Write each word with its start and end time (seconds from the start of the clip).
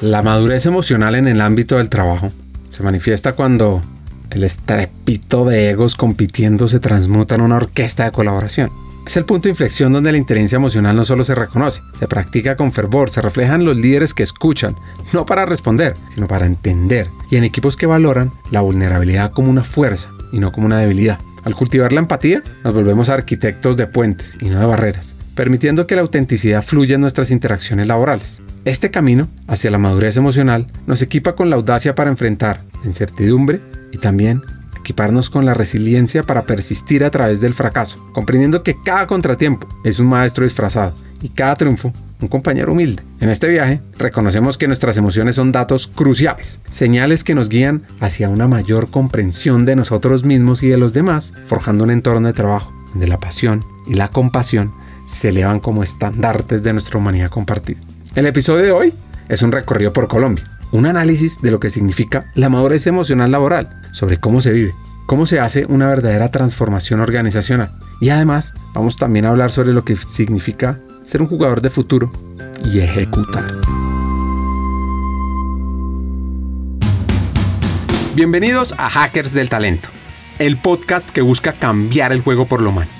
La 0.00 0.22
madurez 0.22 0.64
emocional 0.64 1.14
en 1.14 1.28
el 1.28 1.42
ámbito 1.42 1.76
del 1.76 1.90
trabajo 1.90 2.30
se 2.70 2.82
manifiesta 2.82 3.34
cuando 3.34 3.82
el 4.30 4.44
estrepito 4.44 5.44
de 5.44 5.68
egos 5.68 5.94
compitiendo 5.94 6.68
se 6.68 6.80
transmuta 6.80 7.34
en 7.34 7.42
una 7.42 7.56
orquesta 7.56 8.04
de 8.04 8.10
colaboración. 8.10 8.70
Es 9.06 9.18
el 9.18 9.26
punto 9.26 9.42
de 9.44 9.50
inflexión 9.50 9.92
donde 9.92 10.10
la 10.10 10.16
inteligencia 10.16 10.56
emocional 10.56 10.96
no 10.96 11.04
solo 11.04 11.22
se 11.22 11.34
reconoce, 11.34 11.82
se 11.98 12.08
practica 12.08 12.56
con 12.56 12.72
fervor, 12.72 13.10
se 13.10 13.20
reflejan 13.20 13.66
los 13.66 13.76
líderes 13.76 14.14
que 14.14 14.22
escuchan, 14.22 14.74
no 15.12 15.26
para 15.26 15.44
responder, 15.44 15.94
sino 16.14 16.26
para 16.26 16.46
entender, 16.46 17.08
y 17.30 17.36
en 17.36 17.44
equipos 17.44 17.76
que 17.76 17.84
valoran 17.84 18.32
la 18.50 18.62
vulnerabilidad 18.62 19.32
como 19.32 19.50
una 19.50 19.64
fuerza 19.64 20.10
y 20.32 20.38
no 20.38 20.50
como 20.50 20.64
una 20.64 20.78
debilidad. 20.78 21.18
Al 21.44 21.54
cultivar 21.54 21.92
la 21.92 22.00
empatía, 22.00 22.42
nos 22.64 22.72
volvemos 22.72 23.10
arquitectos 23.10 23.76
de 23.76 23.86
puentes 23.86 24.38
y 24.40 24.48
no 24.48 24.60
de 24.60 24.66
barreras, 24.66 25.14
permitiendo 25.34 25.86
que 25.86 25.94
la 25.94 26.02
autenticidad 26.02 26.62
fluya 26.62 26.96
en 26.96 27.00
nuestras 27.00 27.30
interacciones 27.30 27.86
laborales. 27.86 28.42
Este 28.64 28.90
camino 28.90 29.28
hacia 29.46 29.70
la 29.70 29.78
madurez 29.78 30.16
emocional 30.16 30.66
nos 30.86 31.02
equipa 31.02 31.34
con 31.34 31.50
la 31.50 31.56
audacia 31.56 31.94
para 31.94 32.10
enfrentar 32.10 32.62
la 32.82 32.88
incertidumbre 32.88 33.60
y 33.92 33.98
también 33.98 34.42
equiparnos 34.78 35.30
con 35.30 35.46
la 35.46 35.54
resiliencia 35.54 36.22
para 36.22 36.46
persistir 36.46 37.04
a 37.04 37.10
través 37.10 37.40
del 37.40 37.54
fracaso, 37.54 38.04
comprendiendo 38.12 38.62
que 38.62 38.76
cada 38.82 39.06
contratiempo 39.06 39.68
es 39.84 39.98
un 39.98 40.06
maestro 40.06 40.44
disfrazado 40.44 40.94
y 41.22 41.28
cada 41.28 41.56
triunfo 41.56 41.92
un 42.20 42.28
compañero 42.28 42.72
humilde. 42.72 43.02
En 43.20 43.30
este 43.30 43.48
viaje 43.48 43.80
reconocemos 43.98 44.58
que 44.58 44.66
nuestras 44.66 44.96
emociones 44.96 45.36
son 45.36 45.52
datos 45.52 45.86
cruciales, 45.86 46.60
señales 46.68 47.24
que 47.24 47.34
nos 47.34 47.48
guían 47.48 47.82
hacia 48.00 48.28
una 48.28 48.46
mayor 48.46 48.90
comprensión 48.90 49.64
de 49.64 49.76
nosotros 49.76 50.24
mismos 50.24 50.62
y 50.62 50.68
de 50.68 50.76
los 50.76 50.92
demás, 50.92 51.32
forjando 51.46 51.84
un 51.84 51.90
entorno 51.90 52.26
de 52.28 52.34
trabajo 52.34 52.72
donde 52.92 53.08
la 53.08 53.20
pasión 53.20 53.64
y 53.86 53.94
la 53.94 54.08
compasión 54.08 54.72
se 55.10 55.30
elevan 55.30 55.58
como 55.60 55.82
estandartes 55.82 56.62
de 56.62 56.72
nuestra 56.72 56.98
humanidad 56.98 57.30
compartida. 57.30 57.80
El 58.14 58.26
episodio 58.26 58.64
de 58.64 58.72
hoy 58.72 58.94
es 59.28 59.42
un 59.42 59.52
recorrido 59.52 59.92
por 59.92 60.08
Colombia, 60.08 60.44
un 60.72 60.86
análisis 60.86 61.40
de 61.42 61.50
lo 61.50 61.58
que 61.58 61.70
significa 61.70 62.30
la 62.34 62.48
madurez 62.48 62.86
emocional 62.86 63.32
laboral, 63.32 63.82
sobre 63.92 64.18
cómo 64.18 64.40
se 64.40 64.52
vive, 64.52 64.72
cómo 65.06 65.26
se 65.26 65.40
hace 65.40 65.66
una 65.66 65.88
verdadera 65.88 66.30
transformación 66.30 67.00
organizacional. 67.00 67.72
Y 68.00 68.10
además 68.10 68.54
vamos 68.72 68.96
también 68.96 69.24
a 69.24 69.30
hablar 69.30 69.50
sobre 69.50 69.72
lo 69.72 69.84
que 69.84 69.96
significa 69.96 70.78
ser 71.04 71.22
un 71.22 71.28
jugador 71.28 71.60
de 71.60 71.70
futuro 71.70 72.12
y 72.64 72.78
ejecutar. 72.78 73.52
Bienvenidos 78.14 78.74
a 78.78 78.90
Hackers 78.90 79.32
del 79.32 79.48
Talento, 79.48 79.88
el 80.38 80.56
podcast 80.56 81.10
que 81.10 81.20
busca 81.20 81.52
cambiar 81.52 82.12
el 82.12 82.20
juego 82.20 82.46
por 82.46 82.60
lo 82.60 82.70
humano. 82.70 82.99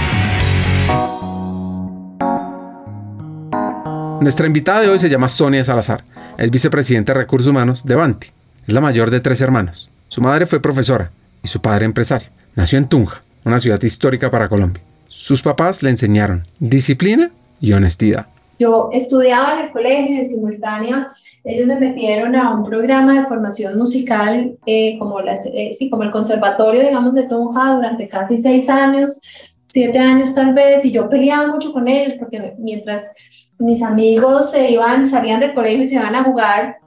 Nuestra 4.21 4.45
invitada 4.45 4.81
de 4.81 4.87
hoy 4.87 4.99
se 4.99 5.09
llama 5.09 5.27
Sonia 5.29 5.63
Salazar. 5.63 6.03
Es 6.37 6.51
vicepresidenta 6.51 7.11
de 7.11 7.21
Recursos 7.21 7.47
Humanos 7.47 7.83
de 7.83 7.95
Banti. 7.95 8.27
Es 8.67 8.71
la 8.71 8.79
mayor 8.79 9.09
de 9.09 9.19
tres 9.19 9.41
hermanos. 9.41 9.89
Su 10.09 10.21
madre 10.21 10.45
fue 10.45 10.61
profesora 10.61 11.09
y 11.41 11.47
su 11.47 11.59
padre 11.59 11.85
empresario. 11.85 12.29
Nació 12.55 12.77
en 12.77 12.87
Tunja, 12.87 13.23
una 13.45 13.59
ciudad 13.59 13.81
histórica 13.81 14.29
para 14.29 14.47
Colombia. 14.47 14.83
Sus 15.07 15.41
papás 15.41 15.81
le 15.81 15.89
enseñaron 15.89 16.43
disciplina 16.59 17.31
y 17.59 17.73
honestidad. 17.73 18.27
Yo 18.59 18.91
estudiaba 18.93 19.53
en 19.53 19.65
el 19.65 19.71
colegio 19.71 20.19
en 20.19 20.25
simultánea, 20.27 21.07
ellos 21.43 21.65
me 21.65 21.79
metieron 21.79 22.35
a 22.35 22.53
un 22.53 22.63
programa 22.63 23.19
de 23.19 23.25
formación 23.25 23.75
musical 23.75 24.55
eh, 24.67 24.99
como, 24.99 25.19
las, 25.21 25.47
eh, 25.47 25.71
sí, 25.73 25.89
como 25.89 26.03
el 26.03 26.11
conservatorio, 26.11 26.81
digamos, 26.81 27.15
de 27.15 27.23
Tunja 27.23 27.73
durante 27.73 28.07
casi 28.07 28.37
seis 28.37 28.69
años, 28.69 29.19
siete 29.71 29.97
años 29.97 30.35
tal 30.35 30.53
vez, 30.53 30.83
y 30.83 30.91
yo 30.91 31.09
peleaba 31.09 31.47
mucho 31.47 31.71
con 31.71 31.87
ellos 31.87 32.13
porque 32.19 32.55
mientras 32.57 33.11
mis 33.57 33.81
amigos 33.81 34.51
se 34.51 34.71
iban, 34.71 35.05
salían 35.05 35.39
del 35.39 35.53
colegio 35.53 35.83
y 35.83 35.87
se 35.87 35.95
iban 35.95 36.15
a 36.15 36.23
jugar, 36.23 36.77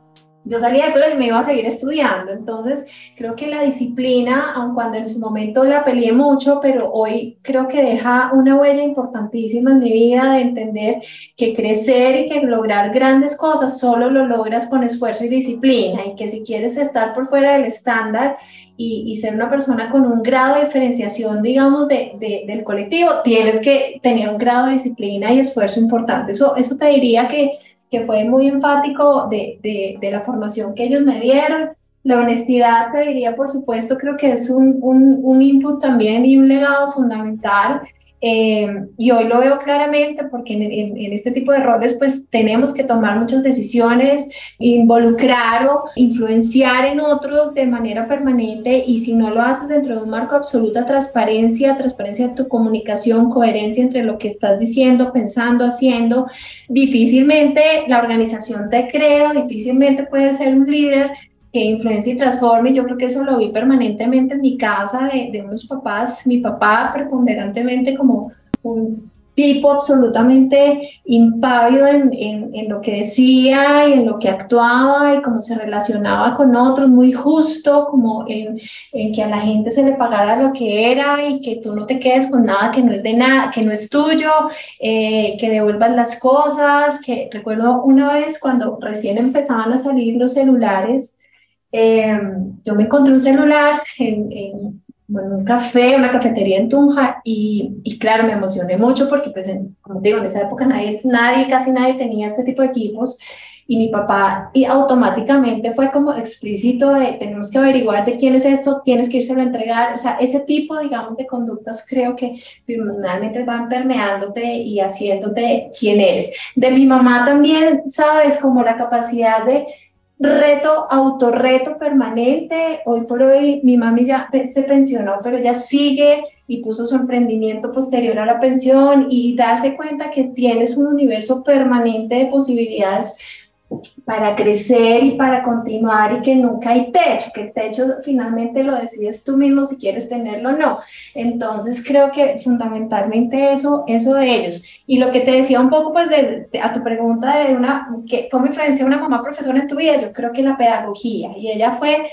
yo 0.47 0.59
salía 0.59 0.87
de 0.87 0.93
colegio 0.93 1.15
y 1.15 1.19
me 1.19 1.27
iba 1.28 1.39
a 1.39 1.43
seguir 1.43 1.65
estudiando. 1.65 2.31
Entonces, 2.31 2.87
creo 3.17 3.34
que 3.34 3.47
la 3.47 3.62
disciplina, 3.62 4.53
aun 4.55 4.75
cuando 4.75 4.99
en 4.99 5.06
su 5.06 5.19
momento 5.19 5.65
la 5.65 5.84
peleé 5.84 6.12
mucho, 6.12 6.61
pero 6.61 6.93
hoy 6.93 7.39
creo 7.41 7.67
que 7.67 7.83
deja 7.83 8.31
una 8.34 8.55
huella 8.56 8.83
importantísima 8.83 9.71
en 9.71 9.81
mi 9.81 9.91
vida 9.91 10.34
de 10.34 10.43
entender 10.43 11.03
que 11.37 11.55
crecer 11.55 12.16
y 12.21 12.28
que 12.28 12.43
lograr 12.43 12.93
grandes 12.93 13.37
cosas 13.37 13.81
solo 13.81 14.11
lo 14.11 14.27
logras 14.27 14.66
con 14.66 14.84
esfuerzo 14.84 15.25
y 15.25 15.28
disciplina 15.28 16.05
y 16.05 16.15
que 16.15 16.28
si 16.28 16.43
quieres 16.45 16.77
estar 16.77 17.15
por 17.15 17.28
fuera 17.28 17.55
del 17.55 17.65
estándar 17.65 18.37
y, 18.77 19.15
ser 19.15 19.35
una 19.35 19.49
persona 19.49 19.89
con 19.89 20.05
un 20.05 20.23
grado 20.23 20.57
de 20.57 20.65
diferenciación, 20.65 21.43
digamos, 21.43 21.87
de, 21.89 22.12
de, 22.19 22.45
del 22.47 22.65
colectivo, 22.65 23.11
tienes 23.23 23.61
que 23.61 24.01
tener 24.03 24.29
un 24.29 24.39
grado 24.39 24.67
de 24.67 24.73
disciplina 24.73 25.33
y 25.33 25.39
esfuerzo 25.39 25.79
importante. 25.81 26.33
Eso, 26.33 26.57
eso 26.57 26.77
te 26.77 26.87
diría 26.87 27.29
que 27.29 27.59
que 27.95 28.05
fue 28.05 28.25
muy 28.25 28.49
enfático 28.49 29.29
de, 29.29 29.61
de, 29.63 29.97
de, 30.01 30.11
la 30.11 30.23
formación 30.23 30.75
que 30.75 30.84
ellos 30.84 31.03
me 31.03 31.21
dieron. 31.21 31.71
La 32.03 32.19
honestidad, 32.19 32.93
te 32.93 33.03
diría, 33.03 33.37
por 33.37 33.49
supuesto, 33.49 33.97
creo 33.97 34.17
que 34.17 34.33
es 34.33 34.51
un, 34.51 34.79
un, 34.83 35.21
un 35.23 35.41
input 35.41 35.81
también 35.81 36.25
y 36.25 36.37
un 36.37 36.49
legado 36.49 36.91
fundamental 36.91 37.83
eh, 38.27 38.87
y 38.97 39.11
hoy 39.11 39.25
lo 39.25 39.39
veo 39.39 39.59
claramente 39.59 40.25
porque 40.31 40.55
en, 40.55 40.62
en, 40.62 41.12
este 41.12 41.31
tipo 41.31 41.53
de 41.53 41.59
roles 41.59 41.93
pues 41.99 42.31
tenemos 42.31 42.73
que 42.73 42.83
tomar 42.83 43.19
muchas 43.19 43.43
decisiones, 43.43 44.31
involucrar 44.59 45.67
o 45.67 45.85
influenciar 45.95 46.87
en 46.87 47.01
otros 47.01 47.53
de 47.53 47.67
manera 47.67 48.09
permanente 48.09 48.83
y 48.87 49.01
si 49.01 49.13
no 49.13 49.29
lo 49.29 49.43
haces 49.43 49.69
dentro 49.69 49.97
de 49.97 50.05
un 50.05 50.09
marco 50.09 50.31
de 50.31 50.39
absoluta 50.39 50.87
transparencia, 50.87 51.77
transparencia 51.77 52.29
de 52.29 52.34
tu 52.34 52.49
comunicación, 52.49 53.29
coherencia 53.29 53.84
entre 53.84 54.03
lo 54.03 54.17
que 54.17 54.29
estás 54.29 54.59
diciendo, 54.59 55.13
pensando, 55.13 55.67
haciendo, 55.67 56.27
difícilmente 56.67 57.84
la 57.89 57.99
organización 57.99 58.71
te 58.71 58.89
crea, 58.89 59.34
difícilmente 59.34 60.05
puedes 60.05 60.39
ser 60.39 60.55
un 60.55 60.65
líder 60.65 61.11
que 61.54 61.60
influencia 61.60 62.12
y 62.12 62.19
transforme. 62.19 62.75
Yo 62.75 62.82
creo 62.84 62.98
que 62.98 63.04
eso 63.04 63.22
lo 63.22 63.38
vi 63.38 63.50
permanentemente 63.50 64.34
en 64.34 64.41
mi 64.41 64.59
casa 64.59 65.09
de, 65.10 65.31
de 65.31 65.41
unos 65.41 65.65
papás, 65.65 66.26
mi 66.26 66.38
papá 66.38 66.91
preponderantemente 66.92 67.97
como 67.97 68.32
un 68.62 69.09
tipo 69.34 69.72
absolutamente 69.72 71.00
impávido 71.04 71.87
en, 71.87 72.12
en, 72.12 72.54
en, 72.54 72.69
lo 72.69 72.81
que 72.81 72.98
decía 72.98 73.88
y 73.88 73.92
en 73.94 74.06
lo 74.06 74.19
que 74.19 74.28
actuaba 74.28 75.15
y 75.15 75.22
cómo 75.22 75.41
se 75.41 75.56
relacionaba 75.56 76.37
con 76.37 76.54
otros, 76.56 76.88
muy 76.88 77.12
justo, 77.12 77.86
como 77.86 78.24
en, 78.28 78.60
en, 78.92 79.12
que 79.12 79.22
a 79.22 79.28
la 79.28 79.41
gente 79.41 79.71
se 79.71 79.84
le 79.84 79.92
pagara 79.92 80.41
lo 80.41 80.53
que 80.53 80.91
era 80.91 81.28
y 81.28 81.41
que 81.41 81.57
tú 81.57 81.74
no 81.74 81.86
te 81.86 81.98
quedes 81.98 82.30
con 82.30 82.47
nada 82.47 82.71
que 82.71 82.83
no 82.83 82.92
es 82.92 83.03
de 83.03 83.15
nada, 83.15 83.50
que 83.53 83.62
no 83.62 83.72
es 83.72 83.91
tuyo, 83.91 84.30
eh, 84.80 85.36
que 85.39 85.50
devuelvas 85.50 85.95
las 85.95 86.18
cosas, 86.18 87.00
que 87.00 87.28
recuerdo 87.33 87.83
una 87.83 88.12
vez 88.12 88.39
cuando 88.41 88.78
recién 88.80 89.18
empezaban 89.18 89.72
a 89.72 89.78
salir 89.78 90.16
los 90.16 90.34
celulares, 90.34 91.18
eh, 91.76 92.21
yo 92.65 92.74
me 92.76 92.84
encontré 92.84 93.12
un 93.12 93.21
celular 93.21 93.82
en, 93.98 94.30
en 94.30 94.82
bueno, 95.09 95.36
un 95.36 95.44
café, 95.44 95.97
una 95.97 96.12
cafetería 96.12 96.59
en 96.59 96.68
Tunja 96.68 97.21
y, 97.24 97.78
y, 97.82 97.98
claro, 97.98 98.22
me 98.22 98.32
emocioné 98.32 98.76
mucho 98.76 99.09
porque, 99.09 99.30
pues, 99.30 99.48
en, 99.48 99.76
como 99.82 100.00
te 100.00 100.09
digo, 100.09 100.21
en 100.21 100.26
esa 100.26 100.42
época 100.42 100.66
nadie, 100.66 101.00
nadie, 101.03 101.48
casi 101.48 101.72
nadie 101.72 101.94
tenía 101.94 102.28
este 102.28 102.44
tipo 102.44 102.62
de 102.62 102.68
equipos 102.68 103.18
y 103.66 103.76
mi 103.76 103.88
papá 103.88 104.50
y 104.53 104.65
automáticamente 104.66 105.72
fue 105.74 105.91
como 105.91 106.12
explícito 106.12 106.92
de 106.92 107.12
tenemos 107.15 107.50
que 107.50 107.59
averiguar 107.59 108.04
de 108.04 108.16
quién 108.16 108.34
es 108.34 108.44
esto, 108.44 108.82
tienes 108.84 109.09
que 109.09 109.16
írselo 109.16 109.41
a 109.41 109.44
entregar, 109.44 109.94
o 109.94 109.97
sea, 109.97 110.12
ese 110.21 110.41
tipo, 110.41 110.78
digamos, 110.78 111.16
de 111.16 111.26
conductas 111.26 111.84
creo 111.88 112.15
que 112.15 112.41
primordialmente 112.66 113.42
van 113.42 113.68
permeándote 113.68 114.44
y 114.44 114.80
haciéndote 114.80 115.71
quién 115.78 116.00
eres. 116.00 116.32
De 116.54 116.71
mi 116.71 116.86
mamá 116.86 117.24
también, 117.24 117.91
sabes, 117.91 118.38
como 118.38 118.62
la 118.62 118.76
capacidad 118.76 119.44
de 119.44 119.66
reto, 120.19 120.87
autorreto 120.91 121.78
permanente. 121.78 122.81
Hoy 122.84 123.03
por 123.03 123.22
hoy 123.22 123.61
mi 123.63 123.77
mami 123.77 124.05
ya 124.05 124.28
se 124.53 124.63
pensionó, 124.63 125.21
pero 125.22 125.37
ella 125.37 125.55
sigue 125.55 126.25
y 126.47 126.63
puso 126.63 126.84
su 126.84 126.95
emprendimiento 126.95 127.72
posterior 127.72 128.19
a 128.19 128.27
la 128.27 128.39
pensión 128.39 129.07
y 129.11 129.34
darse 129.34 129.77
cuenta 129.77 130.11
que 130.11 130.25
tienes 130.25 130.77
un 130.77 130.87
universo 130.87 131.43
permanente 131.43 132.16
de 132.16 132.27
posibilidades 132.27 133.16
para 134.05 134.37
crecer 134.37 135.03
y 135.05 135.13
para 135.13 135.43
continuar 135.43 136.19
y 136.19 136.22
que 136.22 136.37
nunca 136.37 136.71
hay 136.71 136.93
techo, 136.93 137.31
que 137.34 137.43
el 137.43 137.53
techo 137.53 137.84
finalmente 138.03 138.63
lo 138.63 138.75
decides 138.75 139.25
tú 139.25 139.37
mismo 139.37 139.65
si 139.65 139.77
quieres 139.77 140.09
tenerlo 140.09 140.51
o 140.51 140.53
no. 140.53 140.78
Entonces 141.15 141.83
creo 141.84 142.11
que 142.11 142.41
fundamentalmente 142.43 143.53
eso, 143.53 143.84
eso 143.87 144.15
de 144.15 144.34
ellos. 144.34 144.63
Y 144.87 144.99
lo 144.99 145.11
que 145.11 145.21
te 145.21 145.33
decía 145.33 145.61
un 145.61 145.71
poco 145.71 145.93
pues 145.93 146.09
de, 146.09 146.49
a 146.63 146.72
tu 146.72 146.83
pregunta 146.83 147.39
de 147.39 147.55
una, 147.55 147.89
que, 148.09 148.28
¿cómo 148.31 148.47
influencia 148.47 148.84
una 148.84 148.99
mamá 148.99 149.22
profesora 149.22 149.59
en 149.59 149.67
tu 149.67 149.77
vida? 149.77 149.99
Yo 149.99 150.13
creo 150.13 150.33
que 150.33 150.43
la 150.43 150.57
pedagogía 150.57 151.37
y 151.37 151.51
ella 151.51 151.72
fue 151.72 152.07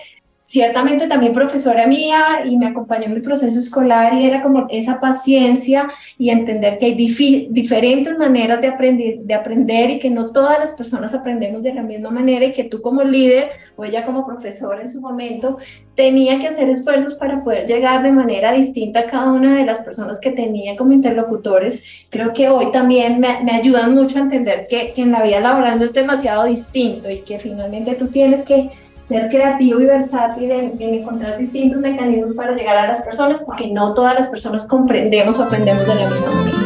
ciertamente 0.51 1.07
también 1.07 1.31
profesora 1.31 1.87
mía 1.87 2.41
y 2.43 2.57
me 2.57 2.67
acompañó 2.67 3.05
en 3.05 3.13
mi 3.13 3.21
proceso 3.21 3.57
escolar 3.57 4.13
y 4.15 4.25
era 4.25 4.43
como 4.43 4.67
esa 4.69 4.99
paciencia 4.99 5.87
y 6.17 6.29
entender 6.29 6.77
que 6.77 6.87
hay 6.87 6.95
diferentes 7.49 8.17
maneras 8.17 8.59
de 8.59 8.67
aprender, 8.67 9.19
de 9.19 9.33
aprender 9.33 9.91
y 9.91 9.99
que 9.99 10.09
no 10.09 10.33
todas 10.33 10.59
las 10.59 10.73
personas 10.73 11.13
aprendemos 11.13 11.63
de 11.63 11.73
la 11.73 11.83
misma 11.83 12.09
manera 12.09 12.43
y 12.43 12.51
que 12.51 12.65
tú 12.65 12.81
como 12.81 13.01
líder 13.01 13.49
o 13.77 13.85
ella 13.85 14.05
como 14.05 14.27
profesora 14.27 14.81
en 14.81 14.89
su 14.89 14.99
momento 14.99 15.57
tenía 15.95 16.37
que 16.37 16.47
hacer 16.47 16.69
esfuerzos 16.69 17.13
para 17.13 17.45
poder 17.45 17.65
llegar 17.65 18.03
de 18.03 18.11
manera 18.11 18.51
distinta 18.51 18.99
a 18.99 19.05
cada 19.05 19.31
una 19.31 19.55
de 19.55 19.65
las 19.65 19.79
personas 19.79 20.19
que 20.19 20.31
tenía 20.31 20.75
como 20.75 20.91
interlocutores. 20.91 22.05
Creo 22.09 22.33
que 22.33 22.49
hoy 22.49 22.73
también 22.73 23.21
me, 23.21 23.41
me 23.41 23.53
ayudan 23.53 23.95
mucho 23.95 24.17
a 24.17 24.23
entender 24.23 24.67
que, 24.69 24.91
que 24.93 25.03
en 25.03 25.13
la 25.13 25.23
vida 25.23 25.39
laboral 25.39 25.79
no 25.79 25.85
es 25.85 25.93
demasiado 25.93 26.43
distinto 26.43 27.09
y 27.09 27.21
que 27.21 27.39
finalmente 27.39 27.95
tú 27.95 28.07
tienes 28.07 28.41
que 28.41 28.69
ser 29.11 29.29
creativo 29.29 29.81
y 29.81 29.85
versátil 29.85 30.49
en, 30.51 30.81
encontrar 30.81 31.37
distintos 31.37 31.81
mecanismos 31.81 32.33
para 32.33 32.55
llegar 32.55 32.77
a 32.77 32.87
las 32.87 33.01
personas, 33.01 33.41
porque 33.45 33.69
no 33.69 33.93
todas 33.93 34.15
las 34.15 34.27
personas 34.27 34.65
comprendemos 34.65 35.37
o 35.37 35.43
aprendemos 35.43 35.85
de 35.85 35.95
la 35.95 36.09
misma 36.09 36.31
manera. 36.31 36.57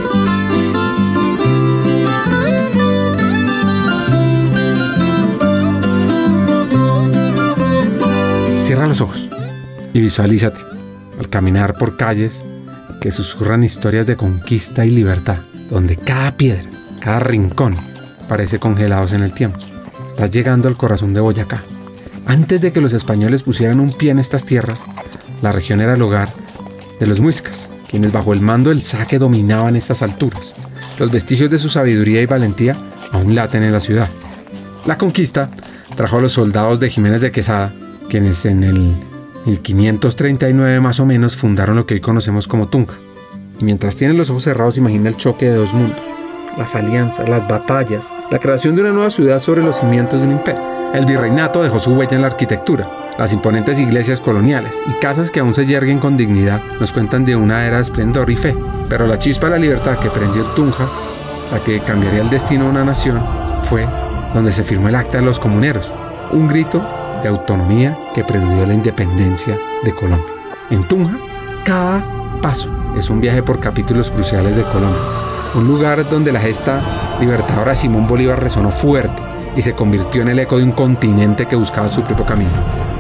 Cierra 8.62 8.86
los 8.86 9.02
ojos 9.02 9.28
y 9.94 10.02
visualízate 10.02 10.60
al 11.18 11.30
caminar 11.30 11.74
por 11.74 11.98
calles 11.98 12.46
que 13.02 13.10
susurran 13.10 13.64
historias 13.64 14.06
de 14.06 14.18
conquista 14.18 14.86
y 14.86 14.92
libertad, 14.92 15.38
donde 15.72 15.98
cada 15.98 16.32
piedra, 16.34 16.70
cada 17.00 17.22
rincón 17.22 17.76
parece 18.30 18.60
congelados 18.60 19.14
en 19.14 19.24
el 19.24 19.34
tiempo. 19.34 19.58
Estás 20.08 20.30
llegando 20.30 20.68
al 20.68 20.78
corazón 20.78 21.14
de 21.16 21.22
Boyacá, 21.22 21.64
antes 22.26 22.62
de 22.62 22.72
que 22.72 22.82
los 22.82 22.94
españoles 22.94 23.44
pusieran 23.44 23.80
un 23.80 23.94
pie 23.94 24.12
en 24.12 24.20
estas 24.20 24.46
tierras, 24.46 24.80
la 25.42 25.52
región 25.52 25.82
era 25.82 25.94
el 25.94 26.02
hogar 26.02 26.30
de 27.00 27.08
los 27.08 27.20
muiscas, 27.20 27.70
quienes 27.90 28.12
bajo 28.12 28.34
el 28.34 28.42
mando 28.42 28.70
del 28.70 28.84
saque 28.84 29.20
dominaban 29.20 29.76
estas 29.76 30.02
alturas. 30.02 30.56
Los 30.98 31.12
vestigios 31.12 31.52
de 31.52 31.60
su 31.60 31.70
sabiduría 31.70 32.22
y 32.22 32.26
valentía 32.26 32.76
aún 33.12 33.36
laten 33.36 33.64
en 33.64 33.72
la 33.72 33.80
ciudad. 33.80 34.10
La 34.86 34.98
conquista 34.98 35.50
trajo 35.96 36.18
a 36.18 36.22
los 36.22 36.34
soldados 36.34 36.80
de 36.80 36.90
Jiménez 36.90 37.22
de 37.22 37.32
Quesada, 37.32 37.72
quienes 38.10 38.46
en 38.46 38.64
el 38.64 38.94
1539 39.46 40.80
más 40.80 41.00
o 41.00 41.06
menos 41.06 41.36
fundaron 41.36 41.76
lo 41.76 41.86
que 41.86 41.96
hoy 41.96 42.02
conocemos 42.02 42.48
como 42.48 42.68
Tunja. 42.68 42.96
Y 43.60 43.64
mientras 43.64 43.96
tienen 43.96 44.18
los 44.18 44.30
ojos 44.30 44.44
cerrados 44.44 44.78
imagina 44.78 45.10
el 45.10 45.18
choque 45.18 45.46
de 45.46 45.56
dos 45.56 45.74
mundos, 45.74 46.02
las 46.58 46.76
alianzas, 46.76 47.30
las 47.30 47.48
batallas, 47.48 48.12
la 48.32 48.40
creación 48.40 48.76
de 48.76 48.82
una 48.82 48.92
nueva 48.92 49.12
ciudad 49.12 49.40
sobre 49.40 49.64
los 49.64 49.80
cimientos 49.80 50.20
de 50.20 50.28
un 50.28 50.34
imperio. 50.34 50.75
El 50.96 51.06
virreinato 51.06 51.62
dejó 51.62 51.78
su 51.78 51.92
huella 51.92 52.16
en 52.16 52.22
la 52.22 52.28
arquitectura. 52.28 52.88
Las 53.18 53.34
imponentes 53.34 53.78
iglesias 53.80 54.22
coloniales 54.22 54.80
y 54.88 54.94
casas 55.02 55.30
que 55.30 55.42
aún 55.42 55.54
se 55.54 55.66
yerguen 55.66 56.00
con 56.00 56.16
dignidad 56.16 56.62
nos 56.80 56.94
cuentan 56.94 57.26
de 57.26 57.36
una 57.36 57.66
era 57.66 57.78
de 57.78 57.84
esplendor 57.84 58.30
y 58.30 58.38
fe. 58.38 58.56
Pero 58.88 59.06
la 59.06 59.20
chispa 59.20 59.48
de 59.48 59.52
la 59.52 59.58
libertad 59.58 60.00
que 60.00 60.10
prendió 60.10 60.46
Tunja, 60.56 60.88
la 61.52 61.60
que 61.60 61.82
cambiaría 61.82 62.22
el 62.22 62.30
destino 62.30 62.64
de 62.64 62.70
una 62.70 62.86
nación, 62.86 63.22
fue 63.64 63.86
donde 64.34 64.54
se 64.54 64.64
firmó 64.64 64.88
el 64.88 64.96
Acta 64.96 65.18
de 65.18 65.26
los 65.26 65.38
Comuneros, 65.38 65.92
un 66.32 66.48
grito 66.48 66.82
de 67.22 67.28
autonomía 67.28 67.98
que 68.14 68.24
preludió 68.24 68.66
la 68.66 68.74
independencia 68.74 69.58
de 69.84 69.94
Colombia. 69.94 70.34
En 70.70 70.82
Tunja, 70.86 71.18
cada 71.66 72.06
paso 72.42 72.70
es 72.98 73.10
un 73.10 73.20
viaje 73.20 73.44
por 73.44 73.60
capítulos 73.60 74.12
cruciales 74.12 74.56
de 74.56 74.64
Colombia, 74.64 75.02
un 75.56 75.68
lugar 75.68 76.10
donde 76.10 76.32
la 76.32 76.40
gesta 76.40 76.80
libertadora 77.20 77.76
Simón 77.76 78.08
Bolívar 78.08 78.42
resonó 78.42 78.72
fuerte 78.72 79.35
y 79.56 79.62
se 79.62 79.74
convirtió 79.74 80.22
en 80.22 80.30
el 80.30 80.40
eco 80.40 80.58
de 80.58 80.64
un 80.64 80.72
continente 80.72 81.46
que 81.46 81.56
buscaba 81.56 81.90
su 81.90 82.04
propio 82.04 82.26
camino. 82.26 82.52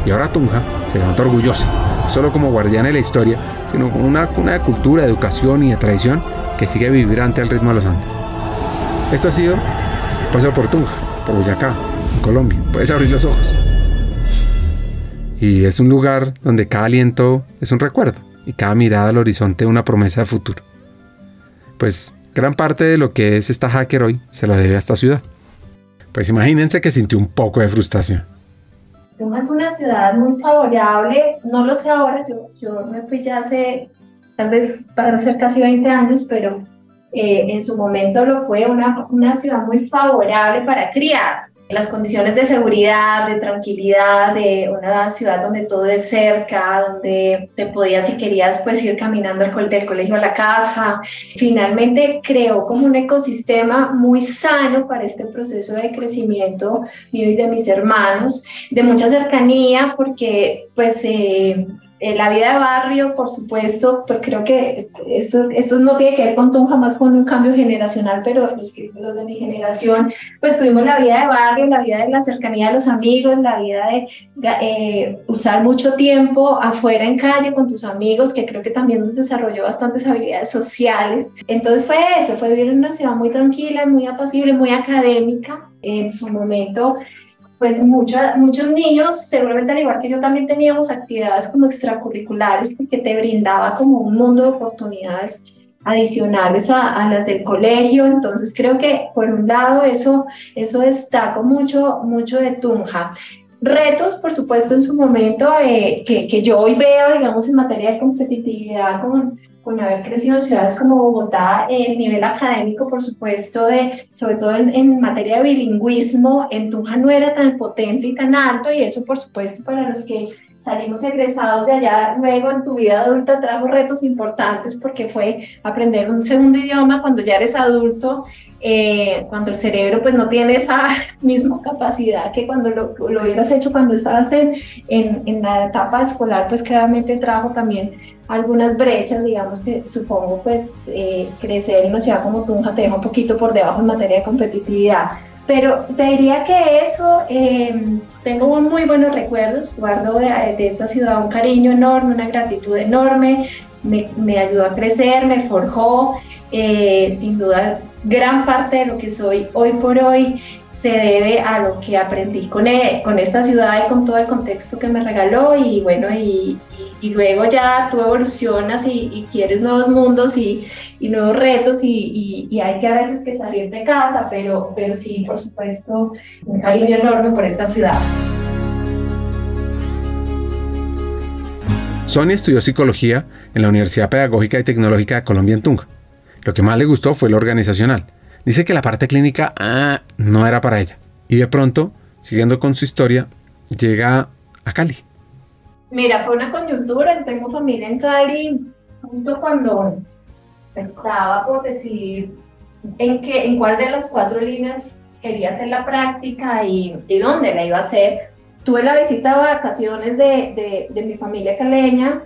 Y 0.05 0.11
ahora 0.11 0.31
Tunja 0.31 0.61
se 0.91 0.99
levanta 0.99 1.23
orgullosa, 1.23 1.65
no 2.03 2.09
solo 2.09 2.31
como 2.31 2.51
guardiana 2.51 2.87
de 2.87 2.93
la 2.93 2.99
historia, 2.99 3.37
sino 3.71 3.89
como 3.91 4.05
una 4.05 4.27
cuna 4.27 4.53
de 4.53 4.59
cultura, 4.59 5.03
de 5.03 5.09
educación 5.09 5.63
y 5.63 5.71
de 5.71 5.77
tradición 5.77 6.21
que 6.57 6.67
sigue 6.67 6.89
vibrante 6.89 7.41
al 7.41 7.49
ritmo 7.49 7.69
de 7.69 7.75
los 7.75 7.85
Andes. 7.85 8.13
Esto 9.11 9.27
ha 9.27 9.31
sido 9.31 9.55
Paseo 10.31 10.53
por 10.53 10.69
Tunja, 10.69 10.93
por 11.25 11.35
Boyacá, 11.35 11.73
en 12.15 12.21
Colombia. 12.21 12.59
Puedes 12.71 12.91
abrir 12.91 13.09
los 13.09 13.25
ojos. 13.25 13.57
Y 15.39 15.65
es 15.65 15.79
un 15.79 15.89
lugar 15.89 16.33
donde 16.43 16.67
cada 16.67 16.85
aliento 16.85 17.45
es 17.59 17.71
un 17.71 17.79
recuerdo 17.79 18.19
y 18.45 18.53
cada 18.53 18.75
mirada 18.75 19.09
al 19.09 19.17
horizonte 19.17 19.65
una 19.65 19.83
promesa 19.83 20.21
de 20.21 20.27
futuro. 20.27 20.63
Pues 21.77 22.13
gran 22.33 22.53
parte 22.53 22.83
de 22.83 22.97
lo 22.97 23.13
que 23.13 23.37
es 23.37 23.49
esta 23.49 23.69
hacker 23.69 24.03
hoy 24.03 24.21
se 24.31 24.47
lo 24.47 24.55
debe 24.55 24.75
a 24.75 24.79
esta 24.79 24.95
ciudad. 24.95 25.21
Pues 26.15 26.29
imagínense 26.29 26.79
que 26.79 26.91
sintió 26.91 27.17
un 27.17 27.27
poco 27.27 27.59
de 27.59 27.67
frustración. 27.67 28.23
Tuma 29.17 29.41
es 29.41 29.49
una 29.49 29.69
ciudad 29.69 30.13
muy 30.13 30.41
favorable, 30.41 31.39
no 31.43 31.65
lo 31.65 31.75
sé 31.75 31.89
ahora, 31.89 32.23
yo, 32.25 32.47
yo 32.61 32.85
me 32.85 33.01
fui 33.01 33.21
ya 33.21 33.39
hace, 33.39 33.89
tal 34.37 34.49
vez 34.49 34.85
para 34.95 35.17
ser 35.17 35.37
casi 35.37 35.59
20 35.59 35.89
años, 35.89 36.25
pero 36.29 36.63
eh, 37.11 37.47
en 37.49 37.61
su 37.61 37.75
momento 37.75 38.25
lo 38.25 38.43
fue 38.47 38.65
una, 38.65 39.05
una 39.09 39.33
ciudad 39.33 39.67
muy 39.67 39.89
favorable 39.89 40.61
para 40.61 40.89
criar 40.91 41.47
las 41.69 41.87
condiciones 41.87 42.35
de 42.35 42.45
seguridad, 42.45 43.27
de 43.27 43.39
tranquilidad, 43.39 44.35
de 44.35 44.69
una 44.69 45.09
ciudad 45.09 45.41
donde 45.41 45.65
todo 45.65 45.85
es 45.85 46.09
cerca, 46.09 46.85
donde 46.87 47.49
te 47.55 47.65
podías 47.67 48.07
si 48.07 48.17
querías 48.17 48.59
pues 48.59 48.83
ir 48.83 48.95
caminando 48.95 49.43
del 49.43 49.85
colegio 49.85 50.15
a 50.15 50.19
la 50.19 50.33
casa. 50.33 51.01
Finalmente 51.35 52.21
creó 52.23 52.65
como 52.65 52.85
un 52.85 52.95
ecosistema 52.95 53.93
muy 53.93 54.21
sano 54.21 54.87
para 54.87 55.05
este 55.05 55.25
proceso 55.25 55.75
de 55.75 55.91
crecimiento 55.91 56.81
mío 57.11 57.29
y 57.31 57.35
de 57.35 57.47
mis 57.47 57.67
hermanos, 57.67 58.43
de 58.69 58.83
mucha 58.83 59.09
cercanía 59.09 59.95
porque 59.97 60.67
pues 60.75 61.03
eh, 61.03 61.65
eh, 61.99 62.13
la 62.13 62.29
vida 62.29 62.53
de 62.53 62.59
barrio, 62.59 63.15
por 63.15 63.29
supuesto, 63.29 64.03
pues 64.05 64.19
creo 64.21 64.43
que 64.43 64.89
esto, 65.07 65.49
esto 65.49 65.79
no 65.79 65.95
tiene 65.95 66.15
que 66.17 66.25
ver 66.25 66.35
con 66.35 66.51
todo 66.51 66.67
jamás 66.67 66.97
con 66.97 67.13
un 67.13 67.23
cambio 67.23 67.53
generacional, 67.53 68.21
pero 68.21 68.53
los, 68.53 68.73
que, 68.73 68.91
los 68.93 69.15
de 69.15 69.23
mi 69.23 69.35
generación, 69.35 70.13
pues 70.41 70.59
tuvimos 70.59 70.83
la 70.83 70.99
vida 70.99 71.21
de 71.21 71.27
barrio, 71.27 71.67
la 71.67 71.81
vida 71.81 71.99
de 71.99 72.09
la 72.09 72.19
cercanía 72.19 72.67
de 72.67 72.73
los 72.73 72.89
amigos, 72.89 73.37
la 73.37 73.61
vida 73.61 73.87
de 73.89 74.49
eh, 74.61 75.19
usar 75.27 75.63
mucho 75.63 75.93
tiempo 75.93 76.59
afuera 76.61 77.05
en 77.05 77.17
calle 77.17 77.53
con 77.53 77.67
tus 77.67 77.85
amigos, 77.85 78.33
que 78.33 78.45
creo 78.45 78.61
que 78.61 78.71
también 78.71 78.99
nos 78.99 79.15
desarrolló 79.15 79.63
bastantes 79.63 80.05
habilidades 80.05 80.51
sociales. 80.51 81.33
Entonces 81.47 81.85
fue 81.85 81.97
eso, 82.19 82.33
fue 82.33 82.49
vivir 82.49 82.73
en 82.73 82.79
una 82.79 82.91
ciudad 82.91 83.15
muy 83.15 83.29
tranquila, 83.29 83.85
muy 83.85 84.05
apacible, 84.05 84.51
muy 84.51 84.71
académica 84.71 85.69
en 85.81 86.09
su 86.09 86.27
momento 86.27 86.97
pues 87.57 87.81
muchos 87.81 88.69
niños, 88.73 89.27
seguramente 89.27 89.71
al 89.71 89.79
igual 89.79 89.99
que 90.01 90.09
yo, 90.09 90.19
también 90.19 90.47
teníamos 90.47 90.91
actividades 90.91 91.47
como 91.47 91.65
extracurriculares 91.65 92.75
porque 92.75 92.97
te 92.97 93.17
brindaba 93.17 93.75
como 93.75 93.99
un 93.99 94.15
mundo 94.15 94.43
de 94.43 94.49
oportunidades 94.49 95.43
adicionales 95.85 96.69
a, 96.69 97.09
las 97.09 97.25
del 97.25 97.43
colegio. 97.43 98.05
Entonces 98.05 98.53
creo 98.55 98.77
que 98.77 99.09
por 99.13 99.29
un 99.29 99.47
lado 99.47 99.83
eso, 99.83 100.25
eso 100.55 100.79
destaco 100.79 101.43
mucho, 101.43 102.01
mucho 102.03 102.39
de 102.39 102.51
Tunja. 102.51 103.11
Retos, 103.61 104.17
por 104.17 104.31
supuesto, 104.31 104.75
en 104.75 104.83
su 104.83 104.93
momento 104.95 105.49
eh, 105.61 106.03
que, 106.05 106.27
que, 106.27 106.43
yo 106.43 106.59
hoy 106.59 106.75
veo, 106.75 107.13
digamos, 107.17 107.47
en 107.47 107.55
materia 107.55 107.93
de 107.93 107.99
competitividad 107.99 109.01
con, 109.01 109.39
con 109.65 109.79
haber 109.79 110.03
crecido 110.03 110.35
en 110.35 110.43
ciudades 110.43 110.77
como 110.77 110.95
Bogotá, 110.95 111.65
el 111.67 111.97
nivel 111.97 112.23
académico, 112.23 112.87
por 112.87 113.01
supuesto, 113.01 113.65
de, 113.65 114.07
sobre 114.11 114.35
todo 114.35 114.55
en, 114.55 115.01
materia 115.01 115.37
de 115.37 115.43
bilingüismo, 115.43 116.47
en 116.51 116.69
Tunja 116.69 116.95
no 116.97 117.09
era 117.09 117.33
tan 117.33 117.57
potente 117.57 118.05
y 118.05 118.13
tan 118.13 118.35
alto, 118.35 118.71
y 118.71 118.83
eso, 118.83 119.03
por 119.03 119.17
supuesto, 119.17 119.63
para 119.63 119.89
los 119.89 120.05
que 120.05 120.29
salimos 120.57 121.03
egresados 121.03 121.65
de 121.65 121.73
allá, 121.73 122.15
luego 122.17 122.51
en 122.51 122.63
tu 122.63 122.75
vida 122.75 123.01
adulta 123.01 123.41
trajo 123.41 123.67
retos 123.67 124.03
importantes 124.03 124.75
porque 124.75 125.09
fue 125.09 125.47
aprender 125.63 126.09
un 126.09 126.23
segundo 126.23 126.57
idioma 126.57 127.01
cuando 127.01 127.21
ya 127.21 127.35
eres 127.35 127.55
adulto, 127.55 128.25
eh, 128.61 129.25
cuando 129.29 129.51
el 129.51 129.57
cerebro 129.57 130.01
pues 130.01 130.15
no 130.15 130.29
tiene 130.29 130.55
esa 130.55 130.87
misma 131.21 131.61
capacidad 131.61 132.31
que 132.31 132.47
cuando 132.47 132.69
lo, 132.69 132.95
lo 133.09 133.21
hubieras 133.21 133.51
hecho 133.51 133.71
cuando 133.71 133.93
estabas 133.93 134.31
en, 134.31 134.55
en, 134.87 135.23
en, 135.25 135.41
la 135.41 135.65
etapa 135.65 136.01
escolar, 136.01 136.47
pues 136.47 136.63
claramente 136.63 137.17
trajo 137.17 137.49
también 137.49 137.93
algunas 138.27 138.77
brechas, 138.77 139.23
digamos 139.23 139.59
que 139.59 139.87
supongo 139.87 140.41
pues 140.43 140.71
eh, 140.87 141.29
crecer 141.39 141.85
en 141.85 141.91
una 141.91 141.99
ciudad 141.99 142.23
como 142.23 142.43
Tunja 142.43 142.73
te 142.73 142.83
deja 142.83 142.95
un 142.95 143.01
poquito 143.01 143.37
por 143.37 143.53
debajo 143.53 143.81
en 143.81 143.87
materia 143.87 144.17
de 144.17 144.23
competitividad. 144.23 145.11
Pero 145.47 145.85
te 145.95 146.03
diría 146.03 146.43
que 146.43 146.79
eso, 146.85 147.21
em, 147.29 147.99
tengo 148.23 148.59
muy 148.61 148.85
buenos 148.85 149.13
recuerdos, 149.13 149.75
guardo 149.77 150.17
de, 150.17 150.55
de, 150.57 150.65
esta 150.65 150.87
ciudad 150.87 151.23
un 151.23 151.29
cariño 151.29 151.71
enorme, 151.71 152.15
una 152.15 152.27
gratitud 152.27 152.75
enorme, 152.75 153.49
me, 153.83 154.07
me 154.17 154.39
ayudó 154.39 154.65
a 154.65 154.73
crecer, 154.73 155.27
me 155.27 155.47
forjó, 155.47 156.19
eh, 156.51 157.15
sin 157.17 157.37
duda 157.37 157.79
gran 158.03 158.45
parte 158.45 158.77
de 158.77 158.85
lo 158.85 158.97
que 158.97 159.09
soy 159.09 159.47
hoy 159.53 159.71
por 159.73 159.97
hoy 159.97 160.41
se 160.69 160.89
debe 160.89 161.39
a 161.39 161.59
lo 161.59 161.79
que 161.79 161.97
aprendí 161.97 162.47
con, 162.47 162.67
e, 162.67 163.01
con 163.03 163.17
esta 163.17 163.41
ciudad 163.41 163.85
y 163.85 163.89
con 163.89 164.05
todo 164.05 164.17
el 164.17 164.27
contexto 164.27 164.77
que 164.77 164.87
me 164.87 165.03
regaló 165.03 165.55
y 165.55 165.81
bueno, 165.81 166.07
y, 166.11 166.57
y, 166.77 166.84
luego 167.09 167.45
ya 167.45 167.87
tú 167.91 167.99
evolucionas 167.99 168.85
y, 168.87 169.25
quieres 169.31 169.61
nuevos 169.61 169.87
mundos 169.87 170.37
y, 170.37 170.67
nuevos 170.99 171.35
retos 171.35 171.79
y, 171.83 172.59
hay 172.63 172.79
que 172.79 172.87
a 172.87 173.01
veces 173.01 173.23
que 173.23 173.35
salir 173.35 173.69
de 173.69 173.83
casa, 173.83 174.27
pero, 174.29 174.73
pero 174.75 174.95
sí, 174.95 175.23
por 175.25 175.37
supuesto, 175.37 176.13
un 176.45 176.61
cariño 176.61 176.97
enorme 176.97 177.31
por 177.31 177.45
esta 177.45 177.65
ciudad. 177.65 177.99
Sonia 182.07 182.35
estudió 182.35 182.61
psicología 182.61 183.25
en 183.53 183.61
la 183.61 183.69
Universidad 183.69 184.09
Pedagógica 184.09 184.59
y 184.59 184.63
Tecnológica 184.63 185.15
de 185.15 185.23
Colombia 185.23 185.55
en 185.55 185.61
Tunja. 185.61 185.87
Lo 186.43 186.53
que 186.53 186.61
más 186.61 186.77
le 186.77 186.85
gustó 186.85 187.13
fue 187.13 187.29
lo 187.29 187.37
organizacional. 187.37 188.05
Dice 188.45 188.63
que 188.63 188.73
la 188.75 188.81
parte 188.81 189.07
clínica 189.07 189.53
ah, 189.57 190.03
no 190.17 190.45
era 190.45 190.61
para 190.61 190.79
ella. 190.79 190.97
Y 191.27 191.37
de 191.37 191.47
pronto, 191.47 191.91
siguiendo 192.21 192.59
con 192.59 192.75
su 192.75 192.85
historia, 192.85 193.27
llega 193.69 194.29
a 194.63 194.71
Cali. 194.71 194.97
Mira, 195.95 196.23
fue 196.25 196.35
una 196.35 196.51
coyuntura. 196.51 197.23
Tengo 197.23 197.49
familia 197.49 197.89
en 197.89 197.99
Cali 197.99 198.71
justo 199.01 199.39
cuando 199.39 199.97
estaba 200.75 201.45
por 201.45 201.63
decidir 201.63 202.37
en, 202.97 203.21
qué, 203.21 203.45
en 203.45 203.57
cuál 203.57 203.77
de 203.77 203.89
las 203.89 204.11
cuatro 204.11 204.39
líneas 204.41 205.03
quería 205.21 205.49
hacer 205.49 205.69
la 205.69 205.85
práctica 205.85 206.63
y, 206.65 207.01
y 207.07 207.19
dónde 207.19 207.55
la 207.55 207.65
iba 207.65 207.77
a 207.77 207.81
hacer 207.81 208.35
tuve 208.65 208.83
la 208.83 208.99
visita 208.99 209.29
de 209.29 209.37
vacaciones 209.37 210.17
de, 210.17 210.89
de, 210.89 211.01
mi 211.03 211.13
familia 211.15 211.57
caleña, 211.57 212.23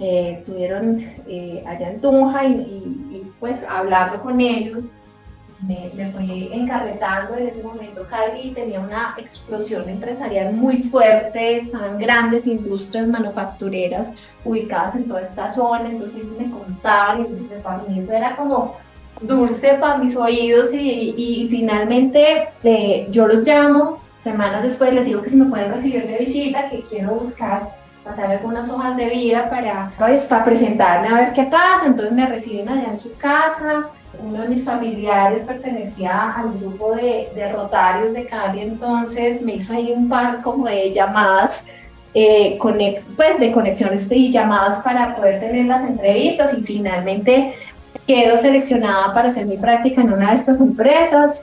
eh, 0.00 0.34
estuvieron 0.38 0.98
eh, 1.28 1.62
allá 1.66 1.90
en 1.90 2.00
Tunja 2.00 2.44
y, 2.46 3.30
pues 3.38 3.64
hablando 3.68 4.20
con 4.22 4.40
ellos, 4.40 4.88
me, 5.66 5.90
me, 5.94 6.12
fui 6.12 6.50
encarretando 6.52 7.36
en 7.36 7.48
ese 7.48 7.62
momento 7.62 8.06
Cali 8.08 8.52
tenía 8.52 8.80
una 8.80 9.14
explosión 9.18 9.88
empresarial 9.88 10.54
muy 10.54 10.84
fuerte, 10.84 11.56
estaban 11.56 11.98
grandes 11.98 12.46
industrias 12.46 13.06
manufactureras 13.08 14.12
ubicadas 14.44 14.96
en 14.96 15.08
toda 15.08 15.22
esta 15.22 15.48
zona, 15.48 15.90
entonces 15.90 16.24
me 16.24 16.50
contaban, 16.50 17.26
entonces 17.26 17.60
para 17.62 17.82
mí 17.82 17.98
eso 17.98 18.12
era 18.12 18.36
como 18.36 18.76
dulce 19.20 19.74
para 19.80 19.98
mis 19.98 20.14
oídos 20.16 20.72
y, 20.72 21.14
y 21.16 21.48
finalmente 21.48 22.50
eh, 22.62 23.08
yo 23.10 23.26
los 23.26 23.46
llamo 23.46 24.00
Semanas 24.28 24.62
después 24.62 24.92
les 24.92 25.04
digo 25.04 25.22
que 25.22 25.30
si 25.30 25.36
me 25.36 25.46
pueden 25.46 25.72
recibir 25.72 26.06
de 26.06 26.18
visita, 26.18 26.68
que 26.68 26.82
quiero 26.82 27.14
buscar 27.14 27.70
pasar 28.04 28.30
algunas 28.30 28.68
hojas 28.68 28.96
de 28.96 29.08
vida 29.08 29.48
para, 29.48 29.90
pues, 29.98 30.24
para 30.26 30.44
presentarme 30.44 31.08
a 31.08 31.14
ver 31.14 31.32
qué 31.32 31.44
pasa. 31.44 31.86
Entonces 31.86 32.12
me 32.12 32.26
reciben 32.26 32.68
allá 32.68 32.88
en 32.88 32.96
su 32.96 33.16
casa. 33.16 33.86
Uno 34.20 34.42
de 34.42 34.48
mis 34.48 34.64
familiares 34.64 35.42
pertenecía 35.42 36.32
al 36.32 36.58
grupo 36.58 36.94
de, 36.94 37.28
de 37.34 37.52
Rotarios 37.52 38.12
de 38.12 38.26
Cali, 38.26 38.62
entonces 38.62 39.42
me 39.42 39.54
hizo 39.54 39.72
ahí 39.72 39.92
un 39.96 40.08
par 40.08 40.42
como 40.42 40.66
de 40.66 40.92
llamadas 40.92 41.64
eh, 42.14 42.58
pues 43.16 43.38
de 43.38 43.52
conexiones 43.52 44.10
y 44.10 44.32
llamadas 44.32 44.82
para 44.82 45.14
poder 45.14 45.40
tener 45.40 45.66
las 45.66 45.84
entrevistas 45.86 46.52
y 46.54 46.62
finalmente 46.62 47.54
quedo 48.06 48.36
seleccionada 48.36 49.12
para 49.12 49.28
hacer 49.28 49.46
mi 49.46 49.56
práctica 49.58 50.00
en 50.00 50.12
una 50.12 50.30
de 50.30 50.36
estas 50.36 50.60
empresas. 50.60 51.42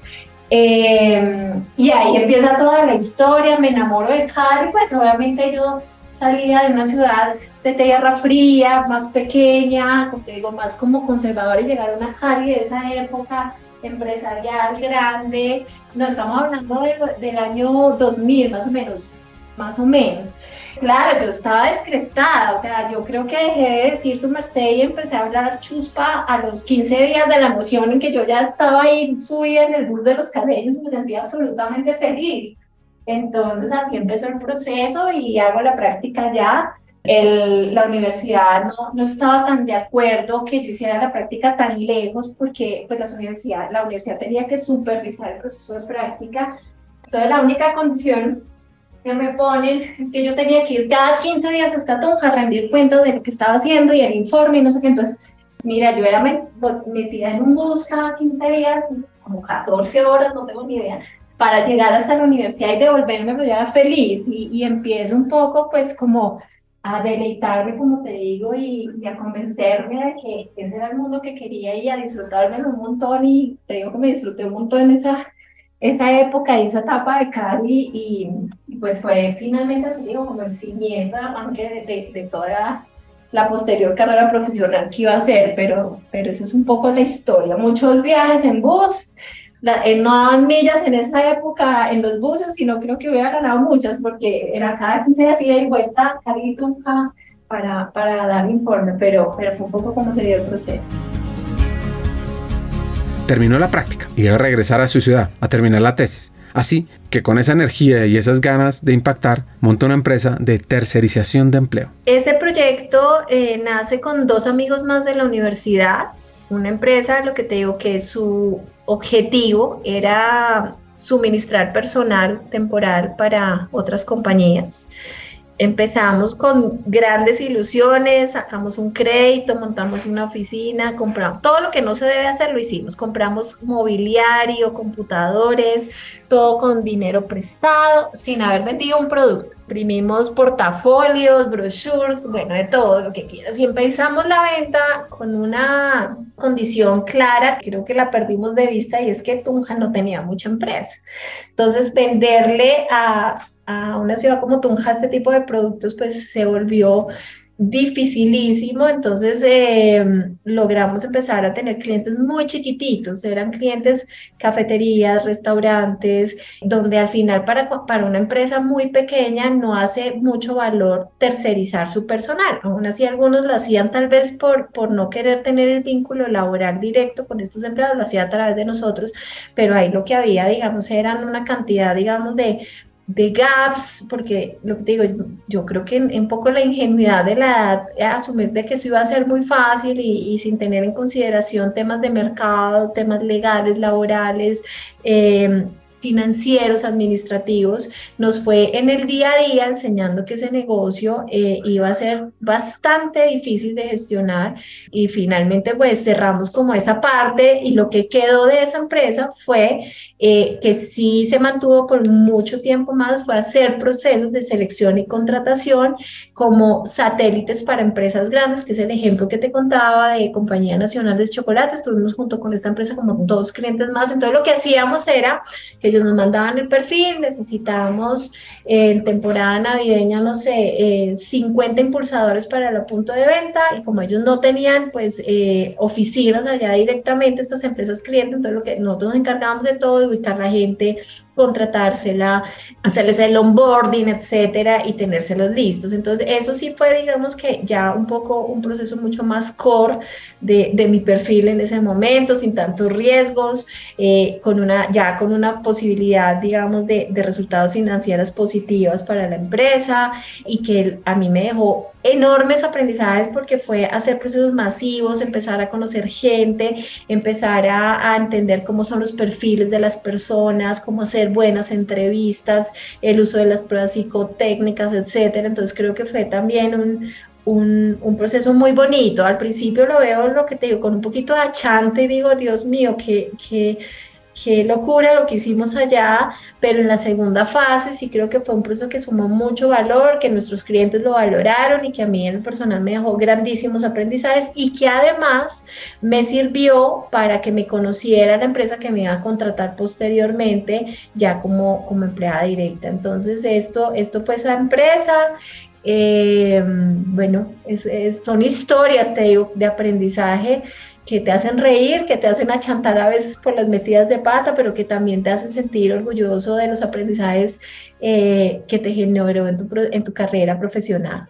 Eh, 0.49 1.53
y 1.77 1.91
ahí 1.91 2.17
empieza 2.17 2.55
toda 2.55 2.85
la 2.85 2.95
historia, 2.95 3.57
me 3.57 3.69
enamoro 3.69 4.11
de 4.11 4.27
Cali, 4.27 4.71
pues 4.71 4.93
obviamente 4.93 5.53
yo 5.53 5.79
salía 6.19 6.63
de 6.63 6.73
una 6.73 6.85
ciudad 6.85 7.35
de 7.65 7.73
tierra 7.73 8.15
fría, 8.15 8.85
más 8.87 9.07
pequeña, 9.07 10.09
como 10.11 10.23
te 10.23 10.33
digo, 10.33 10.51
más 10.51 10.75
como 10.75 11.07
conservadora 11.07 11.61
y 11.61 11.65
llegar 11.65 11.97
a 11.99 12.13
Cali 12.13 12.51
de 12.51 12.61
esa 12.61 12.93
época 12.93 13.55
empresarial 13.81 14.79
grande, 14.79 15.65
no 15.95 16.05
estamos 16.05 16.43
hablando 16.43 16.83
del 17.19 17.37
año 17.37 17.71
2000 17.97 18.51
más 18.51 18.67
o 18.67 18.71
menos, 18.71 19.09
más 19.57 19.79
o 19.79 19.85
menos. 19.85 20.39
Claro, 20.79 21.19
yo 21.19 21.29
estaba 21.29 21.69
descrestada, 21.69 22.53
o 22.53 22.57
sea, 22.59 22.91
yo 22.91 23.03
creo 23.03 23.25
que 23.25 23.35
dejé 23.35 23.69
de 23.69 23.91
decir 23.91 24.17
su 24.19 24.27
merced 24.27 24.75
y 24.75 24.81
empecé 24.81 25.15
a 25.15 25.21
hablar 25.21 25.59
chuspa 25.59 26.23
a 26.23 26.45
los 26.45 26.63
15 26.65 27.07
días 27.07 27.27
de 27.27 27.39
la 27.39 27.47
emoción 27.47 27.91
en 27.91 27.99
que 27.99 28.13
yo 28.13 28.27
ya 28.27 28.41
estaba 28.41 28.83
ahí 28.83 29.19
subida 29.19 29.63
en 29.63 29.73
el 29.73 29.85
bus 29.87 30.03
de 30.03 30.13
los 30.13 30.29
cabellos 30.29 30.75
me 30.83 30.91
sentía 30.91 31.21
absolutamente 31.21 31.95
feliz. 31.95 32.57
Entonces 33.07 33.71
así 33.71 33.97
empezó 33.97 34.27
el 34.27 34.37
proceso 34.37 35.11
y 35.11 35.39
hago 35.39 35.61
la 35.61 35.75
práctica 35.75 36.31
ya. 36.31 36.75
El, 37.07 37.73
la 37.73 37.85
universidad 37.85 38.65
no, 38.65 38.91
no 38.93 39.05
estaba 39.05 39.45
tan 39.45 39.65
de 39.65 39.73
acuerdo 39.73 40.45
que 40.45 40.63
yo 40.63 40.69
hiciera 40.69 41.01
la 41.01 41.11
práctica 41.11 41.55
tan 41.55 41.83
lejos 41.85 42.33
porque 42.37 42.85
pues, 42.87 42.99
las 42.99 43.13
universidad, 43.13 43.71
la 43.71 43.83
universidad 43.83 44.17
tenía 44.17 44.47
que 44.47 44.57
supervisar 44.57 45.33
el 45.33 45.39
proceso 45.39 45.79
de 45.79 45.87
práctica. 45.87 46.57
Entonces 47.05 47.29
la 47.29 47.41
única 47.41 47.73
condición 47.73 48.43
que 49.05 49.13
me 49.13 49.33
ponen 49.33 49.95
es 49.99 50.11
que 50.11 50.25
yo 50.25 50.35
tenía 50.35 50.65
que 50.65 50.73
ir 50.73 50.89
cada 50.89 51.19
15 51.19 51.51
días 51.51 51.75
hasta 51.75 51.99
Tunja 51.99 52.27
a 52.27 52.31
rendir 52.31 52.71
cuentas 52.71 53.03
de 53.03 53.13
lo 53.13 53.21
que 53.21 53.29
estaba 53.29 53.53
haciendo 53.53 53.93
y 53.93 54.01
el 54.01 54.15
informe 54.15 54.57
y 54.57 54.61
no 54.63 54.71
sé 54.71 54.81
qué. 54.81 54.87
Entonces, 54.87 55.21
mira, 55.63 55.95
yo 55.95 56.03
era 56.03 56.23
metida 56.87 57.29
en 57.29 57.43
un 57.43 57.53
bus 57.53 57.85
cada 57.85 58.15
15 58.15 58.51
días, 58.51 58.89
como 59.21 59.43
14 59.43 60.03
horas, 60.03 60.33
no 60.33 60.47
tengo 60.47 60.65
ni 60.65 60.77
idea, 60.77 61.01
para 61.37 61.63
llegar 61.63 61.93
hasta 61.93 62.15
la 62.15 62.23
universidad 62.23 62.73
y 62.73 62.79
devolverme, 62.79 63.33
pero 63.33 63.43
yo 63.43 63.51
era 63.51 63.67
feliz 63.67 64.27
y, 64.27 64.49
y 64.51 64.63
empiezo 64.63 65.15
un 65.15 65.27
poco 65.27 65.69
pues 65.69 65.95
como 65.95 66.41
a 66.87 67.01
deleitarme, 67.01 67.77
como 67.77 68.03
te 68.03 68.13
digo, 68.13 68.53
y, 68.53 68.91
y, 69.01 69.07
a 69.07 69.17
convencerme 69.17 70.05
de 70.05 70.13
que 70.21 70.49
ese 70.55 70.75
era 70.75 70.89
el 70.89 70.97
mundo 70.97 71.19
que 71.19 71.33
quería 71.33 71.75
y 71.75 71.89
a 71.89 71.97
disfrutarme 71.97 72.63
un 72.63 72.77
montón. 72.77 73.25
Y 73.25 73.57
te 73.65 73.75
digo 73.75 73.91
que 73.91 73.97
me 73.97 74.13
disfruté 74.13 74.45
un 74.45 74.53
montón 74.53 74.91
esa 74.91 75.25
esa 75.79 76.19
época 76.19 76.59
y 76.59 76.67
esa 76.67 76.79
etapa 76.79 77.19
de 77.19 77.29
Cali. 77.31 77.91
Y 77.93 78.75
pues 78.79 78.99
fue 79.01 79.35
finalmente, 79.39 79.95
digo, 80.03 80.25
como 80.25 80.43
el 80.43 80.53
cimiento 80.53 81.17
de, 81.51 82.11
de, 82.13 82.27
toda 82.31 82.85
la 83.31 83.49
posterior 83.49 83.95
carrera 83.95 84.29
profesional 84.29 84.89
que 84.89 85.01
iba 85.03 85.13
a 85.13 85.17
hacer, 85.17 85.53
pero, 85.55 85.99
pero 86.11 86.29
esa 86.29 86.43
es 86.43 86.53
un 86.53 86.65
poco 86.65 86.91
la 86.91 87.01
historia. 87.01 87.57
Muchos 87.57 88.01
viajes 88.01 88.45
en 88.45 88.61
bus, 88.61 89.15
eh, 89.83 89.95
no 89.97 90.15
daban 90.15 90.47
millas 90.47 90.81
en 90.85 90.93
esa 90.93 91.31
época 91.31 91.91
en 91.91 92.01
los 92.01 92.19
buses, 92.19 92.53
sino 92.55 92.79
creo 92.79 92.97
que 92.97 93.09
hubiera 93.09 93.31
ganado 93.31 93.59
muchas 93.59 93.99
porque 94.01 94.51
era 94.53 94.77
cada 94.77 95.05
15 95.05 95.23
días 95.23 95.41
ida 95.41 95.57
y 95.57 95.67
vuelta, 95.67 96.19
Cali 96.23 96.57
para, 97.47 97.91
para 97.91 98.27
dar 98.27 98.49
informe, 98.49 98.93
pero, 98.97 99.35
pero 99.37 99.55
fue 99.55 99.65
un 99.67 99.71
poco 99.71 99.93
como 99.93 100.13
sería 100.13 100.37
el 100.37 100.43
proceso 100.43 100.91
terminó 103.25 103.57
la 103.57 103.71
práctica 103.71 104.07
y 104.15 104.23
debe 104.23 104.37
regresar 104.37 104.81
a 104.81 104.87
su 104.87 105.01
ciudad 105.01 105.31
a 105.39 105.47
terminar 105.47 105.81
la 105.81 105.95
tesis. 105.95 106.31
Así 106.53 106.87
que 107.09 107.21
con 107.21 107.37
esa 107.37 107.51
energía 107.51 108.05
y 108.05 108.17
esas 108.17 108.39
ganas 108.39 108.85
de 108.85 108.93
impactar, 108.93 109.43
monta 109.59 109.87
una 109.87 109.95
empresa 109.95 110.37
de 110.39 110.59
tercerización 110.59 111.51
de 111.51 111.57
empleo. 111.57 111.89
Ese 112.05 112.33
proyecto 112.35 113.23
eh, 113.27 113.61
nace 113.63 113.99
con 113.99 114.25
dos 114.25 114.47
amigos 114.47 114.83
más 114.83 115.03
de 115.03 115.15
la 115.15 115.25
universidad. 115.25 116.05
Una 116.49 116.69
empresa, 116.69 117.25
lo 117.25 117.33
que 117.33 117.43
te 117.43 117.55
digo 117.55 117.77
que 117.77 117.99
su 117.99 118.61
objetivo 118.85 119.81
era 119.83 120.75
suministrar 120.97 121.73
personal 121.73 122.41
temporal 122.49 123.15
para 123.17 123.67
otras 123.71 124.05
compañías 124.05 124.89
empezamos 125.57 126.35
con 126.35 126.81
grandes 126.85 127.39
ilusiones, 127.39 128.33
sacamos 128.33 128.77
un 128.77 128.91
crédito, 128.91 129.55
montamos 129.55 130.05
una 130.05 130.25
oficina, 130.25 130.95
compramos 130.95 131.41
todo 131.41 131.61
lo 131.61 131.71
que 131.71 131.81
no 131.81 131.95
se 131.95 132.05
debe 132.05 132.27
hacer 132.27 132.51
lo 132.51 132.59
hicimos, 132.59 132.95
compramos 132.95 133.57
mobiliario, 133.63 134.73
computadores, 134.73 135.89
todo 136.27 136.57
con 136.57 136.83
dinero 136.83 137.25
prestado, 137.25 138.09
sin 138.13 138.41
haber 138.41 138.63
vendido 138.63 138.97
un 138.97 139.07
producto. 139.07 139.55
Imprimimos 139.61 140.29
portafolios, 140.29 141.49
brochures, 141.49 142.23
bueno, 142.23 142.53
de 142.53 142.65
todo 142.65 143.01
lo 143.01 143.13
que 143.13 143.25
quieras. 143.25 143.57
Y 143.57 143.63
empezamos 143.63 144.25
la 144.25 144.41
venta 144.57 145.07
con 145.09 145.35
una 145.35 146.17
condición 146.35 147.01
clara, 147.01 147.57
creo 147.63 147.85
que 147.85 147.93
la 147.93 148.11
perdimos 148.11 148.55
de 148.55 148.67
vista 148.67 148.99
y 149.01 149.09
es 149.09 149.23
que 149.23 149.37
Tunja 149.37 149.75
no 149.75 149.91
tenía 149.91 150.21
mucha 150.21 150.49
empresa. 150.49 150.95
Entonces, 151.49 151.93
venderle 151.93 152.87
a 152.91 153.37
a 153.65 153.97
una 153.97 154.15
ciudad 154.15 154.39
como 154.39 154.61
Tunja 154.61 154.91
este 154.91 155.07
tipo 155.07 155.31
de 155.31 155.41
productos 155.41 155.95
pues 155.95 156.31
se 156.31 156.45
volvió 156.45 157.07
dificilísimo, 157.57 158.87
entonces 158.89 159.41
em, 159.45 160.37
logramos 160.43 161.05
empezar 161.05 161.45
a 161.45 161.53
tener 161.53 161.77
clientes 161.79 162.19
muy 162.19 162.47
chiquititos, 162.47 163.23
eran 163.23 163.51
clientes 163.51 164.07
cafeterías, 164.37 165.23
restaurantes, 165.23 166.35
donde 166.61 166.97
al 166.97 167.07
final 167.07 167.45
para, 167.45 167.69
para 167.85 168.05
una 168.05 168.17
empresa 168.17 168.59
muy 168.59 168.87
pequeña 168.87 169.49
no 169.49 169.73
hace 169.73 170.15
mucho 170.15 170.55
valor 170.55 171.09
tercerizar 171.17 171.89
su 171.89 172.05
personal, 172.05 172.59
aún 172.61 172.85
así 172.87 173.05
algunos 173.05 173.45
lo 173.45 173.55
hacían 173.55 173.89
tal 173.89 174.09
vez 174.09 174.33
por, 174.33 174.73
por 174.73 174.91
no 174.91 175.09
querer 175.09 175.41
tener 175.41 175.69
el 175.69 175.83
vínculo 175.83 176.27
laboral 176.27 176.81
directo 176.81 177.25
con 177.25 177.39
estos 177.39 177.63
empleados, 177.63 177.95
lo 177.95 178.03
hacía 178.03 178.23
a 178.23 178.29
través 178.29 178.57
de 178.57 178.65
nosotros, 178.65 179.13
pero 179.53 179.75
ahí 179.75 179.89
lo 179.89 180.03
que 180.03 180.15
había, 180.15 180.45
digamos, 180.47 180.91
eran 180.91 181.23
una 181.25 181.45
cantidad, 181.45 181.95
digamos, 181.95 182.35
de 182.35 182.67
de 183.07 183.29
gaps, 183.29 184.07
porque 184.09 184.57
lo 184.63 184.77
que 184.77 184.83
digo, 184.83 185.03
yo, 185.47 185.65
creo 185.65 185.85
que 185.85 185.97
en, 185.97 186.27
poco 186.27 186.49
la 186.49 186.61
ingenuidad 186.61 187.23
de 187.23 187.35
la 187.35 187.85
edad, 187.97 188.13
asumir 188.15 188.51
de 188.51 188.65
que 188.65 188.73
eso 188.73 188.87
iba 188.87 188.99
a 188.99 189.05
ser 189.05 189.27
muy 189.27 189.43
fácil 189.43 189.99
y, 189.99 190.33
y 190.33 190.39
sin 190.39 190.57
tener 190.57 190.83
en 190.83 190.93
consideración 190.93 191.73
temas 191.73 192.01
de 192.01 192.09
mercado, 192.09 192.91
temas 192.91 193.21
legales, 193.21 193.77
laborales, 193.77 194.63
eh, 195.03 195.67
financieros, 196.05 196.83
administrativos, 196.83 197.89
nos 198.19 198.39
fue 198.39 198.77
en 198.77 198.91
el 198.91 199.07
día 199.07 199.31
a 199.31 199.43
día 199.43 199.65
enseñando 199.65 200.23
que 200.23 200.35
ese 200.35 200.51
negocio 200.51 201.25
eh, 201.31 201.61
iba 201.65 201.87
a 201.87 201.95
ser 201.95 202.27
bastante 202.39 203.25
difícil 203.25 203.73
de 203.73 203.89
gestionar 203.89 204.53
y 204.91 205.07
finalmente 205.07 205.73
pues 205.73 206.03
cerramos 206.03 206.51
como 206.51 206.75
esa 206.75 207.01
parte 207.01 207.61
y 207.63 207.71
lo 207.71 207.89
que 207.89 208.07
quedó 208.07 208.45
de 208.45 208.61
esa 208.61 208.77
empresa 208.77 209.31
fue 209.43 209.91
eh, 210.19 210.59
que 210.61 210.75
sí 210.75 211.25
se 211.25 211.39
mantuvo 211.39 211.87
por 211.87 212.07
mucho 212.07 212.61
tiempo 212.61 212.93
más, 212.93 213.25
fue 213.25 213.35
hacer 213.35 213.79
procesos 213.79 214.31
de 214.31 214.43
selección 214.43 214.99
y 214.99 215.07
contratación 215.07 215.95
como 216.33 216.85
satélites 216.85 217.63
para 217.63 217.81
empresas 217.81 218.29
grandes, 218.29 218.63
que 218.63 218.73
es 218.73 218.79
el 218.79 218.91
ejemplo 218.91 219.27
que 219.27 219.39
te 219.39 219.51
contaba 219.51 220.13
de 220.13 220.31
Compañía 220.31 220.77
Nacional 220.77 221.17
de 221.17 221.27
Chocolate, 221.27 221.73
estuvimos 221.73 222.13
junto 222.13 222.39
con 222.39 222.53
esta 222.53 222.69
empresa 222.69 222.95
como 222.95 223.15
dos 223.25 223.51
clientes 223.51 223.89
más, 223.89 224.11
entonces 224.11 224.37
lo 224.37 224.43
que 224.43 224.51
hacíamos 224.51 225.07
era 225.07 225.41
que 225.79 225.91
ellos 225.95 226.07
nos 226.07 226.15
mandaban 226.15 226.57
el 226.57 226.67
perfil, 226.67 227.21
necesitábamos 227.21 228.33
en 228.67 229.03
temporada 229.03 229.59
navideña, 229.59 230.21
no 230.21 230.33
sé, 230.33 231.13
50 231.15 231.79
eh, 231.79 231.83
impulsadores 231.83 232.47
para 232.47 232.69
el 232.69 232.85
punto 232.85 233.13
de 233.13 233.27
venta 233.27 233.61
y 233.77 233.83
como 233.83 234.01
ellos 234.01 234.23
no 234.23 234.39
tenían 234.39 234.89
pues 234.91 235.21
eh, 235.25 235.75
oficinas 235.77 236.47
allá 236.47 236.73
directamente, 236.73 237.41
estas 237.41 237.63
empresas 237.63 238.01
clientes, 238.01 238.37
entonces 238.37 238.55
lo 238.55 238.63
que 238.63 238.79
nosotros 238.79 239.09
nos 239.09 239.19
encargábamos 239.19 239.63
de 239.63 239.75
todo, 239.75 239.99
de 239.99 240.07
ubicar 240.07 240.39
la 240.39 240.49
gente, 240.49 240.97
contratársela, 241.35 242.43
hacerles 242.81 243.19
el 243.19 243.35
onboarding, 243.35 244.07
etcétera, 244.07 244.87
y 244.87 244.93
tenérselos 244.93 245.51
listos. 245.51 245.91
Entonces, 245.91 246.25
eso 246.29 246.55
sí 246.55 246.73
fue, 246.75 247.01
digamos 247.01 247.35
que 247.35 247.61
ya 247.63 247.93
un 247.93 248.07
poco 248.07 248.45
un 248.45 248.61
proceso 248.61 248.95
mucho 248.95 249.21
más 249.23 249.51
core 249.51 249.99
de, 250.39 250.71
de 250.73 250.87
mi 250.87 251.01
perfil 251.01 251.49
en 251.49 251.59
ese 251.59 251.81
momento, 251.81 252.35
sin 252.35 252.55
tantos 252.55 252.91
riesgos, 252.91 253.67
eh, 253.97 254.39
con 254.41 254.61
una, 254.61 254.89
ya 254.91 255.17
con 255.17 255.33
una 255.33 255.61
posibilidad, 255.61 256.37
digamos, 256.37 256.87
de, 256.87 257.09
de 257.11 257.21
resultados 257.21 257.73
financieros 257.73 258.31
positivas 258.55 259.03
para 259.03 259.29
la 259.29 259.35
empresa 259.35 260.11
y 260.45 260.61
que 260.61 260.99
a 261.05 261.15
mí 261.15 261.29
me 261.29 261.43
dejó 261.43 261.91
enormes 262.03 262.63
aprendizajes 262.63 263.27
porque 263.29 263.57
fue 263.57 263.85
hacer 263.85 264.19
procesos 264.19 264.53
masivos, 264.53 265.21
empezar 265.21 265.59
a 265.59 265.69
conocer 265.69 266.07
gente, 266.07 266.75
empezar 267.07 267.67
a, 267.67 268.13
a 268.13 268.17
entender 268.17 268.63
cómo 268.63 268.83
son 268.83 268.99
los 268.99 269.11
perfiles 269.11 269.69
de 269.69 269.79
las 269.79 269.97
personas, 269.97 270.79
cómo 270.79 271.01
hacer 271.01 271.29
buenas 271.29 271.71
entrevistas, 271.71 272.71
el 273.01 273.19
uso 273.19 273.37
de 273.37 273.45
las 273.45 273.61
pruebas 273.61 273.93
psicotécnicas, 273.93 274.93
etcétera. 274.93 275.47
Entonces 275.47 275.75
creo 275.75 275.93
que 275.93 276.05
fue 276.05 276.25
también 276.25 276.79
un, 276.79 277.11
un, 277.45 277.97
un, 278.01 278.17
proceso 278.17 278.53
muy 278.53 278.71
bonito. 278.71 279.23
Al 279.23 279.37
principio 279.37 279.85
lo 279.85 279.99
veo, 279.99 280.27
lo 280.27 280.45
que 280.45 280.55
te 280.55 280.67
digo, 280.67 280.81
con 280.81 280.95
un 280.95 281.01
poquito 281.01 281.33
de 281.33 281.41
achante 281.41 282.03
y 282.03 282.07
digo, 282.07 282.35
Dios 282.35 282.65
mío, 282.65 282.97
que, 282.97 283.31
que 283.49 283.79
qué 284.43 284.63
locura 284.63 285.15
lo 285.15 285.25
que 285.25 285.35
hicimos 285.35 285.75
allá, 285.75 286.31
pero 286.59 286.79
en 286.79 286.87
la 286.87 286.97
segunda 286.97 287.45
fase 287.45 287.93
sí 287.93 288.09
creo 288.09 288.29
que 288.29 288.41
fue 288.41 288.53
un 288.53 288.63
proceso 288.63 288.89
que 288.89 288.99
sumó 288.99 289.27
mucho 289.29 289.69
valor, 289.69 290.19
que 290.19 290.29
nuestros 290.29 290.63
clientes 290.63 291.01
lo 291.01 291.11
valoraron 291.11 291.85
y 291.85 291.91
que 291.91 292.03
a 292.03 292.07
mí 292.07 292.27
en 292.27 292.35
el 292.35 292.41
personal 292.41 292.81
me 292.81 292.91
dejó 292.91 293.15
grandísimos 293.15 293.83
aprendizajes 293.83 294.51
y 294.53 294.73
que 294.73 294.87
además 294.87 295.65
me 296.01 296.23
sirvió 296.23 297.07
para 297.11 297.39
que 297.39 297.51
me 297.51 297.65
conociera 297.65 298.37
la 298.37 298.45
empresa 298.45 298.77
que 298.77 298.91
me 298.91 299.03
iba 299.03 299.13
a 299.13 299.21
contratar 299.21 299.75
posteriormente 299.75 300.85
ya 301.13 301.41
como, 301.41 301.85
como 301.87 302.03
empleada 302.03 302.43
directa. 302.43 302.89
Entonces 302.89 303.45
esto, 303.45 303.93
esto 303.93 304.25
fue 304.25 304.35
esa 304.35 304.53
empresa. 304.53 305.13
Eh, 305.87 306.63
bueno, 306.65 307.53
son 308.23 308.41
historias, 308.41 309.13
te 309.13 309.21
digo, 309.21 309.51
de 309.53 309.67
aprendizaje 309.67 310.63
que 311.05 311.19
te 311.19 311.31
hacen 311.31 311.57
reír, 311.57 312.05
que 312.05 312.17
te 312.17 312.27
hacen 312.27 312.49
achantar 312.49 312.97
a 312.97 313.09
veces 313.09 313.37
por 313.37 313.55
las 313.55 313.67
metidas 313.67 314.09
de 314.09 314.17
pata, 314.17 314.55
pero 314.55 314.73
que 314.73 314.83
también 314.83 315.21
te 315.21 315.29
hacen 315.29 315.51
sentir 315.51 315.93
orgulloso 315.93 316.55
de 316.55 316.67
los 316.67 316.81
aprendizajes 316.81 317.59
eh, 318.01 318.61
que 318.67 318.79
te 318.79 318.91
generó 318.91 319.47
en 319.47 319.57
tu, 319.57 319.67
en 319.91 320.03
tu 320.03 320.13
carrera 320.13 320.59
profesional. 320.59 321.27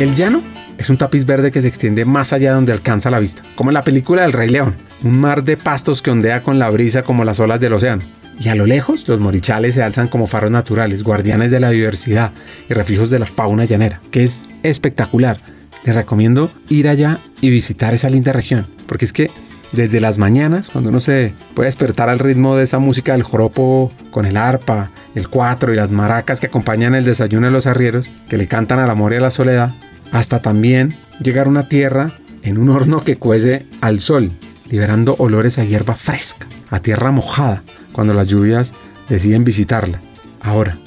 El 0.00 0.14
llano 0.14 0.42
es 0.78 0.88
un 0.88 0.96
tapiz 0.96 1.26
verde 1.26 1.52
que 1.52 1.60
se 1.60 1.68
extiende 1.68 2.06
más 2.06 2.32
allá 2.32 2.48
de 2.48 2.54
donde 2.54 2.72
alcanza 2.72 3.10
la 3.10 3.20
vista, 3.20 3.42
como 3.54 3.70
en 3.70 3.74
la 3.74 3.84
película 3.84 4.22
del 4.22 4.32
Rey 4.32 4.48
León, 4.48 4.74
un 5.04 5.20
mar 5.20 5.44
de 5.44 5.58
pastos 5.58 6.00
que 6.00 6.10
ondea 6.10 6.42
con 6.42 6.58
la 6.58 6.70
brisa 6.70 7.02
como 7.02 7.22
las 7.22 7.38
olas 7.38 7.60
del 7.60 7.74
océano. 7.74 8.19
Y 8.40 8.48
a 8.48 8.54
lo 8.54 8.64
lejos, 8.64 9.06
los 9.06 9.20
morichales 9.20 9.74
se 9.74 9.82
alzan 9.82 10.08
como 10.08 10.26
faros 10.26 10.50
naturales, 10.50 11.02
guardianes 11.02 11.50
de 11.50 11.60
la 11.60 11.68
diversidad 11.68 12.32
y 12.70 12.74
reflejos 12.74 13.10
de 13.10 13.18
la 13.18 13.26
fauna 13.26 13.66
llanera, 13.66 14.00
que 14.10 14.24
es 14.24 14.40
espectacular. 14.62 15.38
Les 15.84 15.94
recomiendo 15.94 16.50
ir 16.70 16.88
allá 16.88 17.18
y 17.42 17.50
visitar 17.50 17.92
esa 17.92 18.08
linda 18.08 18.32
región, 18.32 18.66
porque 18.86 19.04
es 19.04 19.12
que 19.12 19.30
desde 19.72 20.00
las 20.00 20.16
mañanas, 20.16 20.70
cuando 20.70 20.88
uno 20.88 21.00
se 21.00 21.34
puede 21.54 21.68
despertar 21.68 22.08
al 22.08 22.18
ritmo 22.18 22.56
de 22.56 22.64
esa 22.64 22.78
música 22.78 23.12
del 23.12 23.22
joropo 23.22 23.92
con 24.10 24.24
el 24.24 24.38
arpa, 24.38 24.90
el 25.14 25.28
cuatro 25.28 25.72
y 25.72 25.76
las 25.76 25.90
maracas 25.90 26.40
que 26.40 26.46
acompañan 26.46 26.94
el 26.94 27.04
desayuno 27.04 27.46
de 27.46 27.52
los 27.52 27.66
arrieros, 27.66 28.10
que 28.28 28.38
le 28.38 28.48
cantan 28.48 28.78
al 28.78 28.90
amor 28.90 29.12
y 29.12 29.16
a 29.16 29.20
la 29.20 29.30
soledad, 29.30 29.74
hasta 30.12 30.40
también 30.40 30.96
llegar 31.22 31.46
a 31.46 31.50
una 31.50 31.68
tierra 31.68 32.10
en 32.42 32.56
un 32.56 32.70
horno 32.70 33.04
que 33.04 33.16
cuece 33.16 33.66
al 33.82 34.00
sol, 34.00 34.32
liberando 34.70 35.14
olores 35.18 35.58
a 35.58 35.64
hierba 35.64 35.94
fresca, 35.94 36.46
a 36.70 36.80
tierra 36.80 37.12
mojada, 37.12 37.62
cuando 37.92 38.14
las 38.14 38.26
lluvias 38.26 38.72
deciden 39.08 39.44
visitarla. 39.44 40.00
Ahora, 40.40 40.78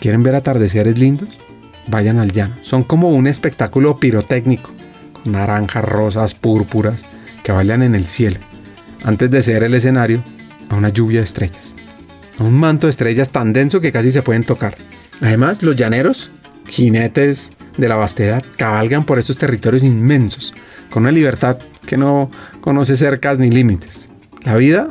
¿quieren 0.00 0.22
ver 0.22 0.34
atardeceres 0.34 0.98
lindos? 0.98 1.28
Vayan 1.86 2.18
al 2.18 2.32
llano. 2.32 2.54
Son 2.62 2.82
como 2.82 3.10
un 3.10 3.26
espectáculo 3.26 3.98
pirotécnico, 3.98 4.70
con 5.12 5.32
naranjas, 5.32 5.84
rosas, 5.84 6.34
púrpuras, 6.34 7.04
que 7.42 7.52
bailan 7.52 7.82
en 7.82 7.94
el 7.94 8.06
cielo, 8.06 8.40
antes 9.04 9.30
de 9.30 9.42
ser 9.42 9.64
el 9.64 9.74
escenario 9.74 10.22
a 10.68 10.76
una 10.76 10.88
lluvia 10.88 11.18
de 11.18 11.24
estrellas. 11.24 11.76
A 12.38 12.44
un 12.44 12.54
manto 12.54 12.86
de 12.86 12.90
estrellas 12.90 13.30
tan 13.30 13.52
denso 13.52 13.80
que 13.80 13.92
casi 13.92 14.10
se 14.10 14.22
pueden 14.22 14.44
tocar. 14.44 14.76
Además, 15.20 15.62
los 15.62 15.76
llaneros, 15.76 16.32
jinetes 16.66 17.52
de 17.76 17.88
la 17.88 17.96
vastedad, 17.96 18.42
cabalgan 18.56 19.04
por 19.04 19.18
esos 19.18 19.38
territorios 19.38 19.82
inmensos, 19.82 20.54
con 20.90 21.04
una 21.04 21.12
libertad 21.12 21.58
que 21.86 21.96
no 21.96 22.30
conoce 22.60 22.96
cercas 22.96 23.38
ni 23.38 23.50
límites. 23.50 24.08
La 24.42 24.56
vida 24.56 24.90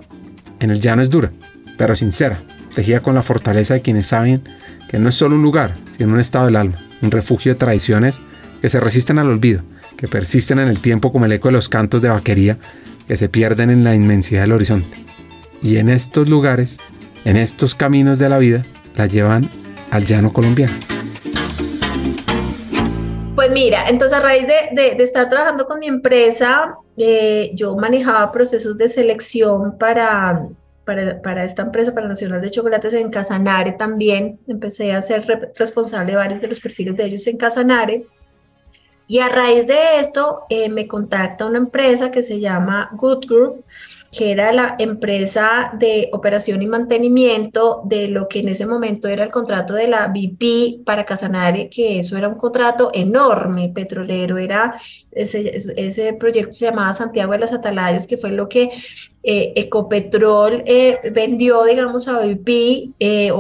en 0.64 0.72
el 0.72 0.80
llano 0.80 1.02
es 1.02 1.10
dura, 1.10 1.32
pero 1.78 1.96
sincera, 1.96 2.40
tejida 2.74 3.02
con 3.02 3.16
la 3.16 3.22
fortaleza 3.22 3.74
de 3.74 3.82
quienes 3.82 4.08
saben 4.08 4.42
que 4.88 4.98
no 4.98 5.10
es 5.10 5.16
solo 5.16 5.36
un 5.36 5.44
lugar, 5.44 5.76
sino 5.98 6.14
un 6.14 6.22
estado 6.22 6.46
del 6.46 6.56
alma, 6.56 6.78
un 7.02 7.12
refugio 7.12 7.54
de 7.54 7.60
tradiciones 7.60 8.22
que 8.62 8.70
se 8.70 8.80
resisten 8.80 9.20
al 9.20 9.30
olvido, 9.30 9.62
que 9.98 10.08
persisten 10.08 10.60
en 10.60 10.70
el 10.70 10.80
tiempo 10.80 11.12
como 11.12 11.26
el 11.26 11.34
eco 11.34 11.50
de 11.50 11.54
los 11.54 11.68
cantos 11.68 12.02
de 12.02 12.10
vaquería 12.10 12.58
que 13.08 13.18
se 13.18 13.28
pierden 13.28 13.72
en 13.72 13.84
la 13.84 13.94
inmensidad 13.94 14.42
del 14.42 14.54
horizonte. 14.54 15.04
Y 15.62 15.78
en 15.78 15.90
estos 15.90 16.30
lugares, 16.30 16.78
en 17.26 17.36
estos 17.36 17.76
caminos 17.76 18.18
de 18.18 18.30
la 18.30 18.38
vida, 18.38 18.66
la 18.96 19.08
llevan 19.08 19.50
al 19.92 20.06
llano 20.06 20.32
colombiano. 20.32 20.74
Pues 23.36 23.52
mira, 23.52 23.90
entonces 23.90 24.18
a 24.18 24.22
raíz 24.22 24.48
de, 24.48 25.04
estar 25.04 25.28
trabajando 25.28 25.66
con 25.66 25.80
mi 25.80 25.88
empresa, 25.88 26.76
eh, 26.98 27.52
yo 27.56 27.76
manejaba 27.76 28.32
procesos 28.32 28.78
de 28.78 28.88
selección 28.88 29.78
para, 29.78 30.48
para, 30.86 31.44
esta 31.44 31.64
empresa, 31.64 31.94
para 31.94 32.08
Nacional 32.08 32.42
de 32.42 32.52
Chocolates 32.52 32.94
en 32.94 33.10
Casanare 33.10 33.74
también. 33.74 34.40
Empecé 34.48 34.92
a 34.94 35.02
ser 35.02 35.52
responsable 35.56 36.12
de 36.12 36.18
varios 36.18 36.42
de 36.42 36.48
los 36.48 36.60
perfiles 36.60 36.96
de 36.96 37.06
ellos 37.06 37.26
en 37.28 37.38
Casanare. 37.38 38.06
Y 39.08 39.20
a 39.20 39.30
raíz 39.30 39.68
de 39.68 40.00
esto 40.00 40.44
eh, 40.50 40.70
me 40.70 40.88
contacta 40.88 41.46
una 41.46 41.58
empresa 41.58 42.10
que 42.10 42.24
se 42.24 42.40
llama 42.40 42.90
Good 42.94 43.26
Group, 43.28 43.66
que 44.16 44.32
era 44.32 44.54
la 44.54 44.76
empresa 44.78 45.72
de 45.78 46.10
operación 46.14 46.62
y 46.62 46.68
mantenimiento 46.68 47.82
de 47.86 48.08
lo 48.08 48.28
que 48.28 48.40
en 48.40 48.50
ese 48.50 48.68
momento 48.68 49.08
era 49.08 49.24
el 49.24 49.32
contrato 49.32 49.74
de 49.74 49.88
la 49.88 50.08
BP 50.08 50.86
para 50.86 51.04
Casanare, 51.04 51.70
que 51.70 52.00
eso 52.00 52.16
era 52.16 52.30
un 52.30 52.38
contrato 52.38 52.92
enorme, 52.94 53.72
petrolero, 53.74 54.38
era 54.38 54.76
ese, 55.12 55.58
ese 55.78 56.14
proyecto 56.14 56.54
se 56.54 56.66
llamaba 56.66 56.94
Santiago 56.94 57.32
de 57.32 57.40
las 57.40 57.54
Atalayas, 57.54 58.06
que 58.06 58.18
fue 58.18 58.32
lo 58.32 58.48
que 58.48 58.70
eh, 59.26 59.54
Ecopetrol 59.56 60.64
eh, 60.66 61.00
vendió, 61.14 61.64
digamos, 61.64 62.10
a 62.10 62.20
BP 62.20 62.92
eh, 63.00 63.32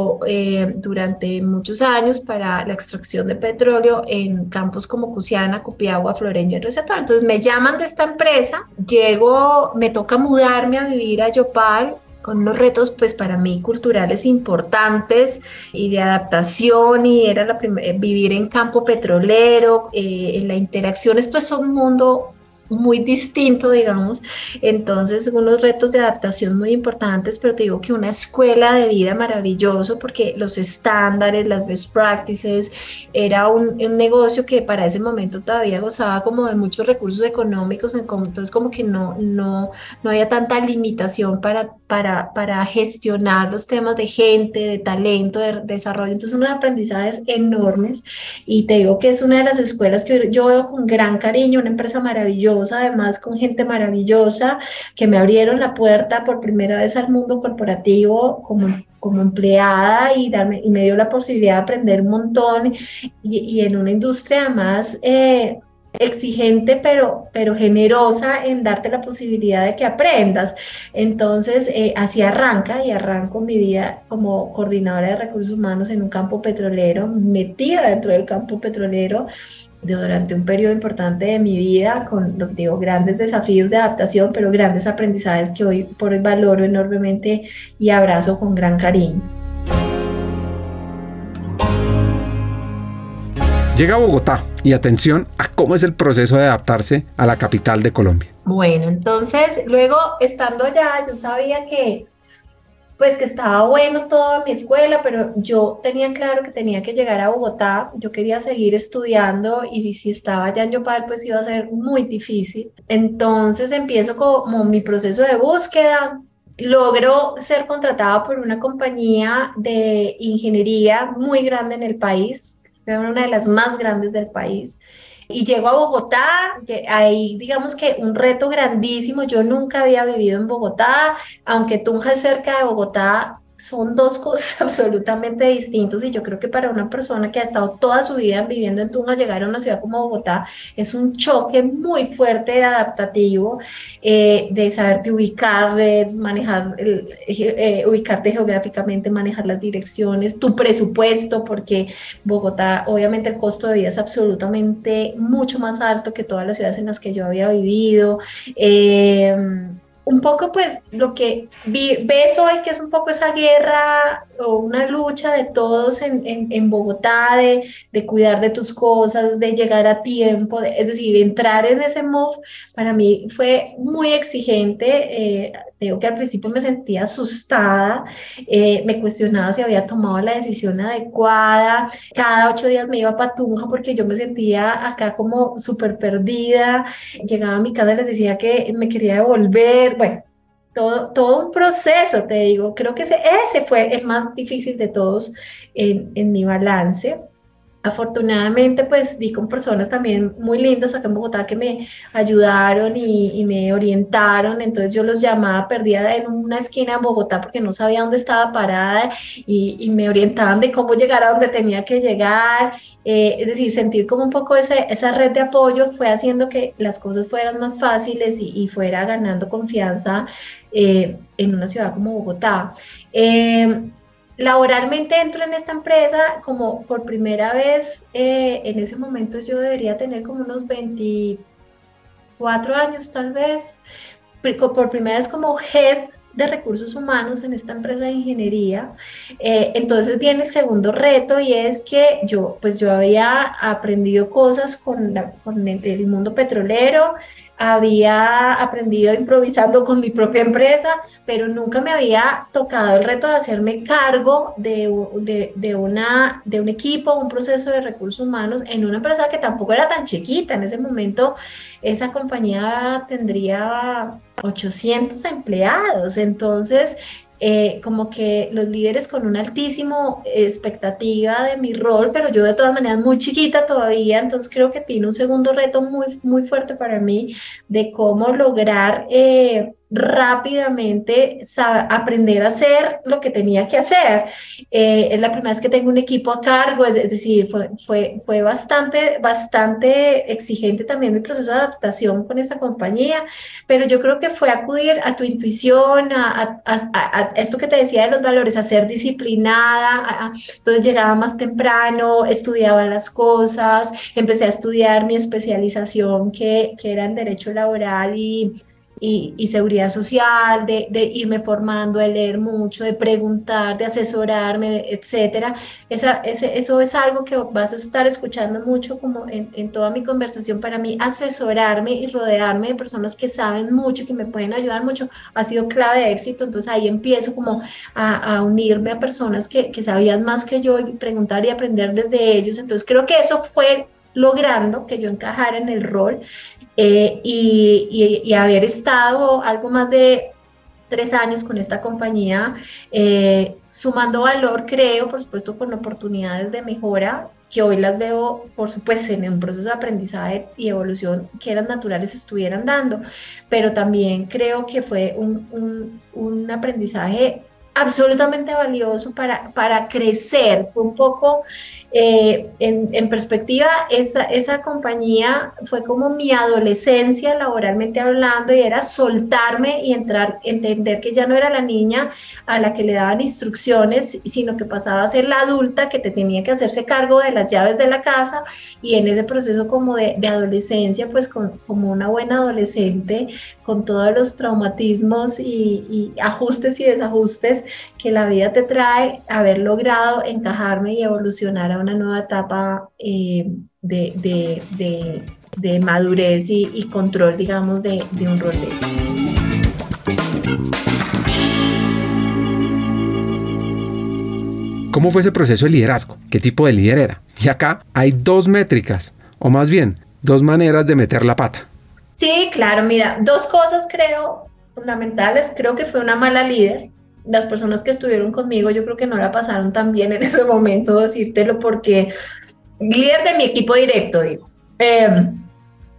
durante 0.78 1.41
muchos 1.41 1.82
años 1.82 2.22
para 2.22 2.65
la 2.65 2.74
extracción 2.74 3.28
de 3.28 3.36
petróleo 3.36 4.02
en 4.08 4.46
campos 4.46 4.88
como 4.88 5.13
Cusiana, 5.13 5.62
Cupiagua, 5.62 6.15
Floreño 6.15 6.58
y 6.58 6.62
Receptor. 6.62 7.00
Entonces 7.00 7.26
me 7.26 7.41
llaman 7.41 7.78
de 7.78 7.84
esta 7.84 8.04
empresa, 8.04 8.65
llego, 8.88 9.74
me 9.76 9.89
toca 9.89 10.17
mudarme 10.17 10.78
a 10.78 10.88
vivir 10.88 11.22
a 11.22 11.30
Yopal, 11.30 11.96
con 12.22 12.38
unos 12.38 12.58
retos 12.58 12.89
pues 12.89 13.13
para 13.13 13.38
mí 13.38 13.62
culturales 13.62 14.26
importantes 14.26 15.41
y 15.74 15.89
de 15.89 16.02
adaptación 16.02 17.06
y 17.06 17.26
era 17.28 17.43
la 17.43 17.60
vivir 17.98 18.32
en 18.32 18.46
campo 18.48 18.86
petrolero, 18.86 19.89
en 19.91 20.48
la 20.48 20.56
interacción, 20.56 21.17
esto 21.17 21.38
es 21.38 21.52
un 21.52 21.74
mundo 21.74 22.33
muy 22.69 22.99
distinto, 22.99 23.69
digamos. 23.71 24.21
Entonces, 24.62 25.30
unos 25.34 25.62
retos 25.62 25.91
de 25.91 25.99
adaptación 25.99 26.58
muy 26.58 26.71
importantes, 26.71 27.38
pero 27.38 27.56
te 27.56 27.63
digo 27.63 27.82
que 27.82 27.93
una 27.93 28.10
escuela 28.10 28.73
de 28.73 28.89
vida 28.89 29.13
maravilloso 29.15 29.99
porque 29.99 30.34
los 30.38 30.58
estándares, 30.58 31.47
las 31.47 31.67
best 31.67 31.91
practices, 31.91 32.71
era 33.13 33.47
un, 33.49 33.82
un 33.84 33.97
negocio 33.97 34.45
que 34.45 34.62
para 34.62 34.86
ese 34.86 34.99
momento 34.99 35.41
todavía 35.41 35.80
gozaba 35.80 36.21
como 36.21 36.45
de 36.45 36.56
muchos 36.56 36.86
recursos 36.86 37.26
económicos, 37.26 37.95
entonces 37.95 38.52
como 38.52 38.71
que 38.71 38.84
no, 38.84 39.15
no, 39.19 39.71
no 40.02 40.10
había 40.10 40.30
tanta 40.30 40.60
limitación 40.60 41.41
para, 41.41 41.73
para, 41.88 42.34
para 42.34 42.65
gestionar 42.65 43.52
los 43.52 43.67
temas 43.67 43.95
de 43.95 44.08
gente, 44.08 44.60
de 44.60 44.80
talento, 44.80 45.39
de 45.39 45.62
desarrollo. 45.63 46.13
Entonces, 46.13 46.36
unos 46.36 46.49
aprendizajes 46.49 47.21
enormes 47.28 48.04
y 48.45 48.63
te 48.63 48.76
digo 48.76 48.99
que 48.99 49.10
es 49.10 49.21
una 49.21 49.38
de 49.39 49.43
las 49.43 49.60
escuelas 49.60 50.06
que 50.06 50.30
yo 50.32 50.45
veo 50.45 50.67
con 50.67 50.88
gran 50.88 51.17
cariño, 51.17 51.60
una 51.60 51.69
empresa 51.69 51.99
maravillosa 51.99 52.53
además 52.72 53.20
con 53.20 53.38
gente 53.38 53.66
maravillosa 53.66 54.60
que 54.96 55.08
me 55.08 55.18
abrieron 55.18 55.60
la 55.60 55.74
puerta 55.74 56.24
por 56.24 56.39
primera 56.39 56.78
vez 56.80 56.96
al 56.96 57.10
mundo 57.10 57.39
corporativo 57.39 58.44
como, 58.44 58.84
como 59.00 59.22
empleada 59.22 60.16
y, 60.16 60.30
darme, 60.30 60.62
y 60.63 60.70
me 60.70 60.84
dio 60.84 60.96
la 60.96 61.10
posibilidad 61.10 61.56
de 61.56 61.62
aprender 61.62 62.02
un 62.02 62.10
montón 62.10 62.74
y, 63.22 63.62
en 63.62 63.76
una 63.76 63.92
industria 63.92 64.50
más 64.50 65.00
eh, 65.02 65.60
exigente, 66.00 66.80
pero, 66.82 67.28
pero 67.32 67.56
generosa 67.56 68.46
en 68.46 68.63
darte 68.63 68.89
la 68.89 69.02
posibilidad 69.02 69.66
de 69.66 69.76
que 69.76 69.86
aprendas. 69.86 70.56
Entonces, 70.94 71.70
eh, 71.74 71.94
así 71.96 72.22
arranca 72.22 72.84
y 72.84 72.92
arranco 72.92 73.42
mi 73.42 73.58
vida 73.58 74.04
como 74.08 74.52
coordinadora 74.54 75.10
de 75.10 75.16
recursos 75.18 75.54
humanos 75.54 75.89
en 75.89 76.02
un 76.02 76.10
campo 76.10 76.42
petrolero, 76.42 77.08
metida 77.08 77.89
dentro 77.89 78.12
del 78.12 78.26
campo 78.26 78.60
petrolero 78.60 79.28
durante 79.84 80.34
un 80.36 80.46
periodo 80.46 80.74
importante 80.74 81.26
de 81.26 81.39
mi 81.39 81.58
vida, 81.58 82.06
con 82.10 82.38
lo 82.38 82.50
que 82.50 82.56
digo, 82.56 82.78
grandes 82.80 83.17
desafíos 83.17 83.69
de 83.69 83.78
adaptación, 83.78 84.32
pero 84.34 84.52
grandes 84.52 84.88
aprendizajes 84.88 85.52
que 85.52 85.65
hoy 85.65 85.84
por 85.84 86.12
hoy 86.12 86.19
valoro 86.19 86.63
enormemente 86.63 87.50
y 87.78 87.89
abrazo 87.89 88.39
con 88.39 88.56
gran 88.56 88.78
cariño. 88.78 89.22
Llega 93.78 93.96
a 93.96 93.98
Bogotá 93.98 94.43
y 94.62 94.74
atención 94.74 95.28
a 95.39 95.48
cómo 95.48 95.74
es 95.74 95.82
el 95.82 95.93
proceso 95.93 96.38
de 96.38 96.46
adaptarse 96.46 97.06
a 97.17 97.26
la 97.26 97.38
capital 97.38 97.82
de 97.82 97.91
Colombia. 97.91 98.30
Bueno, 98.46 98.88
entonces 98.88 99.63
luego 99.65 99.96
estando 100.19 100.63
allá, 100.63 101.06
yo 101.08 101.15
sabía 101.15 101.65
que 101.65 102.06
pues 103.04 103.18
que 103.18 103.26
estaba 103.26 103.68
bueno 103.68 104.08
toda 104.08 104.46
mi 104.46 104.54
escuela, 104.54 105.02
pero 105.04 105.34
yo 105.36 105.82
tenía 105.84 106.13
claro 106.13 106.42
que 106.42 106.52
tenía 106.52 106.82
que 106.82 106.94
llegar 106.94 107.20
a 107.20 107.32
Bogotá, 107.32 107.92
yo 107.98 108.13
quería 108.13 108.39
seguir 108.39 108.76
estudiando 108.76 109.63
y 109.70 109.94
si 109.94 110.12
estaba 110.12 110.46
allá 110.46 110.63
en 110.63 110.72
Yopal 110.72 111.04
pues 111.06 111.26
iba 111.26 111.38
a 111.38 111.44
ser 111.44 111.70
muy 111.70 112.04
difícil. 112.04 112.72
Entonces 112.88 113.74
empiezo 113.74 114.16
como 114.16 114.63
mi 114.63 114.80
proceso 114.80 115.22
de 115.22 115.36
búsqueda, 115.36 116.22
logro 116.58 117.36
ser 117.42 117.68
contratada 117.68 118.24
por 118.24 118.39
una 118.39 118.58
compañía 118.58 119.52
de 119.58 120.16
ingeniería 120.22 121.12
muy 121.18 121.44
grande 121.44 121.76
en 121.76 121.84
el 121.84 121.98
país, 121.98 122.58
una 122.88 123.24
de 123.24 123.28
las 123.28 123.46
más 123.46 123.78
grandes 123.78 124.13
del 124.13 124.28
país. 124.28 124.80
Y 125.34 125.46
llego 125.46 125.67
a 125.67 125.76
Bogotá, 125.76 126.62
ahí 126.88 127.38
digamos 127.38 127.76
que 127.76 127.96
un 128.00 128.15
reto 128.15 128.50
grandísimo, 128.50 129.24
yo 129.24 129.43
nunca 129.43 129.82
había 129.84 130.06
vivido 130.06 130.39
en 130.39 130.48
Bogotá, 130.48 131.17
aunque 131.46 131.80
Tunja 131.80 132.13
es 132.13 132.22
cerca 132.22 132.60
de 132.60 132.65
Bogotá, 132.65 133.42
son 133.63 133.95
dos 133.95 134.17
cosas 134.17 134.58
absolutamente 134.60 135.45
distintas 135.45 136.04
y 136.04 136.12
yo 136.12 136.21
creo 136.21 136.39
que 136.39 136.49
para 136.49 136.69
una 136.69 136.89
persona 136.89 137.32
que 137.32 137.39
ha 137.39 137.43
estado 137.43 137.78
toda 137.80 138.04
su 138.04 138.15
vida 138.15 138.41
viviendo 138.41 138.82
en 138.82 138.91
Tunja, 138.91 139.15
llegar 139.15 139.41
a 139.43 139.47
una 139.47 139.60
ciudad 139.60 139.80
como 139.80 140.04
Bogotá 140.04 140.45
es 140.76 140.93
un 140.93 141.15
choque 141.15 141.63
muy 141.63 142.08
fuerte 142.08 142.52
de 142.54 142.63
adaptativo, 142.63 143.60
eh, 144.02 144.49
de 144.52 144.69
saberte 144.69 145.12
ubicar, 145.12 145.76
de 145.76 146.10
manejar, 146.13 146.76
eh, 146.78 147.86
ubicarte 147.88 148.32
geográficamente, 148.32 149.10
manejar 149.10 149.45
las 149.45 149.62
direcciones, 149.62 150.39
tu 150.39 150.56
presupuesto, 150.56 151.45
porque 151.45 151.88
Bogotá, 152.23 152.84
obviamente 152.88 153.30
el 153.30 153.38
costo 153.38 153.67
de 153.67 153.76
vida 153.76 153.89
es 153.89 153.97
absolutamente 153.97 155.13
mucho 155.17 155.60
más 155.60 155.80
alto 155.80 156.13
que 156.13 156.23
todas 156.23 156.45
las 156.45 156.58
ciudades 156.58 156.78
en 156.80 156.88
las 156.88 156.99
que 156.99 157.13
yo 157.13 157.26
había 157.26 157.49
vivido. 157.49 158.19
Eh, 158.56 159.36
un 160.06 160.20
poco 160.22 160.52
pues 160.52 160.80
lo 160.92 161.13
que 161.13 161.48
ves 161.66 162.38
hoy 162.39 162.62
que 162.63 162.72
es 162.72 162.80
un 162.80 162.89
poco 162.89 163.10
esa 163.10 163.32
guerra 163.32 164.26
o 164.39 164.58
una 164.58 164.88
lucha 164.88 165.34
de 165.34 165.46
todos 165.46 166.02
en, 166.02 166.24
en, 166.26 166.70
Bogotá, 166.70 167.38
de, 167.38 167.68
de, 167.92 168.06
cuidar 168.06 168.42
de 168.42 168.50
tus 168.50 168.74
cosas, 168.74 169.39
de 169.39 169.54
llegar 169.54 169.88
a 169.88 170.02
tiempo, 170.02 170.62
es 170.62 170.88
decir, 170.88 171.16
entrar 171.18 171.66
en 171.66 171.82
ese 171.82 172.04
move, 172.04 172.38
para 172.74 172.94
mí 172.94 173.28
fue 173.36 173.76
muy 173.78 174.13
exigente. 174.13 175.46
Eh, 175.46 175.54
digo 175.84 176.00
que 176.00 176.08
al 176.08 176.16
principio 176.16 176.50
me 176.50 176.62
sentía 176.62 177.04
asustada, 177.04 178.06
eh, 178.48 178.84
me 178.86 179.00
cuestionaba 179.00 179.54
si 179.54 179.62
había 179.62 179.86
tomado 179.86 180.20
la 180.20 180.36
decisión 180.36 180.80
adecuada, 180.80 181.89
cada 182.16 182.52
ocho 182.52 182.68
días 182.68 182.88
me 182.88 183.00
iba 183.00 183.16
para 183.16 183.36
Tunja 183.36 183.68
porque 183.68 183.96
yo 183.96 184.06
me 184.06 184.16
sentía 184.16 184.88
acá 184.88 185.16
como 185.16 185.58
súper 185.58 185.98
perdida, 185.98 186.86
llegaba 187.26 187.58
a 187.58 187.60
mi 187.60 187.74
casa 187.74 187.94
y 187.94 187.98
les 187.98 188.06
decía 188.08 188.38
que 188.38 188.72
me 188.76 188.89
quería 188.89 189.16
devolver, 189.16 189.92
bueno, 189.93 190.23
todo, 190.73 191.12
todo 191.13 191.47
un 191.47 191.51
proceso, 191.51 192.23
te 192.23 192.36
digo. 192.36 192.73
Creo 192.75 192.95
que 192.95 193.03
ese, 193.03 193.17
ese 193.43 193.65
fue 193.65 193.93
el 193.93 194.06
más 194.06 194.34
difícil 194.36 194.77
de 194.77 194.88
todos 194.88 195.34
en, 195.73 196.12
en 196.15 196.32
mi 196.32 196.43
balance. 196.43 197.19
Afortunadamente, 197.84 198.86
pues 198.86 199.19
di 199.19 199.34
con 199.34 199.50
personas 199.50 199.89
también 199.89 200.34
muy 200.39 200.58
lindas 200.58 200.96
acá 200.96 201.10
en 201.10 201.13
Bogotá 201.15 201.46
que 201.46 201.58
me 201.58 201.86
ayudaron 202.13 202.96
y, 202.96 203.43
me 203.46 203.74
orientaron. 203.74 204.62
Entonces 204.62 204.93
yo 204.93 205.04
los 205.04 205.19
llamaba 205.19 205.67
perdida 205.67 206.15
en 206.15 206.32
una 206.32 206.60
esquina 206.60 206.93
en 206.93 207.02
Bogotá 207.02 207.41
porque 207.41 207.60
no 207.60 207.74
sabía 207.74 208.00
dónde 208.00 208.15
estaba 208.15 208.54
parada 208.54 209.12
y, 209.46 209.89
me 209.93 210.10
orientaban 210.10 210.62
de 210.62 210.72
cómo 210.72 210.93
llegar 210.93 211.24
a 211.26 211.32
donde 211.32 211.50
tenía 211.50 211.84
que 211.84 212.00
llegar. 212.00 212.74
Eh, 213.04 213.36
es 213.39 213.48
decir, 213.48 213.69
sentir 213.72 214.08
como 214.08 214.24
un 214.24 214.30
poco 214.30 214.56
ese, 214.56 214.88
esa 214.89 215.12
red 215.12 215.32
de 215.32 215.41
apoyo 215.41 215.91
fue 215.91 216.08
haciendo 216.10 216.48
que 216.48 216.74
las 216.78 217.00
cosas 217.00 217.28
fueran 217.28 217.60
más 217.60 217.78
fáciles 217.78 218.39
y, 218.39 218.50
y 218.63 218.69
fuera 218.69 219.06
ganando 219.06 219.50
confianza 219.50 220.26
eh, 220.72 221.17
en 221.38 221.54
una 221.54 221.67
ciudad 221.67 221.93
como 221.93 222.13
Bogotá. 222.13 222.74
Eh, 223.12 223.91
laboralmente 224.38 225.19
entro 225.19 225.43
en 225.43 225.54
esta 225.54 225.72
empresa 225.72 226.41
como 226.43 226.84
por 226.84 227.04
primera 227.04 227.54
vez, 227.54 228.04
eh, 228.13 228.62
en 228.65 228.78
ese 228.80 228.96
momento 228.96 229.39
yo 229.39 229.60
debería 229.60 229.98
tener 229.98 230.24
como 230.24 230.43
unos 230.43 230.67
24 230.67 232.76
años 232.76 233.12
tal 233.12 233.34
vez, 233.34 233.82
por 234.41 234.89
primera 234.89 235.17
vez 235.17 235.28
como 235.28 235.58
head 235.60 236.10
de 236.34 236.48
recursos 236.48 236.96
humanos 236.96 237.43
en 237.43 237.54
esta 237.54 237.74
empresa 237.74 238.06
de 238.06 238.12
ingeniería. 238.12 238.93
entonces 239.39 240.17
viene 240.17 240.46
el 240.46 240.50
segundo 240.50 240.91
reto 240.91 241.39
y 241.39 241.54
es 241.54 241.84
que 241.84 242.22
yo, 242.24 242.58
pues 242.60 242.80
yo 242.80 242.91
había 242.91 243.43
aprendido 243.62 244.32
cosas 244.32 244.76
con 244.76 245.15
el, 245.15 246.08
mundo 246.08 246.34
petrolero, 246.34 247.13
había 247.58 248.54
aprendido 248.54 249.13
improvisando 249.13 249.86
con 249.86 250.00
mi 250.00 250.10
propia 250.10 250.42
empresa, 250.42 250.89
pero 251.26 251.48
nunca 251.48 251.82
me 251.82 251.92
había 251.92 252.48
tocado 252.52 252.98
el 252.98 253.04
reto 253.04 253.28
de 253.28 253.36
hacerme 253.36 253.84
cargo 253.84 254.54
de, 254.58 254.92
de, 255.56 255.76
una, 255.76 256.42
de 256.46 256.62
un 256.62 256.68
equipo, 256.68 257.13
un 257.13 257.30
proceso 257.30 257.70
de 257.70 257.82
recursos 257.82 258.26
humanos 258.26 258.63
en 258.66 258.86
una 258.86 258.98
empresa 258.98 259.30
que 259.30 259.38
tampoco 259.38 259.74
era 259.74 259.88
tan 259.88 260.06
chiquita. 260.06 260.56
En 260.56 260.63
ese 260.63 260.78
momento 260.78 261.36
esa 261.82 262.12
compañía 262.12 263.06
tendría 263.08 264.20
800 264.42 265.24
empleados, 265.26 266.18
entonces 266.18 266.98
eh, 267.39 267.82
como 267.84 268.10
que 268.10 268.50
los 268.52 268.67
líderes 268.67 269.08
con 269.08 269.26
una 269.26 269.41
altísimo 269.41 270.24
expectativa 270.26 271.43
de 271.43 271.58
mi 271.58 271.74
rol, 271.74 272.12
pero 272.13 272.30
yo 272.30 272.43
de 272.43 272.54
todas 272.54 272.74
maneras 272.74 273.00
muy 273.00 273.17
chiquita 273.17 273.65
todavía, 273.65 274.19
entonces 274.19 274.50
creo 274.50 274.72
que 274.72 274.82
tiene 274.82 275.08
un 275.08 275.13
segundo 275.13 275.52
reto 275.52 275.82
muy, 275.82 276.19
muy 276.24 276.43
fuerte 276.43 276.76
para 276.76 277.00
mí 277.00 277.36
de 277.67 277.91
cómo 277.91 278.30
lograr 278.30 279.08
eh, 279.10 279.74
rápidamente 279.93 281.41
aprender 281.89 282.43
a 282.43 282.47
hacer 282.47 282.99
lo 283.06 283.21
que 283.21 283.29
tenía 283.29 283.67
que 283.67 283.77
hacer. 283.77 284.25
Eh, 284.71 285.10
es 285.12 285.21
la 285.21 285.32
primera 285.32 285.51
vez 285.51 285.62
que 285.62 285.69
tengo 285.69 285.89
un 285.89 285.99
equipo 285.99 286.32
a 286.32 286.41
cargo, 286.41 286.84
es, 286.84 286.95
decir, 286.95 287.47
fue, 287.47 287.69
fue, 287.86 288.21
fue 288.25 288.41
bastante, 288.41 289.19
bastante 289.19 290.32
exigente 290.32 290.84
también 290.84 291.13
mi 291.13 291.19
proceso 291.19 291.51
de 291.51 291.58
adaptación 291.58 292.25
con 292.25 292.39
esta 292.39 292.58
compañía, 292.58 293.23
pero 293.67 293.86
yo 293.86 294.01
creo 294.01 294.19
que 294.19 294.32
fue 294.32 294.49
acudir 294.49 294.99
a 295.03 295.15
tu 295.15 295.23
intuición, 295.23 296.12
a, 296.12 296.62
esto 297.36 297.58
que 297.58 297.67
te 297.67 297.75
decía 297.75 298.06
de 298.06 298.12
los 298.12 298.21
valores, 298.21 298.58
a 298.58 298.63
ser 298.63 298.88
disciplinada, 298.88 300.32
entonces 300.58 300.84
llegaba 300.84 301.13
más 301.13 301.38
temprano, 301.38 302.25
estudiaba 302.25 302.86
las 302.86 303.12
cosas, 303.12 303.91
empecé 304.15 304.45
a 304.45 304.49
estudiar 304.49 305.06
mi 305.06 305.15
especialización 305.15 306.32
que, 306.32 306.73
que 306.82 306.93
era 306.93 307.06
en 307.06 307.13
derecho 307.13 307.53
laboral 307.53 308.17
y 308.17 308.63
y, 308.99 309.47
seguridad 309.47 309.89
social, 309.89 310.65
de, 310.65 311.12
irme 311.13 311.39
formando, 311.39 311.99
de 311.99 312.08
leer 312.08 312.38
mucho, 312.38 312.84
de 312.84 312.93
preguntar, 312.93 313.77
de 313.77 313.86
asesorarme, 313.86 314.86
etcétera. 314.89 315.56
Esa, 315.89 316.21
eso 316.23 316.79
es 316.79 316.95
algo 316.95 317.25
que 317.25 317.36
vas 317.36 317.73
a 317.73 317.75
estar 317.75 318.08
escuchando 318.08 318.62
mucho 318.62 318.99
como 318.99 319.25
en, 319.27 319.71
toda 319.71 319.89
mi 319.89 320.03
conversación. 320.03 320.62
Para 320.62 320.77
mí, 320.77 320.97
asesorarme 320.99 321.91
y 321.91 322.08
rodearme 322.08 322.69
de 322.69 322.75
personas 322.75 323.15
que 323.15 323.27
saben 323.27 323.73
mucho, 323.73 324.06
que 324.06 324.13
me 324.13 324.25
pueden 324.25 324.53
ayudar 324.53 324.84
mucho, 324.84 325.10
ha 325.34 325.43
sido 325.43 325.67
clave 325.67 325.99
de 325.99 326.12
éxito. 326.12 326.45
Entonces 326.45 326.71
ahí 326.71 326.88
empiezo 326.88 327.36
como 327.36 327.62
a, 327.93 328.41
unirme 328.41 328.91
a 328.91 328.99
personas 328.99 329.47
que, 329.47 329.71
que 329.71 329.84
sabían 329.84 330.23
más 330.23 330.45
que 330.45 330.62
yo 330.62 330.79
y 330.79 330.93
preguntar 330.93 331.45
y 331.45 331.49
aprender 331.49 331.93
desde 331.93 332.38
ellos. 332.38 332.58
Entonces 332.58 332.86
creo 332.88 333.06
que 333.06 333.19
eso 333.19 333.41
fue 333.41 333.88
logrando 334.13 334.86
que 334.86 334.99
yo 334.99 335.10
encajara 335.10 335.58
en 335.58 335.69
el 335.69 335.84
rol 335.84 336.21
eh, 336.76 337.22
y, 337.24 338.34
haber 338.34 338.64
estado 338.64 339.44
algo 339.44 339.70
más 339.70 339.90
de 339.90 340.32
tres 340.90 341.14
años 341.14 341.44
con 341.44 341.58
esta 341.58 341.82
compañía, 341.82 342.56
eh, 342.92 343.56
sumando 343.70 344.22
valor, 344.22 344.66
creo, 344.66 345.08
por 345.08 345.22
supuesto, 345.22 345.58
con 345.58 345.74
oportunidades 345.74 346.52
de 346.52 346.62
mejora 346.62 347.30
que 347.50 347.62
hoy 347.62 347.78
las 347.78 348.00
veo, 348.00 348.48
por 348.56 348.70
supuesto, 348.70 349.14
en 349.14 349.32
un 349.32 349.40
proceso 349.40 349.66
de 349.66 349.74
aprendizaje 349.74 350.48
y 350.58 350.70
evolución 350.70 351.30
que 351.40 351.52
eran 351.52 351.68
naturales 351.68 352.16
estuvieran 352.16 352.66
dando, 352.66 353.02
pero 353.48 353.74
también 353.74 354.26
creo 354.26 354.66
que 354.66 354.82
fue 354.82 355.14
un, 355.16 355.48
un, 355.52 356.02
un 356.14 356.50
aprendizaje 356.50 357.44
absolutamente 357.76 358.54
valioso 358.54 359.14
para, 359.14 359.52
para 359.52 359.88
crecer. 359.88 360.70
Fue 360.74 360.84
un 360.84 360.96
poco 360.96 361.44
eh, 361.95 362.49
en, 362.58 363.08
perspectiva, 363.08 363.67
esa, 363.91 364.23
esa 364.23 364.63
compañía 364.63 365.53
fue 365.65 365.84
como 365.84 366.10
mi 366.10 366.32
adolescencia 366.32 367.36
laboralmente 367.38 367.99
hablando 367.99 368.51
y 368.51 368.62
era 368.62 368.82
soltarme 368.82 369.84
y 369.84 369.93
entrar, 369.93 370.39
entender 370.43 371.01
que 371.01 371.13
ya 371.13 371.27
no 371.27 371.36
era 371.36 371.51
la 371.51 371.62
niña 371.62 372.10
a 372.47 372.60
la 372.60 372.73
que 372.73 372.84
le 372.84 372.93
daban 372.93 373.21
instrucciones, 373.21 374.19
sino 374.25 374.58
que 374.58 374.65
pasaba 374.65 375.03
a 375.03 375.08
ser 375.08 375.27
la 375.27 375.41
adulta 375.41 375.88
que 375.88 375.99
te 375.99 376.10
tenía 376.10 376.43
que 376.43 376.49
hacerse 376.49 376.84
cargo 376.84 377.19
de 377.19 377.29
las 377.29 377.51
llaves 377.51 377.77
de 377.77 377.86
la 377.86 378.01
casa. 378.01 378.43
Y 378.82 378.95
en 378.95 379.08
ese 379.08 379.23
proceso 379.23 379.67
como 379.67 379.95
de, 379.95 380.17
adolescencia, 380.27 381.10
pues 381.10 381.27
como 381.27 381.91
una 381.91 382.08
buena 382.08 382.38
adolescente, 382.38 383.27
con 383.63 383.86
todos 383.86 384.13
los 384.13 384.36
traumatismos 384.36 385.39
y, 385.39 386.13
ajustes 386.21 386.80
y 386.80 386.86
desajustes 386.86 387.65
que 387.97 388.12
la 388.12 388.28
vida 388.28 388.54
te 388.54 388.63
trae, 388.63 389.21
haber 389.28 389.60
logrado 389.60 390.23
encajarme 390.23 390.93
y 390.93 391.04
evolucionar 391.04 391.71
a 391.71 391.80
una 391.80 391.93
nueva 391.95 392.19
etapa 392.19 392.89
eh, 392.99 393.52
de, 393.82 395.32
madurez 395.82 396.49
y, 396.49 396.88
control, 396.91 397.38
digamos, 397.38 397.82
de, 397.82 398.04
un 398.21 398.39
rol 398.39 398.52
de 398.52 398.67
estos. 398.67 398.89
¿Cómo 404.91 405.10
fue 405.10 405.21
ese 405.21 405.32
proceso 405.32 405.65
de 405.65 405.71
liderazgo? 405.71 406.17
¿Qué 406.30 406.39
tipo 406.39 406.67
de 406.67 406.73
líder 406.73 406.99
era? 406.99 407.21
Y 407.41 407.49
acá 407.49 407.84
hay 407.93 408.12
dos 408.12 408.47
métricas, 408.47 409.15
o 409.39 409.49
más 409.49 409.69
bien, 409.69 409.97
dos 410.21 410.43
maneras 410.43 410.86
de 410.86 410.95
meter 410.95 411.26
la 411.26 411.36
pata. 411.36 411.67
Sí, 412.15 412.49
claro, 412.52 412.84
mira, 412.84 413.17
dos 413.21 413.47
cosas 413.47 413.88
creo 413.89 414.45
fundamentales. 414.76 415.52
Creo 415.56 415.76
que 415.76 415.86
fue 415.86 415.99
una 415.99 416.15
mala 416.15 416.43
líder 416.43 416.89
las 417.26 417.45
personas 417.45 417.84
que 417.84 417.91
estuvieron 417.91 418.32
conmigo, 418.32 418.69
yo 418.69 418.84
creo 418.84 418.97
que 418.97 419.06
no 419.06 419.15
la 419.15 419.32
pasaron 419.32 419.71
tan 419.71 419.91
bien 419.91 420.12
en 420.12 420.23
ese 420.23 420.43
momento, 420.43 420.99
decírtelo, 420.99 421.60
porque 421.60 422.13
líder 422.80 423.23
de 423.23 423.34
mi 423.36 423.45
equipo 423.45 423.76
directo, 423.76 424.21
digo. 424.21 424.49
Eh, 424.80 425.30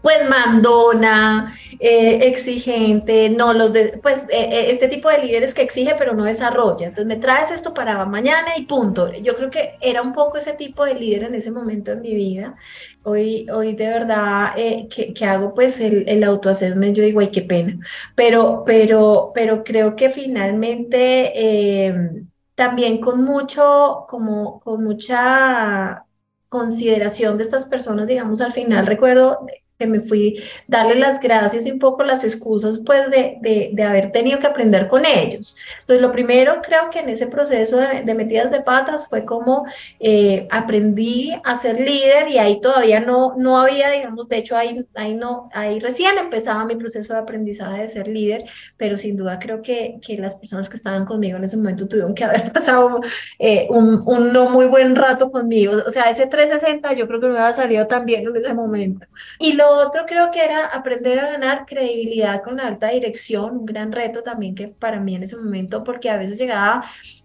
pues 0.04 0.28
mandona, 0.28 1.56
eh, 1.80 2.28
exigente, 2.28 3.30
no 3.30 3.54
los 3.54 3.72
de, 3.72 3.98
pues 4.02 4.24
eh, 4.24 4.50
eh, 4.52 4.70
este 4.70 4.88
tipo 4.88 5.08
de 5.08 5.16
líderes 5.24 5.54
que 5.54 5.62
exige 5.62 5.94
pero 5.98 6.12
no 6.12 6.24
desarrolla. 6.24 6.88
Entonces 6.88 7.06
me 7.06 7.16
traes 7.16 7.50
esto 7.50 7.72
para 7.72 8.04
mañana 8.04 8.50
y 8.58 8.66
punto. 8.66 9.10
Yo 9.14 9.34
creo 9.34 9.48
que 9.48 9.76
era 9.80 10.02
un 10.02 10.12
poco 10.12 10.36
ese 10.36 10.52
tipo 10.52 10.84
de 10.84 10.96
líder 10.96 11.22
en 11.24 11.34
ese 11.34 11.50
momento 11.50 11.92
en 11.92 12.02
mi 12.02 12.14
vida. 12.14 12.54
Hoy, 13.02 13.46
hoy 13.50 13.74
de 13.76 13.86
verdad 13.86 14.54
que, 14.54 15.14
que, 15.14 15.24
hago 15.24 15.54
pues 15.54 15.80
el, 15.80 16.06
el 16.06 16.20
yo 16.22 17.02
digo, 17.02 17.20
ay, 17.20 17.30
qué 17.30 17.40
pena. 17.40 17.78
Pero, 18.14 18.62
pero, 18.66 19.32
pero 19.34 19.64
creo 19.64 19.96
que 19.96 20.10
finalmente 20.10 21.86
em, 21.86 22.28
también 22.54 23.00
con 23.00 23.24
mucho, 23.24 24.04
como 24.06 24.60
con 24.60 24.84
mucha 24.84 26.04
consideración 26.50 27.38
de 27.38 27.44
estas 27.44 27.64
personas, 27.64 28.06
digamos, 28.06 28.42
al 28.42 28.52
final 28.52 28.86
recuerdo 28.86 29.46
que 29.78 29.86
me 29.88 30.00
fui 30.00 30.40
darle 30.68 30.94
las 30.94 31.18
gracias 31.20 31.66
y 31.66 31.72
un 31.72 31.80
poco 31.80 32.04
las 32.04 32.22
excusas 32.22 32.80
pues 32.86 33.10
de, 33.10 33.38
de, 33.40 33.70
de, 33.72 33.82
haber 33.82 34.12
tenido 34.12 34.38
que 34.38 34.46
aprender 34.46 34.86
con 34.86 35.04
ellos. 35.04 35.56
Entonces 35.80 36.00
lo 36.00 36.12
primero 36.12 36.60
creo 36.62 36.90
que 36.90 37.00
en 37.00 37.08
ese 37.08 37.26
proceso 37.26 37.78
de, 37.78 38.14
metidas 38.14 38.52
de 38.52 38.60
patas 38.60 39.08
fue 39.08 39.24
como 39.24 39.66
eh, 39.98 40.46
aprendí 40.52 41.32
a 41.42 41.56
ser 41.56 41.80
líder 41.80 42.28
y 42.28 42.38
ahí 42.38 42.60
todavía 42.60 43.00
no, 43.00 43.34
no 43.36 43.58
había, 43.58 43.90
digamos, 43.90 44.28
de 44.28 44.38
hecho 44.38 44.56
ahí, 44.56 44.86
ahí, 44.94 45.14
no, 45.14 45.50
ahí 45.52 45.80
recién 45.80 46.18
empezaba 46.18 46.64
mi 46.64 46.76
proceso 46.76 47.12
de 47.12 47.18
aprendizaje 47.18 47.82
de 47.82 47.88
ser 47.88 48.06
líder, 48.06 48.44
pero 48.76 48.96
sin 48.96 49.16
duda 49.16 49.40
creo 49.40 49.60
que, 49.60 49.98
que 50.00 50.16
las 50.18 50.36
personas 50.36 50.68
que 50.68 50.76
estaban 50.76 51.04
conmigo 51.04 51.36
en 51.36 51.44
ese 51.44 51.56
momento 51.56 51.88
tuvieron 51.88 52.14
que 52.14 52.22
haber 52.22 52.52
pasado 52.52 53.00
eh, 53.40 53.66
un, 53.70 54.04
un, 54.06 54.32
no 54.32 54.50
muy 54.50 54.66
buen 54.66 54.94
rato 54.94 55.32
conmigo. 55.32 55.72
O 55.84 55.90
sea, 55.90 56.04
ese 56.10 56.28
360 56.28 56.92
yo 56.92 57.08
creo 57.08 57.20
que 57.20 57.26
no 57.26 57.32
había 57.36 57.52
salido 57.54 57.88
tan 57.88 58.06
bien 58.06 58.28
en 58.28 58.36
ese 58.36 58.54
momento. 58.54 59.06
Y 59.40 59.54
lo 59.54 59.63
otro 59.70 60.04
creo 60.06 60.30
que 60.30 60.44
era 60.44 60.66
aprender 60.66 61.18
a 61.20 61.32
ganar 61.32 61.66
credibilidad 61.66 62.42
con 62.42 62.56
la 62.56 62.66
alta 62.66 62.88
dirección, 62.88 63.58
un 63.58 63.66
gran 63.66 63.92
reto 63.92 64.22
también 64.22 64.54
que 64.54 64.68
para 64.68 65.00
mí 65.00 65.14
en 65.14 65.22
ese 65.24 65.36
momento, 65.36 65.84
porque 65.84 66.10
a 66.10 66.16
veces 66.16 66.38
llegaba 66.38 66.84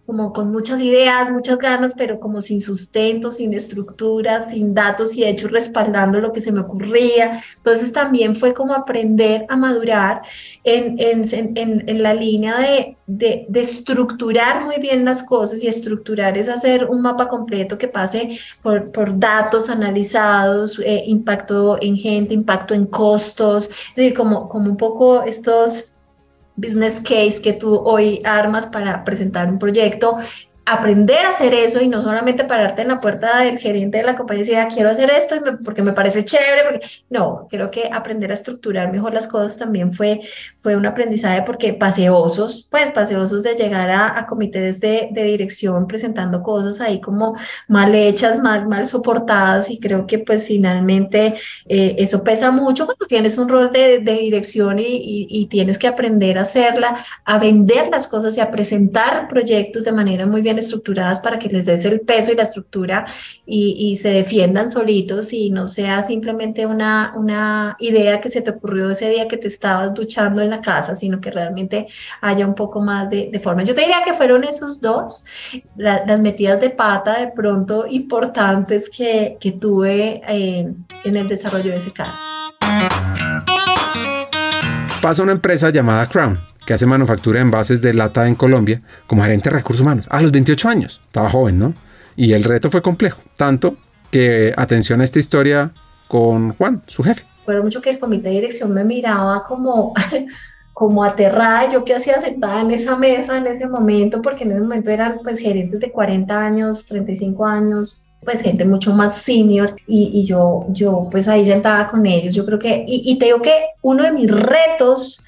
como 0.09 0.33
con 0.33 0.51
muchas 0.51 0.81
ideas, 0.81 1.29
muchas 1.29 1.59
ganas, 1.59 1.93
pero 1.95 2.19
como 2.19 2.41
sin 2.41 2.61
sustento, 2.61 3.29
sin 3.29 3.53
estructuras, 3.53 4.49
sin 4.49 4.73
datos 4.73 5.13
y 5.13 5.23
hechos 5.23 5.51
respaldando 5.51 6.19
lo 6.19 6.33
que 6.33 6.41
se 6.41 6.51
me 6.51 6.61
ocurría. 6.61 7.43
Entonces 7.57 7.93
también 7.93 8.35
fue 8.35 8.55
como 8.55 8.73
aprender 8.73 9.45
a 9.49 9.55
madurar 9.55 10.23
en, 10.63 10.95
en, 10.97 11.23
en, 11.31 11.87
en 11.87 12.01
la 12.01 12.15
línea 12.15 12.57
de, 12.57 12.97
de, 13.05 13.45
de, 13.49 13.59
estructurar 13.59 14.65
muy 14.65 14.79
bien 14.79 15.05
las 15.05 15.21
cosas 15.21 15.63
y 15.63 15.67
estructurar 15.67 16.39
es 16.39 16.49
hacer 16.49 16.85
un 16.85 17.03
mapa 17.03 17.27
completo 17.27 17.77
que 17.77 17.87
pase 17.87 18.39
por, 18.63 18.91
por 18.91 19.19
datos 19.19 19.69
analizados, 19.69 20.79
eh, 20.79 21.03
impacto 21.05 21.77
en 21.79 21.97
gente, 21.97 22.33
impacto 22.33 22.73
en 22.73 22.87
costos, 22.87 23.69
es 23.69 23.95
decir, 23.95 24.15
como, 24.15 24.49
como 24.49 24.71
un 24.71 24.77
poco 24.77 25.21
estos 25.21 25.88
business 26.59 26.99
case 26.99 27.41
que 27.41 27.53
tú 27.53 27.75
hoy 27.75 28.21
armas 28.25 28.67
para 28.67 29.03
presentar 29.03 29.49
un 29.49 29.59
proyecto 29.59 30.17
aprender 30.69 31.25
a 31.25 31.31
hacer 31.31 31.53
eso 31.53 31.81
y 31.81 31.87
no 31.87 31.99
solamente 31.99 32.43
pararte 32.43 32.83
en 32.83 32.89
la 32.89 33.01
puerta 33.01 33.39
del 33.39 33.57
gerente 33.57 33.97
de 33.97 34.03
la 34.03 34.15
compañía 34.15 34.43
y 34.43 34.45
decir, 34.45 34.57
ah, 34.59 34.67
quiero 34.71 34.89
hacer 34.89 35.09
esto 35.09 35.35
porque 35.65 35.81
me 35.81 35.93
parece 35.93 36.23
chévere, 36.23 36.63
porque 36.63 36.87
no, 37.09 37.47
creo 37.49 37.71
que 37.71 37.89
aprender 37.91 38.29
a 38.29 38.35
estructurar 38.35 38.91
mejor 38.91 39.13
las 39.13 39.27
cosas 39.27 39.57
también 39.57 39.93
fue, 39.93 40.21
fue 40.59 40.75
un 40.75 40.85
aprendizaje 40.85 41.41
porque 41.41 41.73
paseosos, 41.73 42.67
pues 42.69 42.91
paseosos 42.91 43.41
de 43.41 43.55
llegar 43.55 43.89
a, 43.89 44.27
comités 44.27 44.79
de, 44.79 45.09
dirección 45.11 45.87
presentando 45.87 46.43
cosas 46.43 46.81
ahí 46.81 47.01
como 47.01 47.35
mal 47.67 47.93
hechas, 47.95 48.39
mal, 48.39 48.67
mal 48.67 48.85
soportadas 48.85 49.71
y 49.71 49.79
creo 49.79 50.05
que 50.05 50.19
pues 50.19 50.43
finalmente 50.43 51.33
eh, 51.67 51.95
eso 51.97 52.23
pesa 52.23 52.51
mucho 52.51 52.85
cuando 52.85 53.05
tienes 53.07 53.37
un 53.37 53.49
rol 53.49 53.71
de, 53.71 53.99
dirección 53.99 54.77
y 54.79 55.47
tienes 55.49 55.77
que 55.77 55.87
aprender 55.87 56.37
a 56.37 56.41
hacerla, 56.41 57.05
a 57.25 57.39
vender 57.39 57.89
las 57.89 58.07
cosas 58.07 58.37
y 58.37 58.41
a 58.41 58.51
presentar 58.51 59.27
proyectos 59.27 59.83
de 59.83 59.91
manera 59.91 60.25
muy 60.25 60.41
bien 60.41 60.58
estructuradas 60.59 61.19
para 61.19 61.39
que 61.39 61.49
les 61.49 61.65
des 61.65 61.85
el 61.85 62.01
peso 62.01 62.31
y 62.31 62.35
la 62.35 62.43
estructura 62.43 63.05
y, 63.45 63.95
se 63.99 64.09
defiendan 64.09 64.69
solitos 64.69 65.33
y 65.33 65.49
no 65.49 65.67
sea 65.67 66.03
simplemente 66.03 66.65
una, 66.65 67.13
una 67.15 67.75
idea 67.79 68.21
que 68.21 68.29
se 68.29 68.41
te 68.41 68.51
ocurrió 68.51 68.91
ese 68.91 69.09
día 69.09 69.27
que 69.27 69.37
te 69.37 69.47
estabas 69.47 69.93
duchando 69.93 70.41
en 70.41 70.51
la 70.51 70.61
casa, 70.61 70.95
sino 70.95 71.19
que 71.19 71.31
realmente 71.31 71.87
haya 72.21 72.45
un 72.45 72.55
poco 72.55 72.79
más 72.79 73.09
de, 73.09 73.39
forma. 73.43 73.63
Yo 73.63 73.73
te 73.73 73.81
diría 73.81 74.03
que 74.05 74.13
fueron 74.13 74.43
esos 74.43 74.79
dos, 74.79 75.25
las 75.75 76.19
metidas 76.19 76.59
de 76.61 76.69
pata 76.69 77.19
de 77.19 77.27
pronto 77.29 77.85
importantes 77.89 78.89
que, 78.89 79.37
que 79.39 79.53
tuve 79.53 80.21
eh, 80.27 80.71
en 81.03 81.17
el 81.17 81.27
desarrollo 81.27 81.71
de 81.71 81.77
ese 81.77 81.91
caso. 81.91 82.11
Pasa 85.01 85.23
una 85.23 85.31
empresa 85.31 85.69
llamada 85.69 86.07
Crown 86.07 86.37
que 86.69 86.75
hace 86.75 86.85
manufactura 86.85 87.39
de 87.39 87.45
envases 87.45 87.81
de 87.81 87.95
lata 87.95 88.27
en 88.27 88.35
Colombia, 88.35 88.79
como 89.07 89.23
gerente 89.23 89.49
de 89.49 89.55
recursos 89.55 89.81
humanos, 89.81 90.05
a 90.07 90.21
los 90.21 90.31
28 90.31 90.69
años. 90.69 91.01
Estaba 91.03 91.27
joven, 91.27 91.57
¿no? 91.57 91.73
Y 92.15 92.33
el 92.33 92.43
reto 92.43 92.69
fue 92.69 92.83
complejo, 92.83 93.23
tanto 93.35 93.75
que 94.11 94.53
atención 94.55 95.01
a 95.01 95.03
esta 95.03 95.17
historia 95.17 95.71
con 96.07 96.53
Juan, 96.53 96.83
su 96.85 97.01
jefe. 97.01 97.23
Recuerdo 97.39 97.63
mucho 97.63 97.81
que 97.81 97.89
el 97.89 97.97
comité 97.97 98.29
de 98.29 98.35
dirección 98.35 98.71
me 98.71 98.83
miraba 98.83 99.43
como, 99.45 99.95
como 100.73 101.03
aterrada, 101.03 101.71
yo 101.71 101.83
que 101.83 101.95
hacía 101.95 102.19
sentada 102.19 102.61
en 102.61 102.69
esa 102.69 102.95
mesa 102.95 103.39
en 103.39 103.47
ese 103.47 103.67
momento, 103.67 104.21
porque 104.21 104.43
en 104.43 104.51
ese 104.51 104.61
momento 104.61 104.91
eran 104.91 105.17
pues 105.23 105.39
gerentes 105.39 105.79
de 105.79 105.91
40 105.91 106.39
años, 106.39 106.85
35 106.85 107.47
años, 107.47 108.05
pues 108.23 108.43
gente 108.43 108.63
mucho 108.63 108.93
más 108.93 109.17
senior 109.17 109.73
y, 109.87 110.11
y 110.13 110.27
yo, 110.27 110.67
yo 110.69 111.07
pues 111.09 111.27
ahí 111.27 111.47
sentada 111.47 111.87
con 111.87 112.05
ellos, 112.05 112.35
yo 112.35 112.45
creo 112.45 112.59
que, 112.59 112.85
y, 112.87 113.11
y 113.11 113.17
te 113.17 113.25
digo 113.25 113.41
que 113.41 113.55
uno 113.81 114.03
de 114.03 114.11
mis 114.11 114.29
retos 114.29 115.25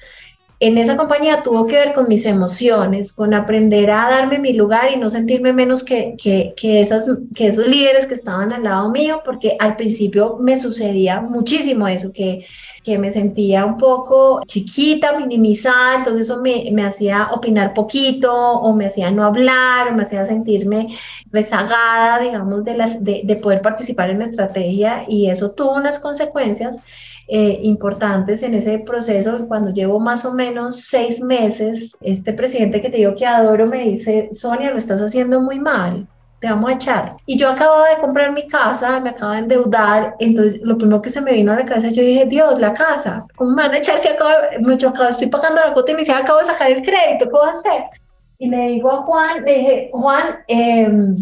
en 0.62 0.78
esa 0.78 0.96
compañía 0.96 1.42
tuvo 1.42 1.66
que 1.66 1.74
ver 1.74 1.92
con 1.92 2.06
mis 2.06 2.24
emociones, 2.24 3.12
con 3.12 3.34
aprender 3.34 3.90
a 3.90 4.08
darme 4.08 4.38
mi 4.38 4.52
lugar 4.52 4.92
y 4.94 4.96
no 4.96 5.10
sentirme 5.10 5.52
menos 5.52 5.82
que, 5.82 6.14
que, 6.16 6.80
esas, 6.80 7.04
que 7.34 7.48
esos 7.48 7.66
líderes 7.66 8.06
que 8.06 8.14
estaban 8.14 8.52
al 8.52 8.62
lado 8.62 8.88
mío, 8.88 9.22
porque 9.24 9.56
al 9.58 9.74
principio 9.74 10.36
me 10.38 10.56
sucedía 10.56 11.20
muchísimo 11.20 11.88
eso, 11.88 12.12
que, 12.12 12.46
que 12.84 12.96
me 12.96 13.10
sentía 13.10 13.64
un 13.64 13.76
poco 13.76 14.40
chiquita, 14.46 15.18
minimizada, 15.18 15.96
entonces 15.96 16.26
eso 16.26 16.40
me, 16.40 16.70
me 16.70 16.84
hacía 16.84 17.30
opinar 17.32 17.74
poquito 17.74 18.32
o 18.32 18.72
me 18.72 18.86
hacía 18.86 19.10
no 19.10 19.24
hablar 19.24 19.88
o 19.88 19.94
me 19.94 20.04
hacía 20.04 20.24
sentirme 20.26 20.96
rezagada, 21.32 22.20
digamos, 22.20 22.64
de, 22.64 22.76
las, 22.76 23.02
de, 23.02 23.22
de 23.24 23.34
poder 23.34 23.62
participar 23.62 24.10
en 24.10 24.20
la 24.20 24.26
estrategia 24.26 25.06
y 25.08 25.28
eso 25.28 25.50
tuvo 25.50 25.74
unas 25.74 25.98
consecuencias 25.98 26.76
eh, 27.34 27.60
importantes 27.62 28.42
en 28.42 28.52
ese 28.52 28.78
proceso. 28.78 29.48
Cuando 29.48 29.72
llevo 29.72 29.98
más 29.98 30.26
o 30.26 30.34
menos 30.34 30.82
seis 30.82 31.22
meses, 31.22 31.96
este 32.02 32.34
presidente 32.34 32.82
que 32.82 32.90
te 32.90 32.98
digo 32.98 33.14
que 33.14 33.24
adoro 33.24 33.66
me 33.66 33.84
dice, 33.84 34.28
Sonia, 34.32 34.70
lo 34.70 34.76
estás 34.76 35.00
haciendo 35.00 35.40
muy 35.40 35.58
mal, 35.58 36.06
te 36.40 36.50
vamos 36.50 36.70
a 36.70 36.74
echar. 36.74 37.16
Y 37.24 37.38
yo 37.38 37.48
acabo 37.48 37.84
de 37.84 37.98
comprar 38.02 38.32
mi 38.32 38.46
casa, 38.46 39.00
me 39.00 39.08
acabo 39.08 39.32
de 39.32 39.38
endeudar, 39.38 40.14
entonces 40.18 40.60
lo 40.62 40.76
primero 40.76 41.00
que 41.00 41.08
se 41.08 41.22
me 41.22 41.32
vino 41.32 41.52
a 41.52 41.56
la 41.56 41.64
cabeza, 41.64 41.88
yo 41.88 42.02
dije, 42.02 42.26
Dios, 42.26 42.60
la 42.60 42.74
casa, 42.74 43.24
¿cómo 43.34 43.52
me 43.52 43.62
van 43.62 43.72
a 43.72 43.78
echar 43.78 43.98
si 43.98 44.08
acabo, 44.08 44.30
me 44.60 44.74
acabo, 44.74 45.08
estoy 45.08 45.28
pagando 45.28 45.62
la 45.62 45.72
cuota 45.72 45.92
inicial, 45.92 46.20
acabo 46.20 46.40
de 46.40 46.44
sacar 46.44 46.70
el 46.70 46.82
crédito, 46.82 47.24
¿qué 47.24 47.30
voy 47.30 47.46
a 47.46 47.50
hacer? 47.50 47.84
Y 48.36 48.50
le 48.50 48.68
digo 48.72 48.92
a 48.92 49.04
Juan, 49.04 49.42
le 49.42 49.54
dije, 49.54 49.90
Juan, 49.90 50.36
eh, 50.48 51.14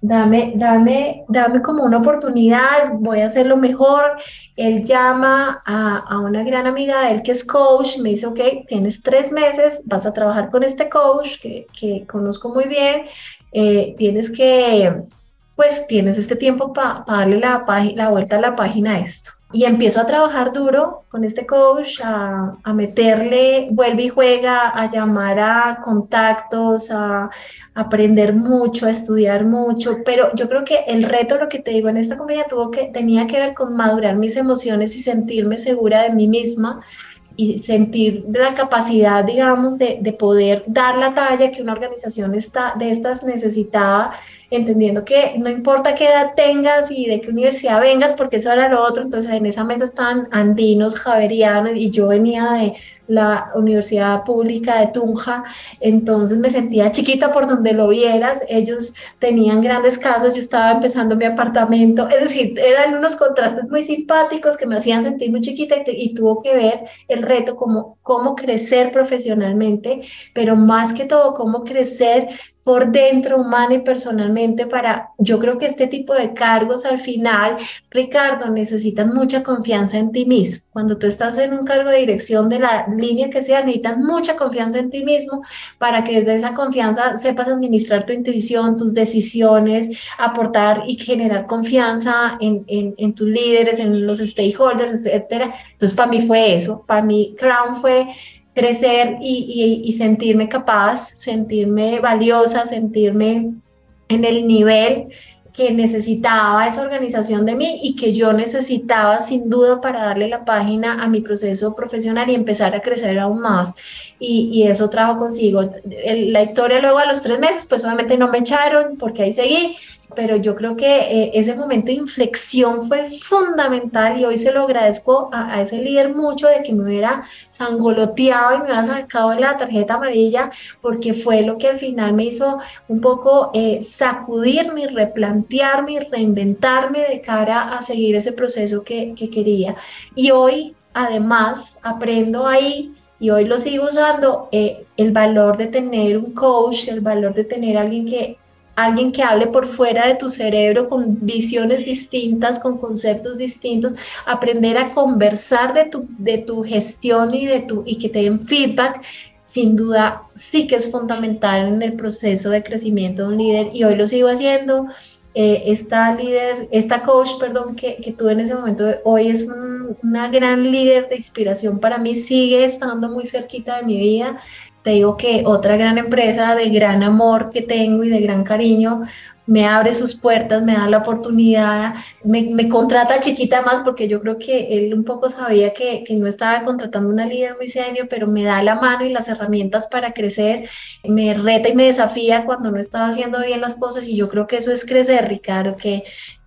dame, 0.00 0.52
dame, 0.56 1.24
dame 1.28 1.62
como 1.62 1.84
una 1.84 1.98
oportunidad, 1.98 2.92
voy 2.94 3.20
a 3.20 3.26
hacerlo 3.26 3.56
mejor. 3.56 4.16
Él 4.56 4.84
llama 4.84 5.62
a, 5.64 5.98
a, 5.98 6.18
una 6.20 6.44
gran 6.44 6.66
amiga 6.66 7.02
de 7.02 7.12
él 7.12 7.22
que 7.22 7.32
es 7.32 7.44
coach, 7.44 7.98
me 7.98 8.10
dice, 8.10 8.26
ok, 8.26 8.40
tienes 8.68 9.02
tres 9.02 9.32
meses, 9.32 9.82
vas 9.86 10.06
a 10.06 10.12
trabajar 10.12 10.50
con 10.50 10.62
este 10.62 10.88
coach 10.88 11.40
que, 11.40 11.66
que 11.78 12.06
conozco 12.06 12.50
muy 12.50 12.66
bien, 12.66 13.06
eh, 13.52 13.94
tienes 13.98 14.30
que, 14.30 14.94
pues 15.54 15.86
tienes 15.86 16.18
este 16.18 16.36
tiempo 16.36 16.72
para 16.72 17.04
darle 17.06 17.38
la, 17.38 17.64
la 17.94 18.08
vuelta 18.10 18.36
a 18.36 18.40
la 18.40 18.56
página 18.56 18.96
a 18.96 18.98
esto. 19.00 19.32
Y 19.52 19.64
empiezo 19.64 20.00
a 20.00 20.06
trabajar 20.06 20.52
duro 20.52 21.04
con 21.08 21.24
este 21.24 21.46
coach, 21.46 22.00
a, 22.02 22.56
a 22.62 22.72
meterle, 22.74 23.68
vuelve 23.70 24.02
y 24.02 24.08
juega, 24.08 24.68
a 24.68 24.90
llamar 24.90 25.38
a 25.38 25.80
contactos, 25.82 26.90
a, 26.90 27.30
aprender 27.76 28.34
mucho, 28.34 28.86
a 28.86 28.90
estudiar 28.90 29.44
mucho, 29.44 29.98
pero 30.02 30.34
yo 30.34 30.48
creo 30.48 30.64
que 30.64 30.84
el 30.88 31.02
reto, 31.02 31.36
lo 31.36 31.48
que 31.48 31.58
te 31.58 31.72
digo 31.72 31.90
en 31.90 31.98
esta 31.98 32.16
compañía, 32.16 32.46
tuvo 32.48 32.70
que, 32.70 32.84
tenía 32.84 33.26
que 33.26 33.38
ver 33.38 33.52
con 33.52 33.76
madurar 33.76 34.16
mis 34.16 34.34
emociones 34.36 34.96
y 34.96 35.00
sentirme 35.00 35.58
segura 35.58 36.02
de 36.02 36.10
mí 36.10 36.26
misma 36.26 36.80
y 37.36 37.58
sentir 37.58 38.24
la 38.32 38.54
capacidad, 38.54 39.22
digamos, 39.24 39.76
de, 39.76 39.98
de 40.00 40.12
poder 40.14 40.64
dar 40.66 40.96
la 40.96 41.12
talla 41.12 41.50
que 41.50 41.60
una 41.60 41.74
organización 41.74 42.34
está, 42.34 42.74
de 42.78 42.90
estas 42.90 43.22
necesitaba 43.24 44.12
entendiendo 44.50 45.04
que 45.04 45.34
no 45.38 45.50
importa 45.50 45.94
qué 45.94 46.06
edad 46.06 46.32
tengas 46.34 46.90
y 46.90 47.06
de 47.06 47.20
qué 47.20 47.30
universidad 47.30 47.80
vengas, 47.80 48.14
porque 48.14 48.36
eso 48.36 48.50
era 48.52 48.68
lo 48.68 48.82
otro, 48.82 49.02
entonces 49.02 49.32
en 49.32 49.44
esa 49.44 49.64
mesa 49.64 49.84
estaban 49.84 50.28
andinos, 50.30 50.94
javerianos, 50.94 51.72
y 51.74 51.90
yo 51.90 52.08
venía 52.08 52.52
de 52.52 52.72
la 53.08 53.50
Universidad 53.54 54.24
Pública 54.24 54.80
de 54.80 54.88
Tunja, 54.88 55.44
entonces 55.80 56.38
me 56.38 56.50
sentía 56.50 56.90
chiquita 56.90 57.32
por 57.32 57.46
donde 57.46 57.72
lo 57.72 57.88
vieras, 57.88 58.42
ellos 58.48 58.94
tenían 59.18 59.60
grandes 59.60 59.98
casas, 59.98 60.34
yo 60.34 60.40
estaba 60.40 60.72
empezando 60.72 61.16
mi 61.16 61.24
apartamento, 61.24 62.08
es 62.08 62.20
decir, 62.20 62.58
eran 62.58 62.94
unos 62.94 63.16
contrastes 63.16 63.68
muy 63.68 63.82
simpáticos 63.82 64.56
que 64.56 64.66
me 64.66 64.76
hacían 64.76 65.02
sentir 65.02 65.30
muy 65.30 65.40
chiquita 65.40 65.76
y, 65.76 65.82
y 65.86 66.14
tuvo 66.14 66.42
que 66.42 66.54
ver 66.54 66.80
el 67.08 67.22
reto 67.22 67.56
como 67.56 67.98
cómo 68.02 68.34
crecer 68.34 68.92
profesionalmente, 68.92 70.02
pero 70.32 70.56
más 70.56 70.92
que 70.92 71.04
todo 71.04 71.34
cómo 71.34 71.64
crecer 71.64 72.28
por 72.66 72.90
dentro, 72.90 73.38
humana 73.38 73.74
y 73.74 73.78
personalmente, 73.82 74.66
para, 74.66 75.10
yo 75.18 75.38
creo 75.38 75.56
que 75.56 75.66
este 75.66 75.86
tipo 75.86 76.12
de 76.14 76.34
cargos 76.34 76.84
al 76.84 76.98
final, 76.98 77.58
Ricardo, 77.90 78.50
necesitan 78.50 79.14
mucha 79.14 79.44
confianza 79.44 79.98
en 79.98 80.10
ti 80.10 80.26
mismo. 80.26 80.66
Cuando 80.72 80.98
tú 80.98 81.06
estás 81.06 81.38
en 81.38 81.54
un 81.54 81.64
cargo 81.64 81.90
de 81.90 81.98
dirección 81.98 82.48
de 82.48 82.58
la 82.58 82.88
línea 82.88 83.30
que 83.30 83.44
sea, 83.44 83.60
necesitan 83.60 84.02
mucha 84.02 84.34
confianza 84.34 84.80
en 84.80 84.90
ti 84.90 85.04
mismo 85.04 85.42
para 85.78 86.02
que 86.02 86.18
desde 86.18 86.34
esa 86.34 86.54
confianza 86.54 87.16
sepas 87.16 87.46
administrar 87.46 88.04
tu 88.04 88.12
intuición, 88.12 88.76
tus 88.76 88.92
decisiones, 88.92 89.96
aportar 90.18 90.82
y 90.88 90.96
generar 90.96 91.46
confianza 91.46 92.36
en, 92.40 92.64
en, 92.66 92.96
en 92.98 93.14
tus 93.14 93.28
líderes, 93.28 93.78
en 93.78 94.08
los 94.08 94.18
stakeholders, 94.18 95.06
etcétera. 95.06 95.54
Entonces, 95.70 95.96
para 95.96 96.10
mí 96.10 96.20
fue 96.20 96.56
eso. 96.56 96.82
Para 96.84 97.02
mí, 97.02 97.36
Crown 97.38 97.76
fue 97.80 98.08
crecer 98.56 99.18
y, 99.20 99.82
y, 99.84 99.92
sentirme 99.92 100.48
capaz, 100.48 101.10
sentirme 101.14 102.00
valiosa, 102.00 102.64
sentirme 102.64 103.52
en 104.08 104.24
el 104.24 104.46
nivel 104.46 105.08
que 105.52 105.70
necesitaba 105.72 106.66
esa 106.66 106.80
organización 106.80 107.44
de 107.44 107.54
mí 107.54 107.80
y 107.82 107.96
que 107.96 108.14
yo 108.14 108.32
necesitaba 108.32 109.20
sin 109.20 109.50
duda 109.50 109.82
para 109.82 110.04
darle 110.04 110.28
la 110.28 110.46
página 110.46 111.02
a 111.02 111.06
mi 111.06 111.20
proceso 111.20 111.76
profesional 111.76 112.30
y 112.30 112.34
empezar 112.34 112.74
a 112.74 112.80
crecer 112.80 113.18
aún 113.18 113.40
más. 113.40 113.74
Y, 114.18 114.48
y 114.50 114.62
eso 114.62 114.88
trajo 114.88 115.18
consigo. 115.18 115.60
la 115.84 116.40
historia 116.40 116.80
luego 116.80 116.98
a 116.98 117.04
los 117.04 117.20
tres 117.20 117.38
meses, 117.38 117.66
pues 117.68 117.84
obviamente 117.84 118.16
no 118.16 118.28
me 118.28 118.38
echaron 118.38 118.96
porque 118.96 119.22
ahí 119.22 119.34
seguí, 119.34 119.76
pero 120.16 120.36
yo 120.36 120.56
creo 120.56 120.74
que 120.74 120.86
eh, 120.86 121.30
ese 121.34 121.54
momento 121.54 121.86
de 121.86 121.98
inflexión 121.98 122.88
fue 122.88 123.08
fundamental 123.08 124.18
y 124.18 124.24
hoy 124.24 124.36
se 124.36 124.52
lo 124.52 124.62
agradezco 124.62 125.30
a, 125.32 125.62
ese 125.62 125.78
líder 125.78 126.14
mucho 126.14 126.48
de 126.48 126.62
que 126.62 126.72
me 126.72 126.84
hubiera 126.84 127.24
sangoloteado 127.50 128.54
y 128.54 128.58
me 128.58 128.64
hubiera 128.64 128.84
sacado 128.84 129.34
la 129.34 129.56
tarjeta 129.56 129.94
amarilla 129.94 130.50
porque 130.80 131.14
fue 131.14 131.42
lo 131.42 131.58
que 131.58 131.68
al 131.68 131.76
final 131.76 132.14
me 132.14 132.24
hizo 132.24 132.58
un 132.88 133.00
poco 133.00 133.50
eh, 133.54 133.80
sacudirme, 133.82 134.88
replantearme 134.88 136.08
reinventarme 136.10 137.06
de 137.06 137.20
cara 137.20 137.76
a 137.76 137.82
seguir 137.82 138.16
ese 138.16 138.32
proceso 138.32 138.82
que, 138.82 139.14
que 139.14 139.30
quería. 139.30 139.76
Y 140.14 140.30
hoy 140.30 140.74
además 140.94 141.78
aprendo 141.82 142.46
ahí 142.46 142.94
y 143.18 143.30
hoy 143.30 143.44
lo 143.46 143.58
sigo 143.58 143.86
usando, 143.86 144.48
eh, 144.52 144.86
el 144.96 145.12
valor 145.12 145.56
de 145.56 145.66
tener 145.66 146.18
un 146.18 146.32
coach, 146.32 146.88
el 146.88 147.00
valor 147.00 147.34
de 147.34 147.44
tener 147.44 147.76
alguien 147.78 148.06
que 148.06 148.38
alguien 148.76 149.10
que 149.10 149.22
hable 149.22 149.48
por 149.48 149.66
fuera 149.66 150.06
de 150.06 150.14
tu 150.14 150.28
cerebro 150.28 150.88
con 150.88 151.18
visiones 151.24 151.84
distintas, 151.84 152.60
con 152.60 152.78
conceptos 152.78 153.38
distintos, 153.38 153.94
aprender 154.26 154.76
a 154.76 154.92
conversar 154.92 155.74
de 155.74 155.86
tu, 155.86 156.06
de 156.18 156.38
tu 156.38 156.62
gestión 156.62 157.34
y, 157.34 157.46
de 157.46 157.60
tu, 157.60 157.82
y 157.86 157.98
que 157.98 158.10
te 158.10 158.22
den 158.22 158.46
feedback, 158.46 159.02
sin 159.44 159.76
duda 159.76 160.22
sí 160.34 160.66
que 160.66 160.76
es 160.76 160.90
fundamental 160.90 161.66
en 161.68 161.82
el 161.82 161.94
proceso 161.94 162.50
de 162.50 162.62
crecimiento 162.62 163.22
de 163.22 163.28
un 163.28 163.38
líder. 163.38 163.70
Y 163.72 163.84
hoy 163.84 163.96
lo 163.96 164.06
sigo 164.06 164.28
haciendo. 164.28 164.86
Eh, 165.38 165.64
esta 165.66 166.14
líder, 166.14 166.66
esta 166.70 167.02
coach, 167.02 167.28
perdón, 167.38 167.76
que, 167.76 167.96
que 167.96 168.12
tuve 168.12 168.32
en 168.32 168.40
ese 168.40 168.54
momento, 168.54 168.86
hoy 169.04 169.28
es 169.28 169.46
una 170.02 170.28
gran 170.28 170.70
líder 170.70 171.10
de 171.10 171.16
inspiración 171.16 171.78
para 171.78 171.98
mí, 171.98 172.14
sigue 172.14 172.64
estando 172.64 173.10
muy 173.10 173.26
cerquita 173.26 173.76
de 173.76 173.82
mi 173.84 173.98
vida 173.98 174.40
te 174.86 174.92
digo 174.92 175.16
que 175.16 175.42
otra 175.44 175.76
gran 175.76 175.98
empresa 175.98 176.54
de 176.54 176.68
gran 176.68 177.02
amor 177.02 177.50
que 177.50 177.60
tengo 177.60 178.04
y 178.04 178.08
de 178.08 178.20
gran 178.20 178.44
cariño 178.44 179.02
me 179.44 179.66
abre 179.66 179.92
sus 179.92 180.14
puertas, 180.14 180.62
me 180.62 180.74
da 180.74 180.88
la 180.88 180.98
oportunidad, 180.98 181.94
me, 182.22 182.68
contrata 182.68 183.18
chiquita 183.18 183.62
más 183.62 183.82
porque 183.82 184.06
yo 184.06 184.20
creo 184.20 184.38
que 184.38 184.78
él 184.78 184.94
un 184.94 185.02
poco 185.02 185.28
sabía 185.28 185.72
que, 185.72 186.04
que, 186.04 186.14
no 186.14 186.28
estaba 186.28 186.62
contratando 186.62 187.08
una 187.08 187.26
líder 187.26 187.56
muy 187.56 187.66
senior, 187.66 188.06
pero 188.08 188.28
me 188.28 188.44
da 188.44 188.62
la 188.62 188.76
mano 188.76 189.04
y 189.04 189.08
las 189.08 189.28
herramientas 189.28 189.88
para 189.88 190.12
crecer, 190.12 190.68
me 191.02 191.34
reta 191.34 191.68
y 191.68 191.74
me 191.74 191.86
desafía 191.86 192.44
cuando 192.44 192.70
no 192.70 192.78
estaba 192.78 193.08
haciendo 193.08 193.40
bien 193.40 193.60
las 193.60 193.74
cosas 193.74 194.06
y 194.06 194.14
yo 194.14 194.28
creo 194.28 194.46
que 194.46 194.58
eso 194.58 194.70
es 194.70 194.84
crecer, 194.84 195.26
Ricardo, 195.26 195.74
que, 195.76 196.04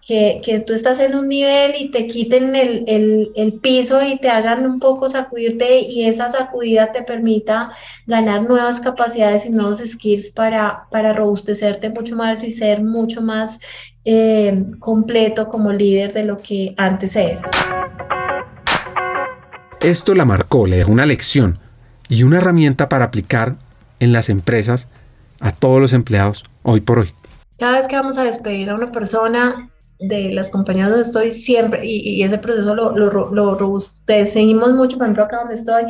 que, 0.10 0.42
que, 0.44 0.60
tú 0.60 0.74
estás 0.74 1.00
en 1.02 1.14
un 1.14 1.28
nivel 1.28 1.76
y 1.80 1.92
te 1.92 2.08
quiten 2.08 2.56
el, 2.56 2.84
el, 2.88 3.32
el, 3.36 3.54
piso 3.60 4.02
y 4.02 4.18
te 4.18 4.28
hagan 4.28 4.66
un 4.66 4.80
poco 4.80 5.08
sacudirte 5.08 5.82
y 5.82 6.06
esa 6.06 6.32
sacudida 6.32 6.92
te 6.92 7.04
permita 7.04 7.70
ganar 8.08 8.42
nuevas 8.42 8.82
capacidades 8.82 9.46
y 9.46 9.52
nuevos 9.52 9.78
skills 9.78 10.32
para, 10.32 10.88
para 10.90 11.14
robustecerte 11.14 11.92
mucho 11.92 12.16
más 12.16 12.44
y 12.44 12.50
ser 12.50 12.82
mucho 12.82 13.22
más 13.22 13.60
eh, 14.04 14.66
completo 14.80 15.48
como 15.48 15.72
líder 15.72 16.12
de 16.12 16.24
lo 16.24 16.40
que 16.40 16.74
antes 16.76 17.16
eras. 17.16 17.52
Esto 19.80 20.16
la 20.16 20.26
marcó, 20.26 20.66
le 20.66 20.78
dejó 20.78 20.92
una 20.92 21.06
lección 21.06 21.60
y 22.08 22.24
una 22.24 22.38
herramienta 22.38 22.90
para 22.90 23.06
aplicar 23.06 23.58
en 24.00 24.12
las 24.12 24.30
empresas 24.30 24.88
a 25.40 25.52
todos 25.52 25.80
los 25.80 25.94
empleados 25.94 26.46
hoy 26.64 26.82
por 26.82 26.98
hoy. 26.98 27.12
Cada 27.60 27.78
vez 27.78 27.86
que 27.86 27.96
vamos 27.96 28.18
a 28.18 28.24
despedir 28.24 28.72
a 28.72 28.74
una 28.74 28.92
persona, 28.92 29.70
de 30.00 30.32
las 30.32 30.50
compañías 30.50 30.90
donde 30.90 31.06
estoy 31.06 31.32
siempre, 31.32 31.86
y, 31.86 32.24
ese 32.24 32.38
proceso 32.38 32.74
lo, 32.74 32.96
lo, 32.96 33.32
lo 33.32 33.58
mucho, 34.74 34.98
por 34.98 35.06
ejemplo, 35.06 35.24
acá 35.24 35.38
donde 35.40 35.56
estoy, 35.56 35.84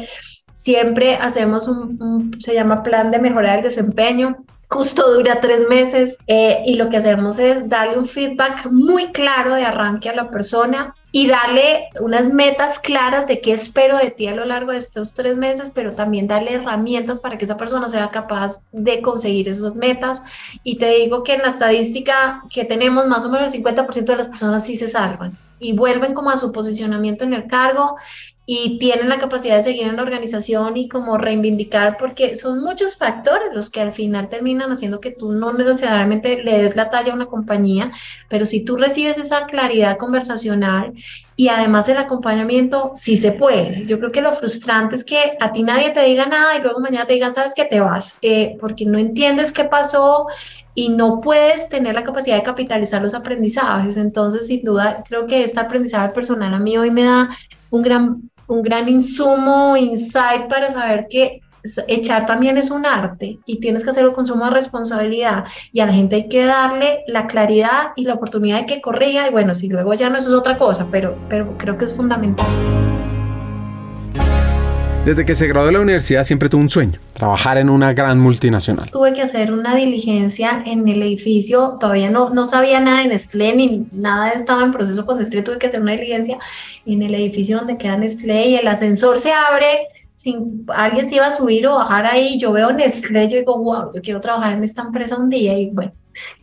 siempre 0.60 1.16
hacemos 1.16 1.68
un, 1.68 2.36
se 2.40 2.54
llama 2.54 2.84
plan 2.84 3.12
de 3.12 3.20
mejorar 3.20 3.60
el 3.60 3.64
desempeño. 3.64 4.44
Justo 4.70 5.14
dura 5.14 5.40
tres 5.40 5.68
meses 5.68 6.18
eh, 6.28 6.62
y 6.66 6.76
lo 6.76 6.90
que 6.90 6.98
hacemos 6.98 7.40
es 7.40 7.70
darle 7.70 7.98
un 7.98 8.06
feedback 8.06 8.68
muy 8.70 9.08
claro 9.12 9.56
de 9.56 9.64
arranque 9.64 10.10
a 10.10 10.16
la 10.16 10.30
persona 10.30 10.94
y 11.12 11.28
darle 11.28 11.90
unas 12.02 12.32
metas 12.32 12.78
claras 12.78 13.26
de 13.28 13.42
qué 13.42 13.54
espero 13.54 13.98
de 13.98 14.12
ti 14.12 14.28
a 14.28 14.36
lo 14.36 14.46
largo 14.46 14.72
de 14.72 14.78
estos 14.78 15.14
tres 15.14 15.36
meses, 15.36 15.72
pero 15.74 15.94
también 15.94 16.28
darle 16.28 16.54
herramientas 16.54 17.20
para 17.20 17.38
que 17.38 17.46
esa 17.46 17.58
persona 17.58 17.90
sea 17.90 18.12
capaz 18.12 18.68
de 18.72 19.02
conseguir 19.02 19.48
esas 19.48 19.76
metas. 19.76 20.22
Y 20.64 20.78
te 20.78 20.90
digo 20.96 21.24
que 21.24 21.34
en 21.34 21.42
la 21.42 21.48
estadística 21.48 22.44
que 22.54 22.66
tenemos, 22.66 23.08
más 23.08 23.26
o 23.26 23.30
menos 23.30 23.54
el 23.54 23.64
50% 23.64 24.06
de 24.06 24.16
las 24.16 24.28
personas 24.28 24.66
sí 24.66 24.76
se 24.76 24.88
salvan 24.88 25.36
y 25.60 25.74
vuelven 25.74 26.14
como 26.14 26.30
a 26.30 26.38
su 26.38 26.52
posicionamiento 26.52 27.26
en 27.26 27.34
el 27.34 27.48
cargo 27.48 27.98
y 28.52 28.80
tienen 28.80 29.10
la 29.10 29.20
capacidad 29.20 29.58
de 29.58 29.62
seguir 29.62 29.86
en 29.86 29.98
la 29.98 30.02
organización 30.02 30.76
y 30.76 30.90
como 30.90 31.20
reivindicar, 31.20 31.98
porque 32.00 32.36
son 32.36 32.64
muchos 32.64 32.98
factores 32.98 33.50
los 33.54 33.70
que 33.70 33.80
al 33.80 33.94
final 33.94 34.28
terminan 34.28 34.72
haciendo 34.72 35.00
que 35.00 35.12
tú 35.12 35.32
no 35.32 35.54
necesariamente 35.54 36.42
le 36.44 36.64
des 36.64 36.76
la 36.76 36.90
talla 36.90 37.12
a 37.12 37.16
una 37.16 37.28
compañía, 37.28 37.92
pero 38.28 38.48
si 38.48 38.66
tú 38.66 38.76
recibes 38.76 39.20
esa 39.20 39.46
claridad 39.46 39.98
conversacional 39.98 40.94
y 41.36 41.50
además 41.50 41.90
el 41.90 41.98
acompañamiento, 41.98 42.90
sí 42.96 43.18
se 43.18 43.34
puede. 43.34 43.86
Yo 43.86 44.00
creo 44.00 44.12
que 44.12 44.22
lo 44.22 44.32
frustrante 44.32 44.96
es 44.96 45.04
que 45.04 45.38
a 45.40 45.52
ti 45.52 45.62
nadie 45.62 45.92
te 45.92 46.04
diga 46.06 46.26
nada 46.26 46.58
y 46.58 46.62
luego 46.62 46.80
mañana 46.80 47.06
te 47.06 47.14
digan, 47.14 47.32
sabes 47.32 47.54
que 47.54 47.66
te 47.66 47.80
vas, 47.80 48.18
eh, 48.24 48.58
porque 48.60 48.84
no 48.84 48.98
entiendes 48.98 49.52
qué 49.52 49.66
pasó 49.66 50.26
y 50.74 50.90
no 50.90 51.20
puedes 51.22 51.70
tener 51.70 51.94
la 51.94 52.04
capacidad 52.04 52.38
de 52.38 52.42
capitalizar 52.42 53.00
los 53.00 53.14
aprendizajes. 53.14 53.96
Entonces, 53.96 54.48
sin 54.48 54.64
duda, 54.64 55.04
creo 55.08 55.28
que 55.28 55.44
este 55.44 55.60
aprendizaje 55.60 56.10
personal 56.16 56.52
a 56.56 56.60
mí 56.60 56.76
hoy 56.80 56.90
me 56.90 57.04
da 57.04 57.30
un 57.70 57.84
gran 57.84 58.24
un 58.50 58.64
gran 58.64 58.90
insumo, 58.90 59.78
insight 59.78 60.48
para 60.48 60.70
saber 60.70 61.08
que 61.10 61.42
echar 61.88 62.26
también 62.26 62.58
es 62.58 62.72
un 62.72 62.86
arte 62.86 63.40
y 63.46 63.60
tienes 63.60 63.84
que 63.84 63.90
hacerlo 63.90 64.14
con 64.14 64.26
suma 64.26 64.50
responsabilidad 64.50 65.44
y 65.72 65.82
a 65.82 65.86
la 65.86 65.94
gente 65.94 66.16
hay 66.16 66.30
que 66.30 66.46
darle 66.46 67.04
la 67.08 67.28
claridad 67.28 67.92
y 67.96 68.06
la 68.06 68.16
oportunidad 68.16 68.62
de 68.62 68.66
que 68.66 68.82
corrija 68.82 69.28
y 69.28 69.32
bueno, 69.32 69.56
si 69.56 69.68
luego 69.68 69.94
ya 69.94 70.10
no 70.10 70.18
eso 70.18 70.30
es 70.30 70.36
otra 70.36 70.58
cosa, 70.58 70.88
pero, 70.90 71.18
pero 71.30 71.58
creo 71.58 71.78
que 71.78 71.86
es 71.86 71.94
fundamental. 71.94 72.48
Desde 75.10 75.26
que 75.26 75.34
se 75.34 75.48
graduó 75.48 75.66
de 75.66 75.72
la 75.72 75.80
universidad 75.80 76.24
siempre 76.24 76.50
tuvo 76.50 76.62
un 76.62 76.70
sueño, 76.70 77.00
trabajar 77.14 77.58
en 77.58 77.72
una 77.72 77.94
gran 77.94 78.20
multinacional. 78.20 78.92
Tuve 78.92 79.12
que 79.12 79.24
hacer 79.24 79.52
una 79.52 79.76
diligencia 79.76 80.62
en 80.68 80.88
el 80.88 81.02
edificio, 81.02 81.78
todavía 81.80 82.12
no, 82.12 82.30
no 82.30 82.46
sabía 82.46 82.80
nada 82.80 83.02
de 83.02 83.08
Nestlé 83.08 83.56
ni 83.56 83.88
nada 83.92 84.30
estaba 84.30 84.64
en 84.64 84.72
proceso 84.72 85.08
con 85.08 85.18
Nestlé, 85.18 85.42
tuve 85.42 85.58
que 85.58 85.66
hacer 85.66 85.82
una 85.82 85.94
diligencia 85.94 86.38
en 86.86 87.02
el 87.02 87.16
edificio 87.16 87.58
donde 87.58 87.80
queda 87.80 87.98
Nestlé 87.98 88.50
y 88.50 88.56
el 88.58 88.68
ascensor 88.68 89.18
se 89.18 89.32
abre 89.32 89.88
sin 90.14 90.68
alguien 90.68 91.08
se 91.08 91.16
iba 91.16 91.26
a 91.26 91.32
subir 91.32 91.66
o 91.66 91.74
bajar 91.74 92.06
ahí, 92.06 92.38
yo 92.38 92.52
veo 92.52 92.72
Nestlé, 92.72 93.28
yo 93.30 93.40
digo, 93.40 93.58
wow, 93.58 93.92
yo 93.96 94.04
quiero 94.04 94.22
trabajar 94.22 94.54
en 94.54 94.64
esta 94.64 94.84
empresa 94.84 95.18
un 95.18 95.32
día 95.32 95.58
y 95.58 95.72
bueno, 95.72 95.92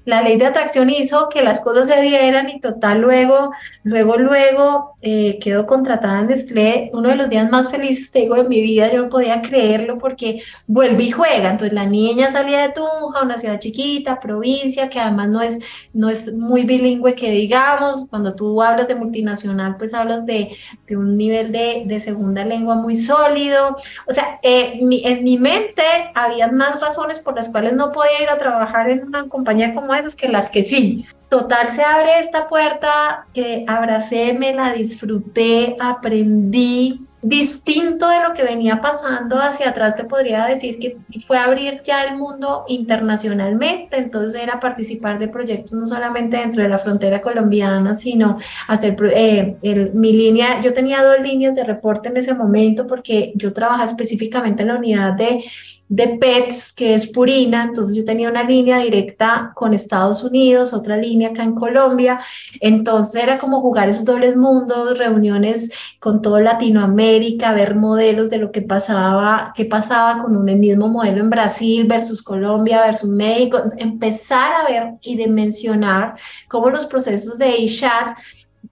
la 0.06 0.22
ley 0.22 0.36
de 0.36 0.46
atracción 0.46 0.88
hizo 0.88 1.28
que 1.28 1.42
las 1.42 1.60
cosas 1.60 1.88
se 1.88 2.00
dieran 2.00 2.48
y 2.48 2.60
total 2.60 3.00
luego, 3.00 3.50
luego, 3.82 4.16
luego 4.16 4.96
eh, 5.02 5.38
quedó 5.40 5.66
contratada 5.66 6.20
en 6.20 6.28
Nestlé, 6.28 6.90
uno 6.92 7.08
de 7.08 7.16
los 7.16 7.28
días 7.28 7.50
más 7.50 7.68
felices, 7.68 8.10
te 8.12 8.20
digo, 8.20 8.36
de 8.36 8.44
mi 8.44 8.60
vida, 8.62 8.90
yo 8.92 9.02
no 9.02 9.08
podía 9.08 9.42
creerlo 9.42 9.98
porque 9.98 10.42
vuelve 10.68 11.02
y 11.02 11.10
juega, 11.10 11.50
entonces 11.50 11.72
la 11.72 11.86
niña 11.86 12.30
salía 12.30 12.60
de 12.60 12.72
Tunja, 12.72 13.22
una 13.22 13.36
ciudad 13.36 13.58
chiquita, 13.58 14.20
provincia, 14.20 14.88
que 14.88 15.00
además 15.00 15.28
no 15.28 15.42
es, 15.42 15.58
no 15.92 16.08
es 16.08 16.32
muy 16.32 16.62
bilingüe 16.62 17.16
que 17.16 17.32
digamos, 17.32 18.06
cuando 18.08 18.36
tú 18.36 18.62
hablas 18.62 18.86
de 18.86 18.94
multinacional, 18.94 19.76
pues 19.76 19.92
hablas 19.92 20.24
de, 20.24 20.56
de 20.86 20.96
un 20.96 21.16
nivel 21.16 21.50
de, 21.50 21.82
de, 21.84 21.98
segunda 21.98 22.44
lengua 22.44 22.76
muy 22.76 22.94
sólido, 22.94 23.76
o 24.06 24.12
sea, 24.12 24.38
eh, 24.42 24.78
en 24.80 25.24
mi 25.24 25.36
mente 25.36 25.82
había 26.14 26.46
más 26.46 26.80
razones 26.80 27.18
por 27.18 27.34
las 27.34 27.48
cuales 27.48 27.72
no 27.72 27.90
podía 27.90 28.22
ir 28.22 28.28
a 28.28 28.38
trabajar 28.38 28.88
en 28.88 29.04
una 29.04 29.28
compañía 29.28 29.74
como 29.74 29.95
esas 29.98 30.14
que 30.14 30.28
las 30.28 30.50
que 30.50 30.62
sí. 30.62 31.06
Total, 31.28 31.70
se 31.70 31.82
abre 31.82 32.20
esta 32.20 32.46
puerta 32.48 33.26
que 33.34 33.64
abracé, 33.66 34.32
me 34.32 34.52
la 34.52 34.72
disfruté, 34.72 35.76
aprendí, 35.80 37.00
distinto 37.28 38.08
de 38.08 38.20
lo 38.20 38.32
que 38.32 38.44
venía 38.44 38.80
pasando 38.80 39.40
hacia 39.40 39.70
atrás, 39.70 39.96
te 39.96 40.04
podría 40.04 40.46
decir 40.46 40.78
que 40.78 40.96
fue 41.26 41.36
abrir 41.36 41.82
ya 41.82 42.04
el 42.04 42.16
mundo 42.16 42.64
internacionalmente, 42.68 43.96
entonces 43.96 44.40
era 44.40 44.60
participar 44.60 45.18
de 45.18 45.26
proyectos 45.26 45.72
no 45.72 45.86
solamente 45.86 46.36
dentro 46.36 46.62
de 46.62 46.68
la 46.68 46.78
frontera 46.78 47.20
colombiana, 47.20 47.96
sino 47.96 48.38
hacer 48.68 48.96
eh, 49.12 49.56
mi 49.92 50.12
línea, 50.12 50.60
yo 50.60 50.72
tenía 50.72 51.02
dos 51.02 51.20
líneas 51.20 51.56
de 51.56 51.64
reporte 51.64 52.10
en 52.10 52.16
ese 52.16 52.32
momento 52.32 52.86
porque 52.86 53.32
yo 53.34 53.52
trabajaba 53.52 53.84
específicamente 53.84 54.62
en 54.62 54.68
la 54.68 54.76
unidad 54.76 55.14
de 55.14 55.44
de 55.88 56.18
PETS, 56.20 56.72
que 56.72 56.94
es 56.94 57.06
Purina, 57.06 57.64
entonces 57.64 57.96
yo 57.96 58.04
tenía 58.04 58.28
una 58.28 58.42
línea 58.42 58.78
directa 58.78 59.52
con 59.54 59.72
Estados 59.72 60.24
Unidos, 60.24 60.72
otra 60.72 60.96
línea 60.96 61.30
acá 61.30 61.44
en 61.44 61.54
Colombia, 61.54 62.20
entonces 62.60 63.22
era 63.22 63.38
como 63.38 63.60
jugar 63.60 63.88
esos 63.88 64.04
dobles 64.04 64.36
mundos, 64.36 64.98
reuniones 64.98 65.70
con 66.00 66.22
todo 66.22 66.40
Latinoamérica, 66.40 67.15
ver 67.54 67.74
modelos 67.74 68.30
de 68.30 68.38
lo 68.38 68.50
que 68.50 68.62
pasaba, 68.62 69.52
qué 69.54 69.64
pasaba 69.64 70.22
con 70.22 70.36
un 70.36 70.44
mismo 70.58 70.88
modelo 70.88 71.20
en 71.20 71.30
Brasil 71.30 71.86
versus 71.86 72.22
Colombia 72.22 72.82
versus 72.84 73.10
México, 73.10 73.62
empezar 73.76 74.52
a 74.52 74.70
ver 74.70 74.94
y 75.02 75.16
dimensionar 75.16 76.14
cómo 76.48 76.70
los 76.70 76.86
procesos 76.86 77.38
de 77.38 77.48
HR 77.48 78.16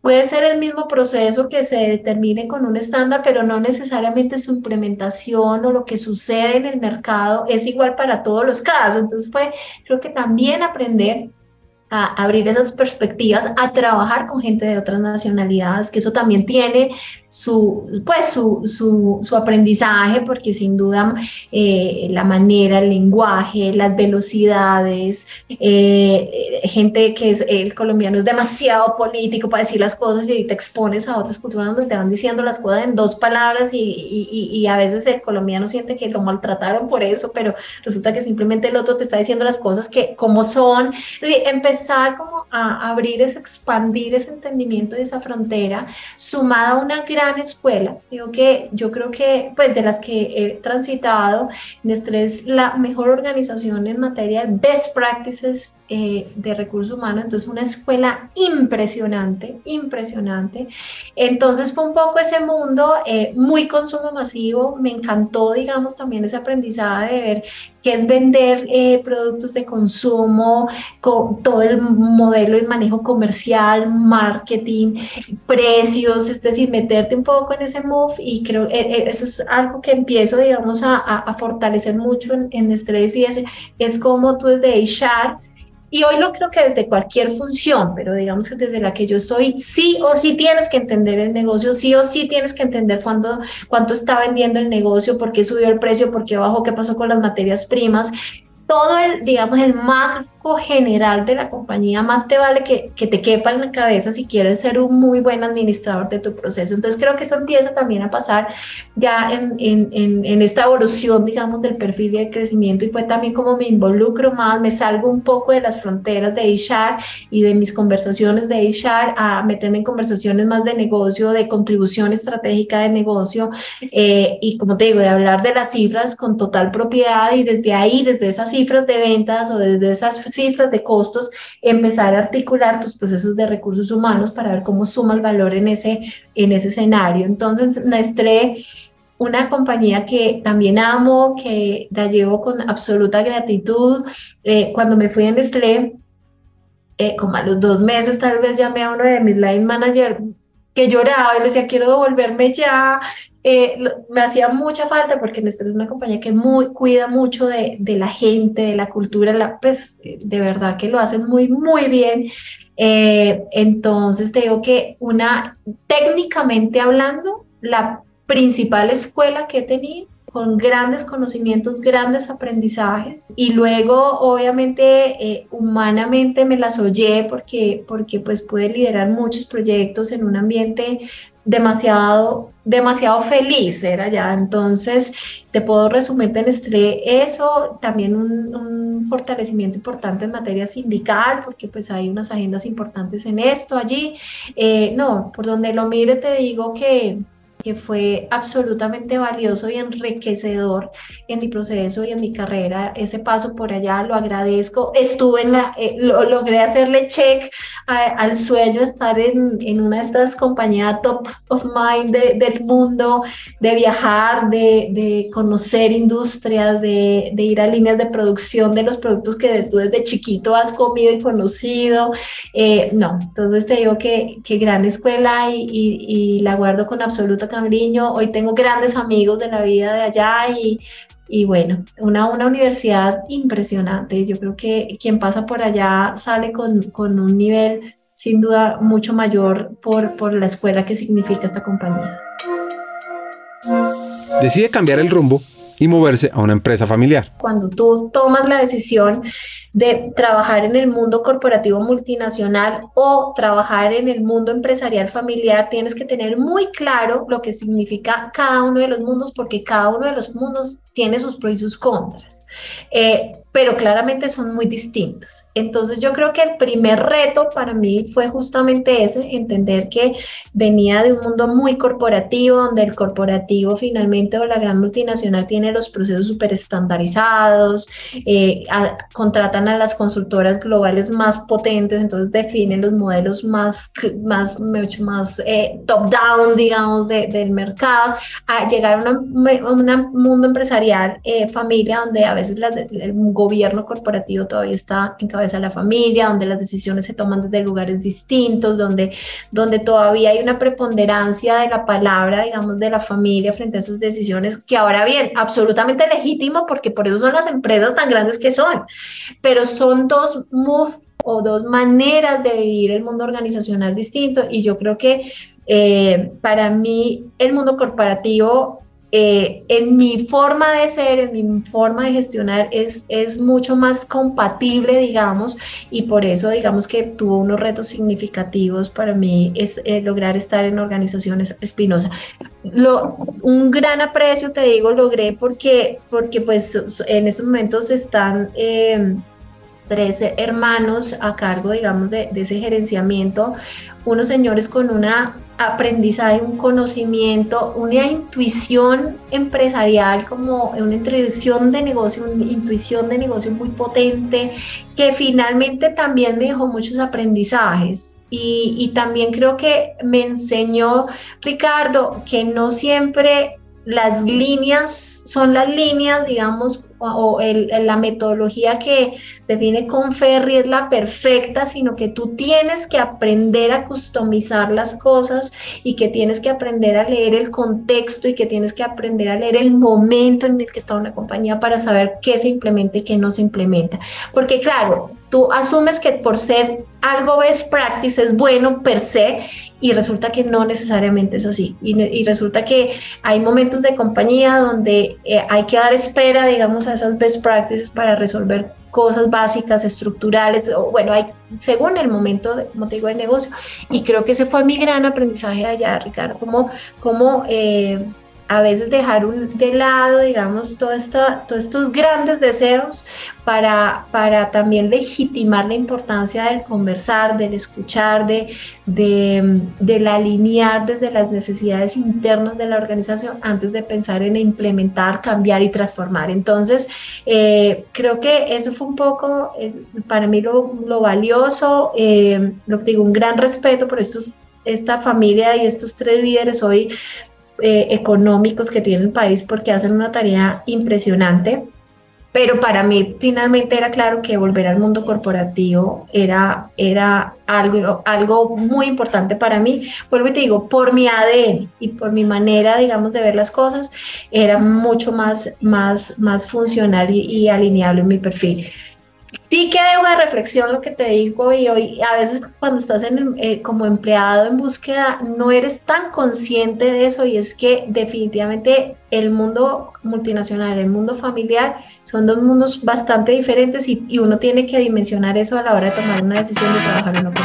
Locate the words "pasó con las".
96.73-97.21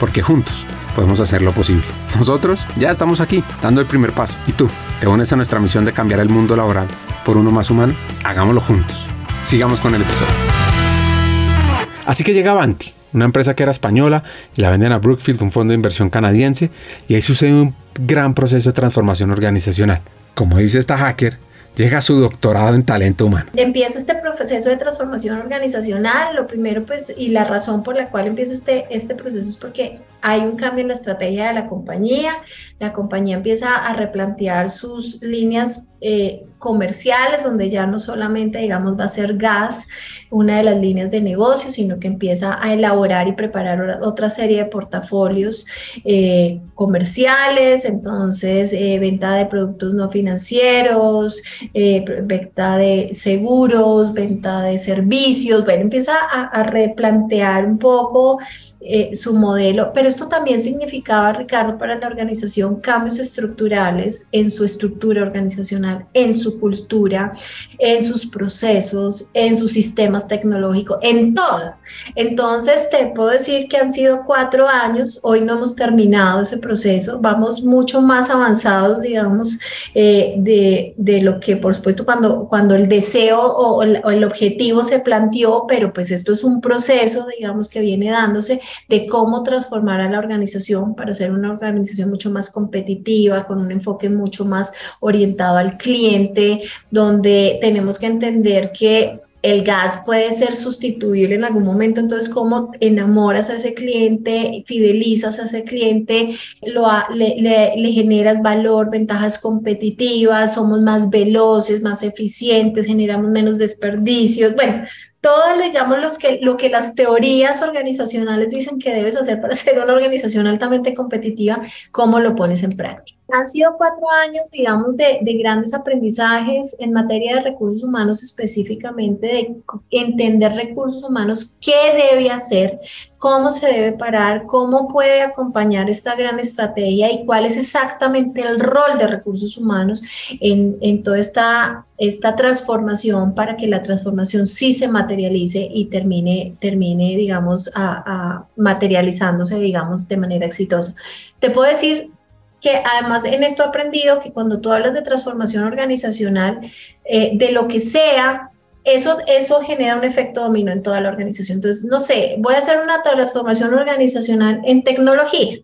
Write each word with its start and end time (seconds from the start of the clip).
Porque 0.00 0.22
juntos 0.22 0.66
podemos 0.94 1.20
hacer 1.20 1.42
lo 1.42 1.52
posible. 1.52 1.84
Nosotros 2.16 2.66
ya 2.76 2.90
estamos 2.90 3.20
aquí, 3.20 3.42
dando 3.62 3.80
el 3.80 3.86
primer 3.86 4.12
paso. 4.12 4.36
¿Y 4.46 4.52
tú? 4.52 4.68
¿Te 5.00 5.06
unes 5.06 5.32
a 5.32 5.36
nuestra 5.36 5.60
misión 5.60 5.84
de 5.84 5.92
cambiar 5.92 6.20
el 6.20 6.28
mundo 6.28 6.56
laboral 6.56 6.88
por 7.24 7.36
uno 7.36 7.50
más 7.50 7.70
humano? 7.70 7.94
Hagámoslo 8.24 8.60
juntos. 8.60 9.06
Sigamos 9.42 9.80
con 9.80 9.94
el 9.94 10.02
episodio. 10.02 10.34
Así 12.04 12.22
que 12.22 12.34
llega 12.34 12.52
Avanti, 12.52 12.94
una 13.12 13.24
empresa 13.24 13.54
que 13.54 13.64
era 13.64 13.72
española 13.72 14.22
y 14.56 14.60
la 14.60 14.70
venden 14.70 14.92
a 14.92 14.98
Brookfield, 14.98 15.42
un 15.42 15.50
fondo 15.50 15.72
de 15.72 15.76
inversión 15.76 16.08
canadiense, 16.08 16.70
y 17.08 17.14
ahí 17.14 17.22
sucede 17.22 17.52
un 17.52 17.74
gran 17.98 18.34
proceso 18.34 18.68
de 18.68 18.74
transformación 18.74 19.30
organizacional. 19.30 20.02
Como 20.34 20.58
dice 20.58 20.78
esta 20.78 20.96
hacker, 20.98 21.38
llega 21.76 22.00
su 22.00 22.18
doctorado 22.18 22.74
en 22.74 22.82
talento 22.82 23.26
humano. 23.26 23.50
Empieza 23.54 23.98
este 23.98 24.14
proceso 24.14 24.68
de 24.68 24.76
transformación 24.76 25.38
organizacional. 25.38 26.34
Lo 26.34 26.46
primero, 26.46 26.84
pues, 26.84 27.12
y 27.16 27.28
la 27.28 27.44
razón 27.44 27.82
por 27.82 27.96
la 27.96 28.08
cual 28.08 28.26
empieza 28.26 28.54
este, 28.54 28.86
este 28.90 29.14
proceso 29.14 29.48
es 29.48 29.56
porque 29.56 30.00
hay 30.26 30.40
un 30.40 30.56
cambio 30.56 30.82
en 30.82 30.88
la 30.88 30.94
estrategia 30.94 31.46
de 31.46 31.54
la 31.54 31.68
compañía. 31.68 32.38
La 32.80 32.92
compañía 32.92 33.36
empieza 33.36 33.76
a 33.76 33.92
replantear 33.92 34.70
sus 34.70 35.22
líneas 35.22 35.88
eh, 36.00 36.46
comerciales, 36.58 37.44
donde 37.44 37.70
ya 37.70 37.86
no 37.86 38.00
solamente, 38.00 38.58
digamos, 38.58 38.98
va 38.98 39.04
a 39.04 39.08
ser 39.08 39.36
gas 39.36 39.86
una 40.30 40.56
de 40.56 40.64
las 40.64 40.80
líneas 40.80 41.12
de 41.12 41.20
negocio, 41.20 41.70
sino 41.70 42.00
que 42.00 42.08
empieza 42.08 42.58
a 42.60 42.74
elaborar 42.74 43.28
y 43.28 43.34
preparar 43.34 44.00
otra 44.02 44.28
serie 44.28 44.64
de 44.64 44.64
portafolios 44.64 45.64
eh, 46.04 46.60
comerciales, 46.74 47.84
entonces 47.84 48.72
eh, 48.72 48.98
venta 48.98 49.34
de 49.36 49.46
productos 49.46 49.94
no 49.94 50.10
financieros, 50.10 51.40
venta 51.72 52.78
de 52.78 53.10
seguros, 53.12 54.12
venta 54.12 54.62
de 54.62 54.78
servicios, 54.78 55.64
bueno, 55.64 55.82
empieza 55.82 56.14
a, 56.16 56.46
a 56.46 56.62
replantear 56.64 57.64
un 57.64 57.78
poco 57.78 58.38
su 59.14 59.34
modelo, 59.34 59.92
pero 59.92 60.08
esto 60.08 60.28
también 60.28 60.60
significaba, 60.60 61.32
Ricardo, 61.32 61.78
para 61.78 61.98
la 61.98 62.06
organización 62.06 62.80
cambios 62.80 63.18
estructurales 63.18 64.28
en 64.32 64.50
su 64.50 64.64
estructura 64.64 65.22
organizacional, 65.22 66.06
en 66.12 66.32
su 66.32 66.60
cultura, 66.60 67.32
en 67.78 68.04
sus 68.04 68.26
procesos, 68.26 69.30
en 69.34 69.56
sus 69.56 69.72
sistemas 69.72 70.28
tecnológicos, 70.28 70.98
en 71.02 71.34
todo. 71.34 71.74
Entonces, 72.14 72.88
te 72.90 73.08
puedo 73.08 73.30
decir 73.30 73.68
que 73.68 73.76
han 73.76 73.90
sido 73.90 74.24
cuatro 74.24 74.68
años, 74.68 75.20
hoy 75.22 75.40
no 75.40 75.54
hemos 75.54 75.74
terminado 75.74 76.42
ese 76.42 76.58
proceso, 76.58 77.18
vamos 77.20 77.62
mucho 77.62 78.00
más 78.00 78.30
avanzados, 78.30 79.00
digamos, 79.00 79.58
eh, 79.94 80.34
de, 80.38 80.94
de, 80.96 81.20
lo 81.20 81.40
que, 81.40 81.56
por 81.56 81.74
supuesto, 81.74 82.04
cuando, 82.04 82.46
cuando 82.48 82.74
el 82.74 82.88
deseo 82.88 83.40
o 83.40 83.82
el 83.82 84.24
objetivo 84.24 84.84
se 84.84 85.00
planteó, 85.00 85.66
pero 85.66 85.92
pues 85.92 86.10
esto 86.10 86.32
es 86.32 86.44
un 86.44 86.60
proceso, 86.60 87.26
digamos, 87.36 87.68
que 87.68 87.80
viene 87.80 88.10
dándose 88.10 88.60
de 88.88 89.06
cómo 89.06 89.42
transformar 89.42 90.00
a 90.00 90.10
la 90.10 90.18
organización 90.18 90.94
para 90.94 91.14
ser 91.14 91.32
una 91.32 91.50
organización 91.50 92.10
mucho 92.10 92.30
más 92.30 92.50
competitiva, 92.50 93.46
con 93.46 93.60
un 93.60 93.70
enfoque 93.70 94.08
mucho 94.08 94.44
más 94.44 94.72
orientado 95.00 95.58
al 95.58 95.76
cliente, 95.76 96.62
donde 96.90 97.58
tenemos 97.60 97.98
que 97.98 98.06
entender 98.06 98.72
que 98.72 99.20
el 99.46 99.62
gas 99.62 100.00
puede 100.04 100.34
ser 100.34 100.56
sustituible 100.56 101.36
en 101.36 101.44
algún 101.44 101.62
momento, 101.62 102.00
entonces 102.00 102.28
cómo 102.28 102.72
enamoras 102.80 103.48
a 103.48 103.56
ese 103.56 103.74
cliente, 103.74 104.64
fidelizas 104.66 105.38
a 105.38 105.44
ese 105.44 105.62
cliente, 105.62 106.34
lo, 106.62 106.88
le, 107.14 107.36
le, 107.76 107.92
generas 107.92 108.42
valor, 108.42 108.90
ventajas 108.90 109.38
competitivas, 109.38 110.54
somos 110.54 110.82
más 110.82 111.10
veloces, 111.10 111.80
más 111.80 112.02
eficientes, 112.02 112.86
generamos 112.86 113.30
menos 113.30 113.56
desperdicios. 113.56 114.54
Bueno, 114.56 114.84
todo, 115.26 115.60
digamos, 115.60 115.98
los 115.98 116.18
que, 116.18 116.38
lo 116.40 116.56
que 116.56 116.68
las 116.68 116.94
teorías 116.94 117.60
organizacionales 117.60 118.48
dicen 118.48 118.78
que 118.78 118.94
debes 118.94 119.16
hacer 119.16 119.40
para 119.40 119.54
ser 119.56 119.76
una 119.76 119.92
organización 119.92 120.46
altamente 120.46 120.94
competitiva, 120.94 121.60
¿cómo 121.90 122.20
lo 122.20 122.36
pones 122.36 122.62
en 122.62 122.76
práctica? 122.76 123.18
Han 123.32 123.48
sido 123.48 123.76
cuatro 123.76 124.08
años, 124.08 124.50
digamos, 124.52 124.96
de, 124.96 125.18
de, 125.20 125.32
grandes 125.34 125.74
aprendizajes 125.74 126.76
en 126.78 126.92
materia 126.92 127.36
de 127.36 127.42
recursos 127.42 127.82
humanos, 127.82 128.22
específicamente 128.22 129.26
de 129.26 129.56
entender 129.90 130.52
recursos 130.52 131.02
humanos, 131.02 131.56
qué 131.60 131.74
debe 132.12 132.30
hacer, 132.30 132.78
cómo 133.18 133.50
se 133.50 133.66
debe 133.66 133.92
parar, 133.92 134.44
cómo 134.46 134.86
puede 134.86 135.22
acompañar 135.22 135.90
esta 135.90 136.14
gran 136.14 136.38
estrategia 136.38 137.10
y 137.10 137.26
cuál 137.26 137.46
es 137.46 137.56
exactamente 137.56 138.42
el 138.42 138.60
rol 138.60 138.96
de 138.96 139.08
recursos 139.08 139.56
humanos 139.56 140.02
en, 140.40 140.76
en 140.80 141.02
toda 141.02 141.18
esta, 141.18 141.84
esta 141.98 142.36
transformación 142.36 143.34
para 143.34 143.56
que 143.56 143.66
la 143.66 143.82
transformación 143.82 144.46
sí 144.46 144.72
se 144.72 144.86
materialice 144.86 145.68
y 145.68 145.86
termine, 145.86 146.54
termine 146.60 147.16
digamos, 147.16 147.72
a 147.74 148.46
materializándose, 148.56 149.58
digamos, 149.58 150.06
de 150.06 150.16
manera 150.16 150.46
exitosa. 150.46 150.94
Te 151.40 151.50
puedo 151.50 151.68
decir 151.68 152.10
que 152.60 152.82
además 152.84 153.24
en 153.24 153.42
esto 153.42 153.62
he 153.62 153.66
aprendido 153.66 154.20
que 154.20 154.32
cuando 154.32 154.60
tú 154.60 154.72
hablas 154.72 154.94
de 154.94 155.02
transformación 155.02 155.64
organizacional, 155.64 156.60
eh, 157.04 157.32
de 157.34 157.52
lo 157.52 157.68
que 157.68 157.80
sea, 157.80 158.50
eso, 158.84 159.18
eso 159.26 159.60
genera 159.62 159.96
un 159.96 160.04
efecto 160.04 160.42
dominó 160.42 160.72
en 160.72 160.82
toda 160.82 161.00
la 161.00 161.08
organización. 161.08 161.56
Entonces, 161.56 161.84
no 161.84 161.98
sé, 161.98 162.36
voy 162.38 162.54
a 162.54 162.58
hacer 162.58 162.78
una 162.80 163.02
transformación 163.02 163.74
organizacional 163.74 164.60
en 164.64 164.84
tecnología. 164.84 165.58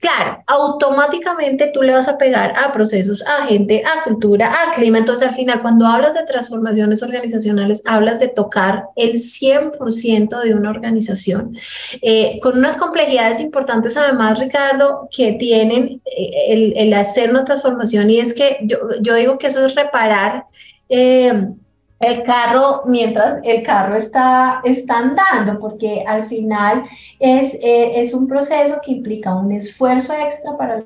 Claro, 0.00 0.42
automáticamente 0.46 1.70
tú 1.74 1.82
le 1.82 1.92
vas 1.92 2.08
a 2.08 2.16
pegar 2.16 2.54
a 2.56 2.72
procesos, 2.72 3.22
a 3.26 3.44
gente, 3.44 3.82
a 3.84 4.02
cultura, 4.02 4.50
a 4.50 4.70
clima. 4.70 4.96
Entonces, 4.96 5.28
al 5.28 5.34
final, 5.34 5.60
cuando 5.60 5.84
hablas 5.86 6.14
de 6.14 6.24
transformaciones 6.24 7.02
organizacionales, 7.02 7.82
hablas 7.84 8.18
de 8.18 8.28
tocar 8.28 8.84
el 8.96 9.18
100% 9.18 10.40
de 10.42 10.54
una 10.54 10.70
organización, 10.70 11.54
eh, 12.00 12.40
con 12.40 12.56
unas 12.56 12.78
complejidades 12.78 13.40
importantes, 13.40 13.94
además, 13.98 14.38
Ricardo, 14.38 15.06
que 15.14 15.34
tienen 15.34 16.00
eh, 16.06 16.72
el, 16.76 16.94
hacer 16.94 17.28
una 17.28 17.44
transformación. 17.44 18.08
Y 18.08 18.20
es 18.20 18.32
que 18.32 18.56
yo, 18.62 18.78
yo 19.02 19.14
digo 19.16 19.36
que 19.36 19.48
eso 19.48 19.66
es 19.66 19.74
reparar. 19.74 20.44
Eh, 20.88 21.46
el 22.00 22.22
carro 22.22 22.82
mientras 22.86 23.40
el 23.44 23.62
carro 23.62 23.94
está, 23.94 24.60
está 24.64 24.98
andando, 24.98 25.60
porque 25.60 26.02
al 26.06 26.26
final 26.26 26.84
es, 27.18 27.54
eh, 27.54 28.00
es 28.00 28.14
un 28.14 28.26
proceso 28.26 28.80
que 28.82 28.92
implica 28.92 29.34
un 29.34 29.52
esfuerzo 29.52 30.14
extra 30.14 30.56
para 30.56 30.78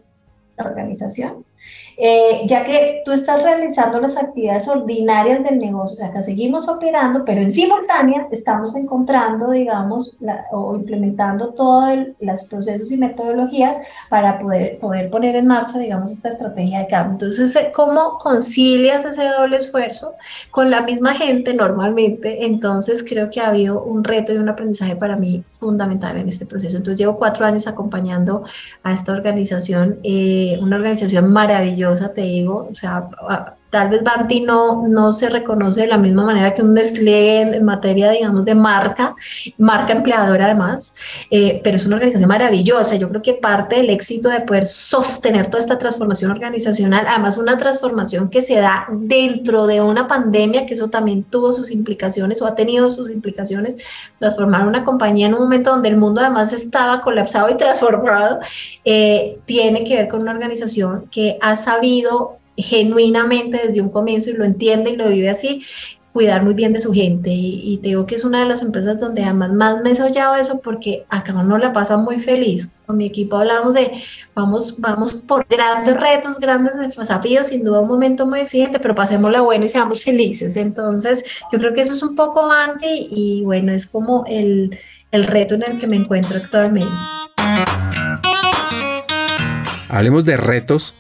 la 0.56 0.64
organización 0.64 1.44
eh, 1.96 2.42
ya 2.46 2.64
que 2.64 3.02
tú 3.04 3.12
estás 3.12 3.42
realizando 3.42 4.00
las 4.00 4.16
actividades 4.16 4.66
ordinarias 4.66 5.44
del 5.44 5.58
negocio, 5.58 5.94
o 5.94 5.98
sea, 5.98 6.12
que 6.12 6.22
seguimos 6.22 6.68
operando, 6.68 7.24
pero 7.24 7.40
en 7.40 7.52
simultánea 7.52 8.26
estamos 8.32 8.74
encontrando, 8.74 9.50
digamos, 9.50 10.18
o 10.50 10.74
implementando 10.74 11.54
todos 11.54 11.98
los 12.18 12.44
procesos 12.44 12.90
y 12.90 12.96
metodologías 12.96 13.78
para 14.08 14.40
poder, 14.40 14.78
poder 14.78 15.10
poner 15.10 15.36
en 15.36 15.46
marcha, 15.46 15.78
digamos, 15.78 16.10
esta 16.10 16.30
estrategia 16.30 16.80
de 16.80 16.86
cambio. 16.88 17.12
Entonces, 17.12 17.54
eh, 17.56 17.72
¿cómo 17.74 18.18
concilias 18.18 19.04
ese 19.04 19.24
doble 19.28 19.56
esfuerzo 19.56 20.14
con 20.50 20.70
la 20.70 20.82
misma 20.82 21.14
gente 21.14 21.54
normalmente? 21.54 22.44
Entonces, 22.44 23.04
creo 23.08 23.30
que 23.30 23.40
ha 23.40 23.48
habido 23.48 23.82
un 23.82 24.02
reto 24.02 24.32
y 24.32 24.38
un 24.38 24.48
aprendizaje 24.48 24.96
para 24.96 25.16
mí 25.16 25.44
fundamental 25.48 26.16
en 26.16 26.28
este 26.28 26.44
proceso. 26.44 26.76
Entonces, 26.76 26.98
llevo 26.98 27.16
cuatro 27.16 27.46
años 27.46 27.68
acompañando 27.68 28.44
a 28.82 28.92
esta 28.92 29.12
organización, 29.12 30.00
eh, 30.02 30.58
una 30.60 30.76
organización 30.76 31.32
maravillosa 31.32 31.83
te 32.12 32.22
digo, 32.22 32.68
o 32.70 32.74
sea, 32.74 33.08
Tal 33.74 33.88
vez 33.88 34.04
Banti 34.04 34.40
no, 34.40 34.86
no 34.86 35.12
se 35.12 35.28
reconoce 35.28 35.80
de 35.80 35.88
la 35.88 35.98
misma 35.98 36.24
manera 36.24 36.54
que 36.54 36.62
un 36.62 36.74
Nestlé 36.74 37.40
en, 37.40 37.64
materia, 37.64 38.08
digamos, 38.12 38.44
de 38.44 38.54
marca, 38.54 39.16
marca 39.58 39.92
empleadora 39.92 40.44
además, 40.44 40.94
eh, 41.28 41.60
pero 41.64 41.74
es 41.74 41.84
una 41.84 41.96
organización 41.96 42.28
maravillosa. 42.28 42.94
Yo 42.94 43.08
creo 43.08 43.20
que 43.20 43.34
parte 43.34 43.74
del 43.74 43.90
éxito 43.90 44.28
de 44.28 44.42
poder 44.42 44.64
sostener 44.64 45.48
toda 45.48 45.58
esta 45.58 45.76
transformación 45.76 46.30
organizacional, 46.30 47.04
además 47.08 47.36
una 47.36 47.58
transformación 47.58 48.30
que 48.30 48.42
se 48.42 48.60
da 48.60 48.86
dentro 48.92 49.66
de 49.66 49.80
una 49.80 50.06
pandemia, 50.06 50.66
que 50.66 50.74
eso 50.74 50.88
también 50.88 51.24
tuvo 51.24 51.50
sus 51.50 51.72
implicaciones 51.72 52.40
o 52.42 52.46
ha 52.46 52.54
tenido 52.54 52.92
sus 52.92 53.10
implicaciones, 53.10 53.76
transformar 54.20 54.68
una 54.68 54.84
compañía 54.84 55.26
en 55.26 55.34
un 55.34 55.40
momento 55.40 55.70
donde 55.70 55.88
el 55.88 55.96
mundo 55.96 56.20
además 56.20 56.52
estaba 56.52 57.00
colapsado 57.00 57.50
y 57.50 57.56
transformado, 57.56 58.38
eh, 58.84 59.40
tiene 59.46 59.82
que 59.82 59.96
ver 59.96 60.06
con 60.06 60.20
una 60.20 60.30
organización 60.30 61.08
que 61.10 61.38
ha 61.40 61.56
sabido 61.56 62.38
genuinamente 62.56 63.66
desde 63.66 63.80
un 63.80 63.90
comienzo 63.90 64.30
y 64.30 64.34
lo 64.34 64.44
entiende 64.44 64.90
y 64.90 64.96
lo 64.96 65.08
vive 65.08 65.28
así, 65.28 65.62
cuidar 66.14 66.44
muy 66.44 66.54
bien 66.54 66.72
de 66.72 66.78
su 66.78 66.92
gente. 66.92 67.30
Y, 67.30 67.76
te 67.82 67.88
digo 67.88 68.06
que 68.06 68.14
es 68.14 68.24
una 68.24 68.38
de 68.38 68.46
las 68.46 68.62
empresas 68.62 69.00
donde 69.00 69.24
además 69.24 69.52
más 69.52 69.82
me 69.82 69.90
he 69.90 69.94
soñado 69.96 70.36
eso 70.36 70.60
porque 70.60 71.04
acá 71.08 71.34
uno 71.34 71.58
la 71.58 71.72
pasa 71.72 71.96
muy 71.96 72.20
feliz. 72.20 72.70
Con 72.86 72.98
mi 72.98 73.06
equipo 73.06 73.36
hablamos 73.36 73.74
de 73.74 73.90
vamos, 74.32 74.80
vamos 74.80 75.12
por 75.12 75.44
grandes 75.48 76.00
retos, 76.00 76.38
grandes 76.38 76.74
desafíos, 76.96 77.48
sin 77.48 77.64
duda 77.64 77.80
un 77.80 77.88
momento 77.88 78.26
muy 78.26 78.40
exigente, 78.40 78.78
pero 78.78 78.94
la 79.28 79.40
bueno 79.40 79.64
y 79.64 79.68
seamos 79.68 80.04
felices. 80.04 80.56
Entonces, 80.56 81.24
yo 81.50 81.58
creo 81.58 81.74
que 81.74 81.80
eso 81.80 81.92
es 81.92 82.02
un 82.04 82.14
poco 82.14 82.48
antes 82.48 82.90
y 82.92 83.42
bueno, 83.42 83.72
es 83.72 83.88
como 83.88 84.24
el, 84.28 84.78
el 85.10 85.24
reto 85.24 85.56
en 85.56 85.64
el 85.66 85.80
que 85.80 85.88
me 85.88 85.96
encuentro 85.96 86.36
actualmente. 86.36 86.92
Hablemos 89.88 90.24
de 90.24 90.36
retos 90.36 90.94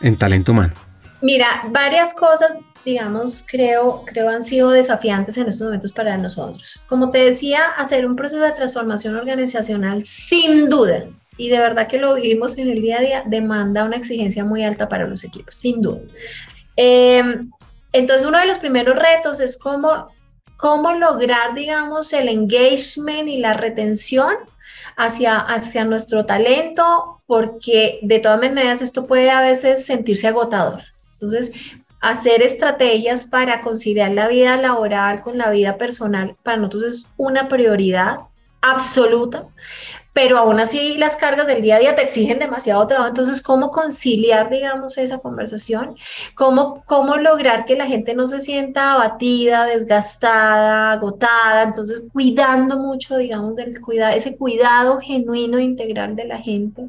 en 0.00 0.16
talento 0.16 0.50
humano. 0.50 0.85
Mira, 1.26 1.62
varias 1.70 2.14
cosas, 2.14 2.52
digamos, 2.84 3.44
creo, 3.50 4.04
creo 4.06 4.28
han 4.28 4.42
sido 4.42 4.70
desafiantes 4.70 5.36
en 5.36 5.48
estos 5.48 5.64
momentos 5.64 5.90
para 5.90 6.16
nosotros. 6.16 6.78
Como 6.88 7.10
te 7.10 7.18
decía, 7.18 7.64
hacer 7.76 8.06
un 8.06 8.14
proceso 8.14 8.42
de 8.42 8.52
transformación 8.52 9.16
organizacional 9.16 10.04
sin 10.04 10.70
duda, 10.70 11.02
y 11.36 11.48
de 11.48 11.58
verdad 11.58 11.88
que 11.88 11.98
lo 11.98 12.14
vivimos 12.14 12.56
en 12.58 12.68
el 12.70 12.80
día 12.80 12.98
a 12.98 13.00
día, 13.00 13.22
demanda 13.26 13.82
una 13.82 13.96
exigencia 13.96 14.44
muy 14.44 14.62
alta 14.62 14.88
para 14.88 15.08
los 15.08 15.24
equipos, 15.24 15.56
sin 15.56 15.82
duda. 15.82 15.98
Em, 16.76 17.50
entonces, 17.92 18.24
uno 18.24 18.38
de 18.38 18.46
los 18.46 18.58
primeros 18.58 18.94
retos 18.94 19.40
es 19.40 19.58
cómo, 19.58 20.06
cómo 20.56 20.92
lograr, 20.92 21.56
digamos, 21.56 22.12
el 22.12 22.28
engagement 22.28 23.28
y 23.28 23.38
la 23.38 23.54
retención 23.54 24.32
hacia, 24.96 25.38
hacia 25.40 25.84
nuestro 25.84 26.24
talento, 26.24 27.20
porque 27.26 27.98
de 28.02 28.20
todas 28.20 28.38
maneras 28.38 28.80
esto 28.80 29.08
puede 29.08 29.28
a 29.32 29.40
veces 29.40 29.84
sentirse 29.84 30.28
agotador. 30.28 30.84
Entonces, 31.20 31.52
hacer 32.00 32.42
estrategias 32.42 33.24
para 33.24 33.60
conciliar 33.60 34.12
la 34.12 34.28
vida 34.28 34.56
laboral 34.56 35.22
con 35.22 35.38
la 35.38 35.50
vida 35.50 35.78
personal 35.78 36.36
para 36.42 36.58
nosotros 36.58 36.84
es 36.84 37.08
una 37.16 37.48
prioridad 37.48 38.18
absoluta, 38.60 39.46
pero 40.16 40.38
aún 40.38 40.58
así 40.58 40.94
las 40.94 41.14
cargas 41.14 41.46
del 41.46 41.60
día 41.60 41.76
a 41.76 41.78
día 41.78 41.94
te 41.94 42.00
exigen 42.00 42.38
demasiado 42.38 42.86
trabajo. 42.86 43.10
Entonces, 43.10 43.42
¿cómo 43.42 43.70
conciliar, 43.70 44.48
digamos, 44.48 44.96
esa 44.96 45.18
conversación? 45.18 45.94
¿Cómo, 46.34 46.82
cómo 46.86 47.18
lograr 47.18 47.66
que 47.66 47.76
la 47.76 47.84
gente 47.84 48.14
no 48.14 48.26
se 48.26 48.40
sienta 48.40 48.92
abatida, 48.92 49.66
desgastada, 49.66 50.92
agotada? 50.92 51.64
Entonces, 51.64 52.02
cuidando 52.14 52.78
mucho, 52.78 53.18
digamos, 53.18 53.56
del 53.56 53.78
cuidado, 53.82 54.16
ese 54.16 54.38
cuidado 54.38 55.00
genuino, 55.00 55.58
integral 55.58 56.16
de 56.16 56.24
la 56.24 56.38
gente. 56.38 56.88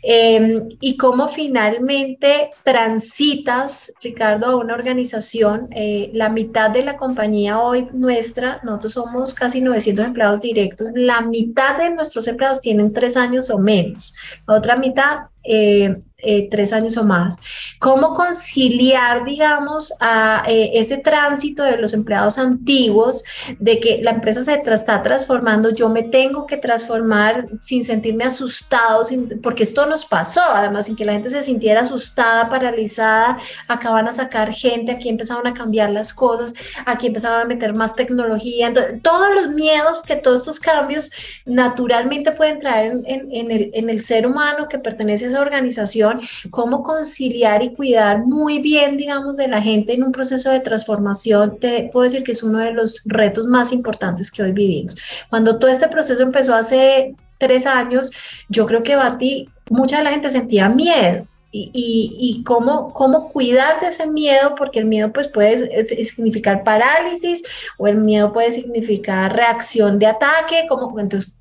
Em, 0.00 0.68
y 0.78 0.96
cómo 0.96 1.26
finalmente 1.26 2.50
transitas, 2.62 3.92
Ricardo, 4.00 4.46
a 4.46 4.56
una 4.56 4.74
organización. 4.74 5.66
Eh, 5.72 6.10
la 6.12 6.28
mitad 6.28 6.70
de 6.70 6.84
la 6.84 6.96
compañía 6.96 7.58
hoy 7.58 7.88
nuestra, 7.92 8.60
nosotros 8.62 8.92
somos 8.92 9.34
casi 9.34 9.60
900 9.60 10.06
empleados 10.06 10.40
directos, 10.40 10.90
la 10.94 11.22
mitad 11.22 11.76
de 11.76 11.90
nuestros 11.90 12.28
empleados 12.28 12.60
tienen 12.68 12.92
tres 12.92 13.16
años 13.16 13.48
o 13.48 13.58
menos. 13.58 14.14
La 14.46 14.56
otra 14.56 14.76
mitad 14.76 15.28
eh, 15.44 15.94
eh, 16.20 16.48
tres 16.50 16.72
años 16.72 16.96
o 16.96 17.04
más. 17.04 17.36
¿Cómo 17.78 18.12
conciliar, 18.12 19.24
digamos, 19.24 19.92
a 20.00 20.42
eh, 20.48 20.72
ese 20.74 20.98
tránsito 20.98 21.62
de 21.62 21.76
los 21.76 21.92
empleados 21.92 22.38
antiguos, 22.38 23.22
de 23.60 23.78
que 23.78 24.02
la 24.02 24.10
empresa 24.10 24.42
se 24.42 24.54
está 24.54 25.00
transformando, 25.00 25.72
yo 25.72 25.88
me 25.88 26.02
tengo 26.02 26.44
que 26.44 26.56
transformar 26.56 27.46
sin 27.60 27.84
sentirme 27.84 28.24
asustado, 28.24 29.04
porque 29.44 29.62
esto 29.62 29.86
nos 29.86 30.04
pasó, 30.04 30.42
además, 30.42 30.86
sin 30.86 30.96
que 30.96 31.04
la 31.04 31.12
gente 31.12 31.30
se 31.30 31.40
sintiera 31.40 31.82
asustada, 31.82 32.48
paralizada, 32.48 33.38
acaban 33.68 34.08
a 34.08 34.12
sacar 34.12 34.52
gente, 34.52 34.90
aquí 34.90 35.08
empezaron 35.08 35.46
a 35.46 35.54
cambiar 35.54 35.90
las 35.90 36.12
cosas, 36.12 36.52
aquí 36.84 37.06
empezaron 37.06 37.42
a 37.42 37.44
meter 37.44 37.74
más 37.74 37.94
tecnología, 37.94 38.66
entonces, 38.66 39.00
todos 39.02 39.32
los 39.36 39.50
miedos 39.50 40.02
que 40.02 40.16
todos 40.16 40.40
estos 40.40 40.58
cambios 40.58 41.12
naturalmente 41.46 42.32
pueden 42.32 42.58
traer 42.58 42.90
en, 43.04 43.28
en, 43.30 43.50
el, 43.52 43.70
en 43.72 43.88
el 43.88 44.00
ser 44.00 44.26
humano 44.26 44.66
que 44.68 44.80
pertenece 44.80 45.26
a 45.26 45.27
esa 45.28 45.40
organización, 45.40 46.20
cómo 46.50 46.82
conciliar 46.82 47.62
y 47.62 47.74
cuidar 47.74 48.26
muy 48.26 48.58
bien, 48.58 48.96
digamos, 48.96 49.36
de 49.36 49.48
la 49.48 49.62
gente 49.62 49.94
en 49.94 50.02
un 50.02 50.12
proceso 50.12 50.50
de 50.50 50.60
transformación, 50.60 51.58
te 51.58 51.90
puedo 51.92 52.04
decir 52.04 52.22
que 52.22 52.32
es 52.32 52.42
uno 52.42 52.58
de 52.58 52.72
los 52.72 53.02
retos 53.04 53.46
más 53.46 53.72
importantes 53.72 54.30
que 54.30 54.42
hoy 54.42 54.52
vivimos. 54.52 54.96
Cuando 55.30 55.58
todo 55.58 55.70
este 55.70 55.88
proceso 55.88 56.22
empezó 56.22 56.54
hace 56.54 57.14
tres 57.38 57.66
años, 57.66 58.10
yo 58.48 58.66
creo 58.66 58.82
que 58.82 58.96
Bati, 58.96 59.48
mucha 59.70 59.98
de 59.98 60.04
la 60.04 60.10
gente 60.10 60.30
sentía 60.30 60.68
miedo. 60.68 61.26
Y, 61.50 62.42
cómo, 62.44 62.92
cómo 62.92 63.30
cuidar 63.30 63.80
de 63.80 63.86
ese 63.86 64.06
miedo, 64.06 64.54
porque 64.54 64.80
el 64.80 64.84
miedo 64.84 65.10
pues 65.14 65.28
puede 65.28 65.86
significar 66.04 66.62
parálisis 66.62 67.42
o 67.78 67.86
el 67.86 67.96
miedo 67.96 68.32
puede 68.32 68.52
significar 68.52 69.34
reacción 69.34 69.98
de 69.98 70.06
ataque, 70.06 70.66
como, 70.68 71.00
entonces 71.00 71.37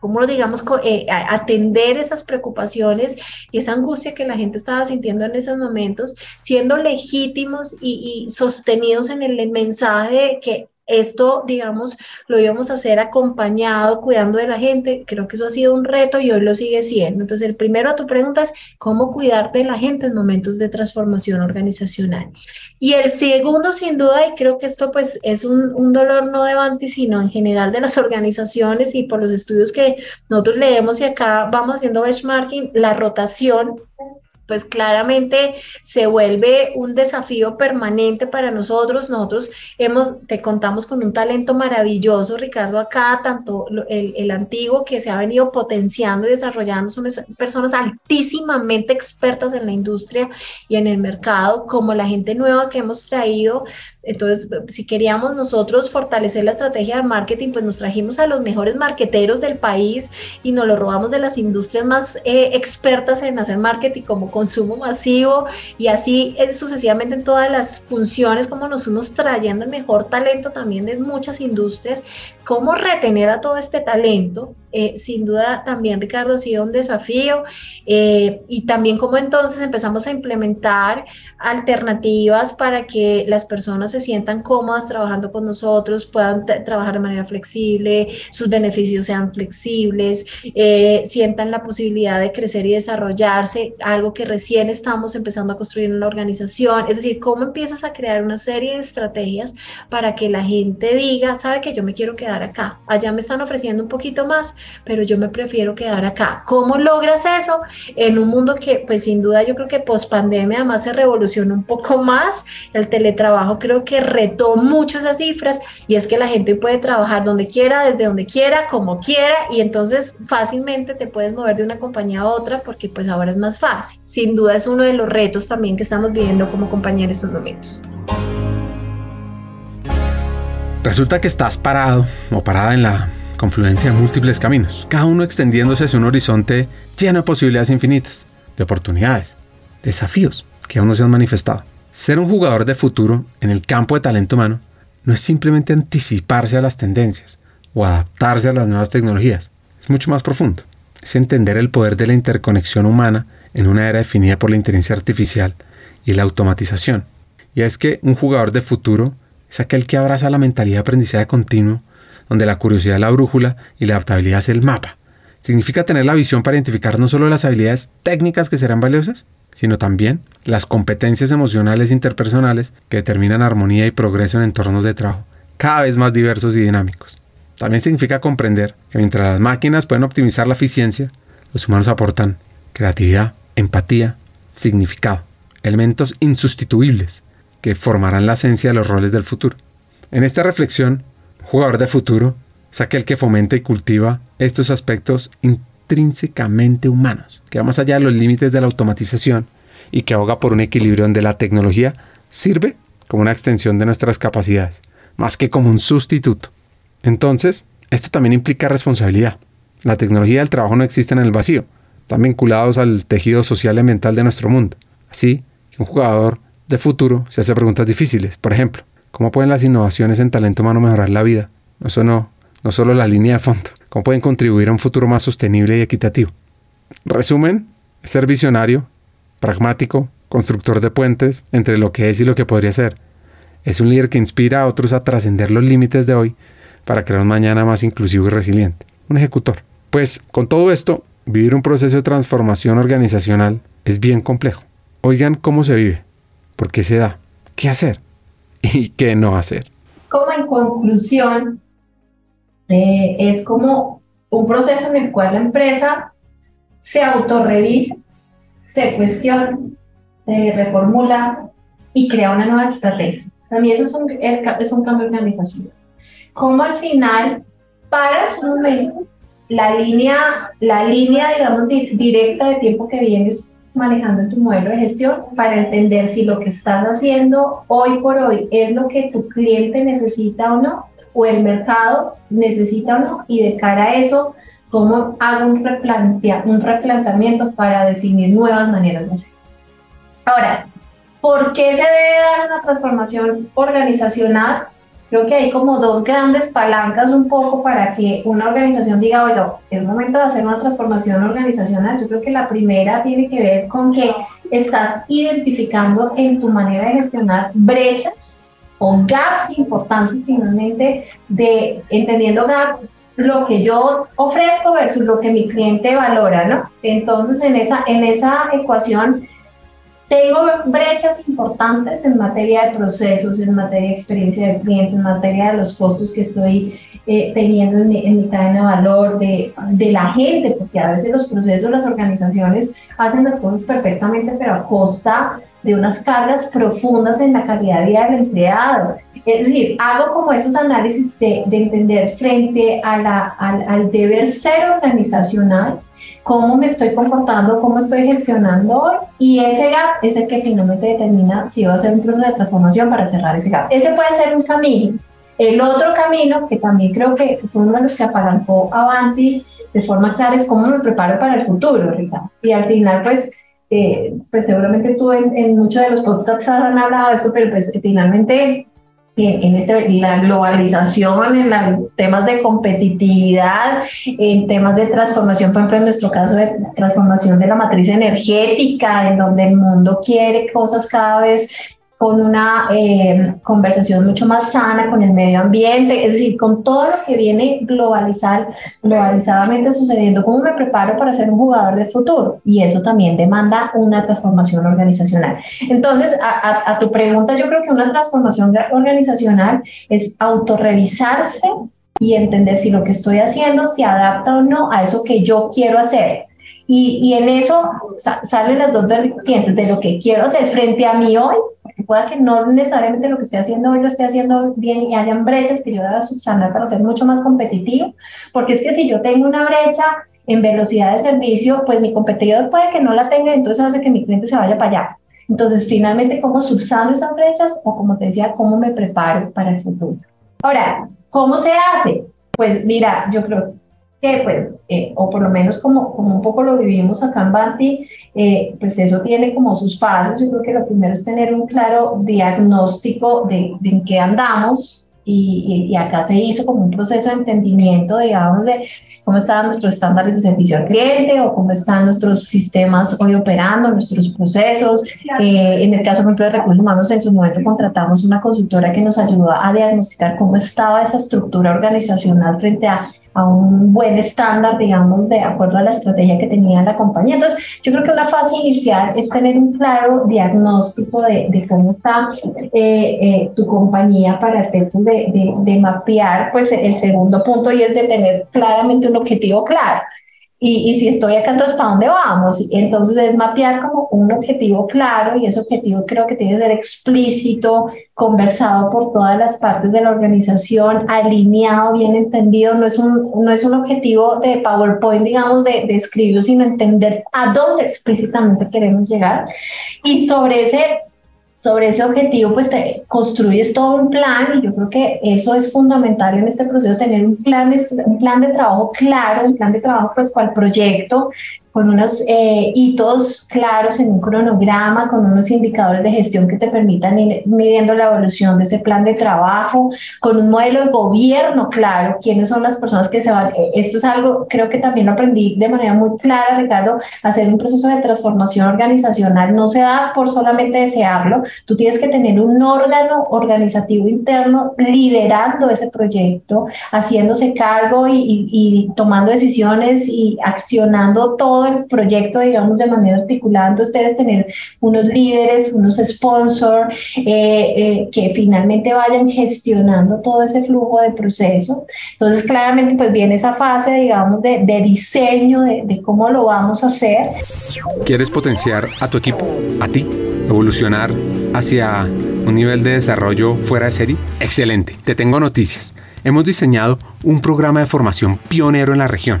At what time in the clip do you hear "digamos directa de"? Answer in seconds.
271.34-272.60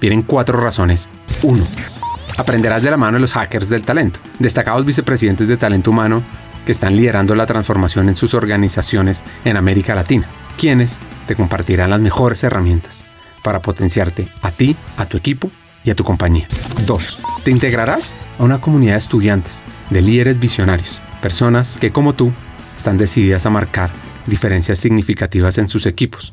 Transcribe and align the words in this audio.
Vienen 0.00 0.22
cuatro 0.22 0.60
razones. 0.60 1.08
1. 1.42 1.64
Aprenderás 2.36 2.82
de 2.82 2.90
la 2.90 2.96
mano 2.96 3.14
de 3.14 3.20
los 3.20 3.34
hackers 3.34 3.68
del 3.68 3.82
talento, 3.82 4.20
destacados 4.38 4.84
vicepresidentes 4.84 5.48
de 5.48 5.56
talento 5.56 5.90
humano 5.90 6.24
que 6.64 6.72
están 6.72 6.96
liderando 6.96 7.34
la 7.34 7.46
transformación 7.46 8.08
en 8.08 8.14
sus 8.14 8.34
organizaciones 8.34 9.24
en 9.44 9.56
América 9.56 9.94
Latina, 9.94 10.28
quienes 10.56 11.00
te 11.26 11.34
compartirán 11.34 11.90
las 11.90 12.00
mejores 12.00 12.44
herramientas 12.44 13.06
para 13.42 13.62
potenciarte 13.62 14.28
a 14.42 14.50
ti, 14.50 14.76
a 14.96 15.06
tu 15.06 15.16
equipo 15.16 15.50
y 15.84 15.90
a 15.90 15.94
tu 15.94 16.04
compañía. 16.04 16.46
2. 16.86 17.20
Te 17.44 17.50
integrarás 17.50 18.14
a 18.38 18.44
una 18.44 18.60
comunidad 18.60 18.92
de 18.92 18.98
estudiantes, 18.98 19.62
de 19.90 20.02
líderes 20.02 20.38
visionarios, 20.38 21.00
Personas 21.20 21.78
que 21.78 21.90
como 21.90 22.14
tú 22.14 22.32
están 22.76 22.96
decididas 22.96 23.44
a 23.44 23.50
marcar 23.50 23.90
diferencias 24.26 24.78
significativas 24.78 25.58
en 25.58 25.66
sus 25.66 25.86
equipos, 25.86 26.32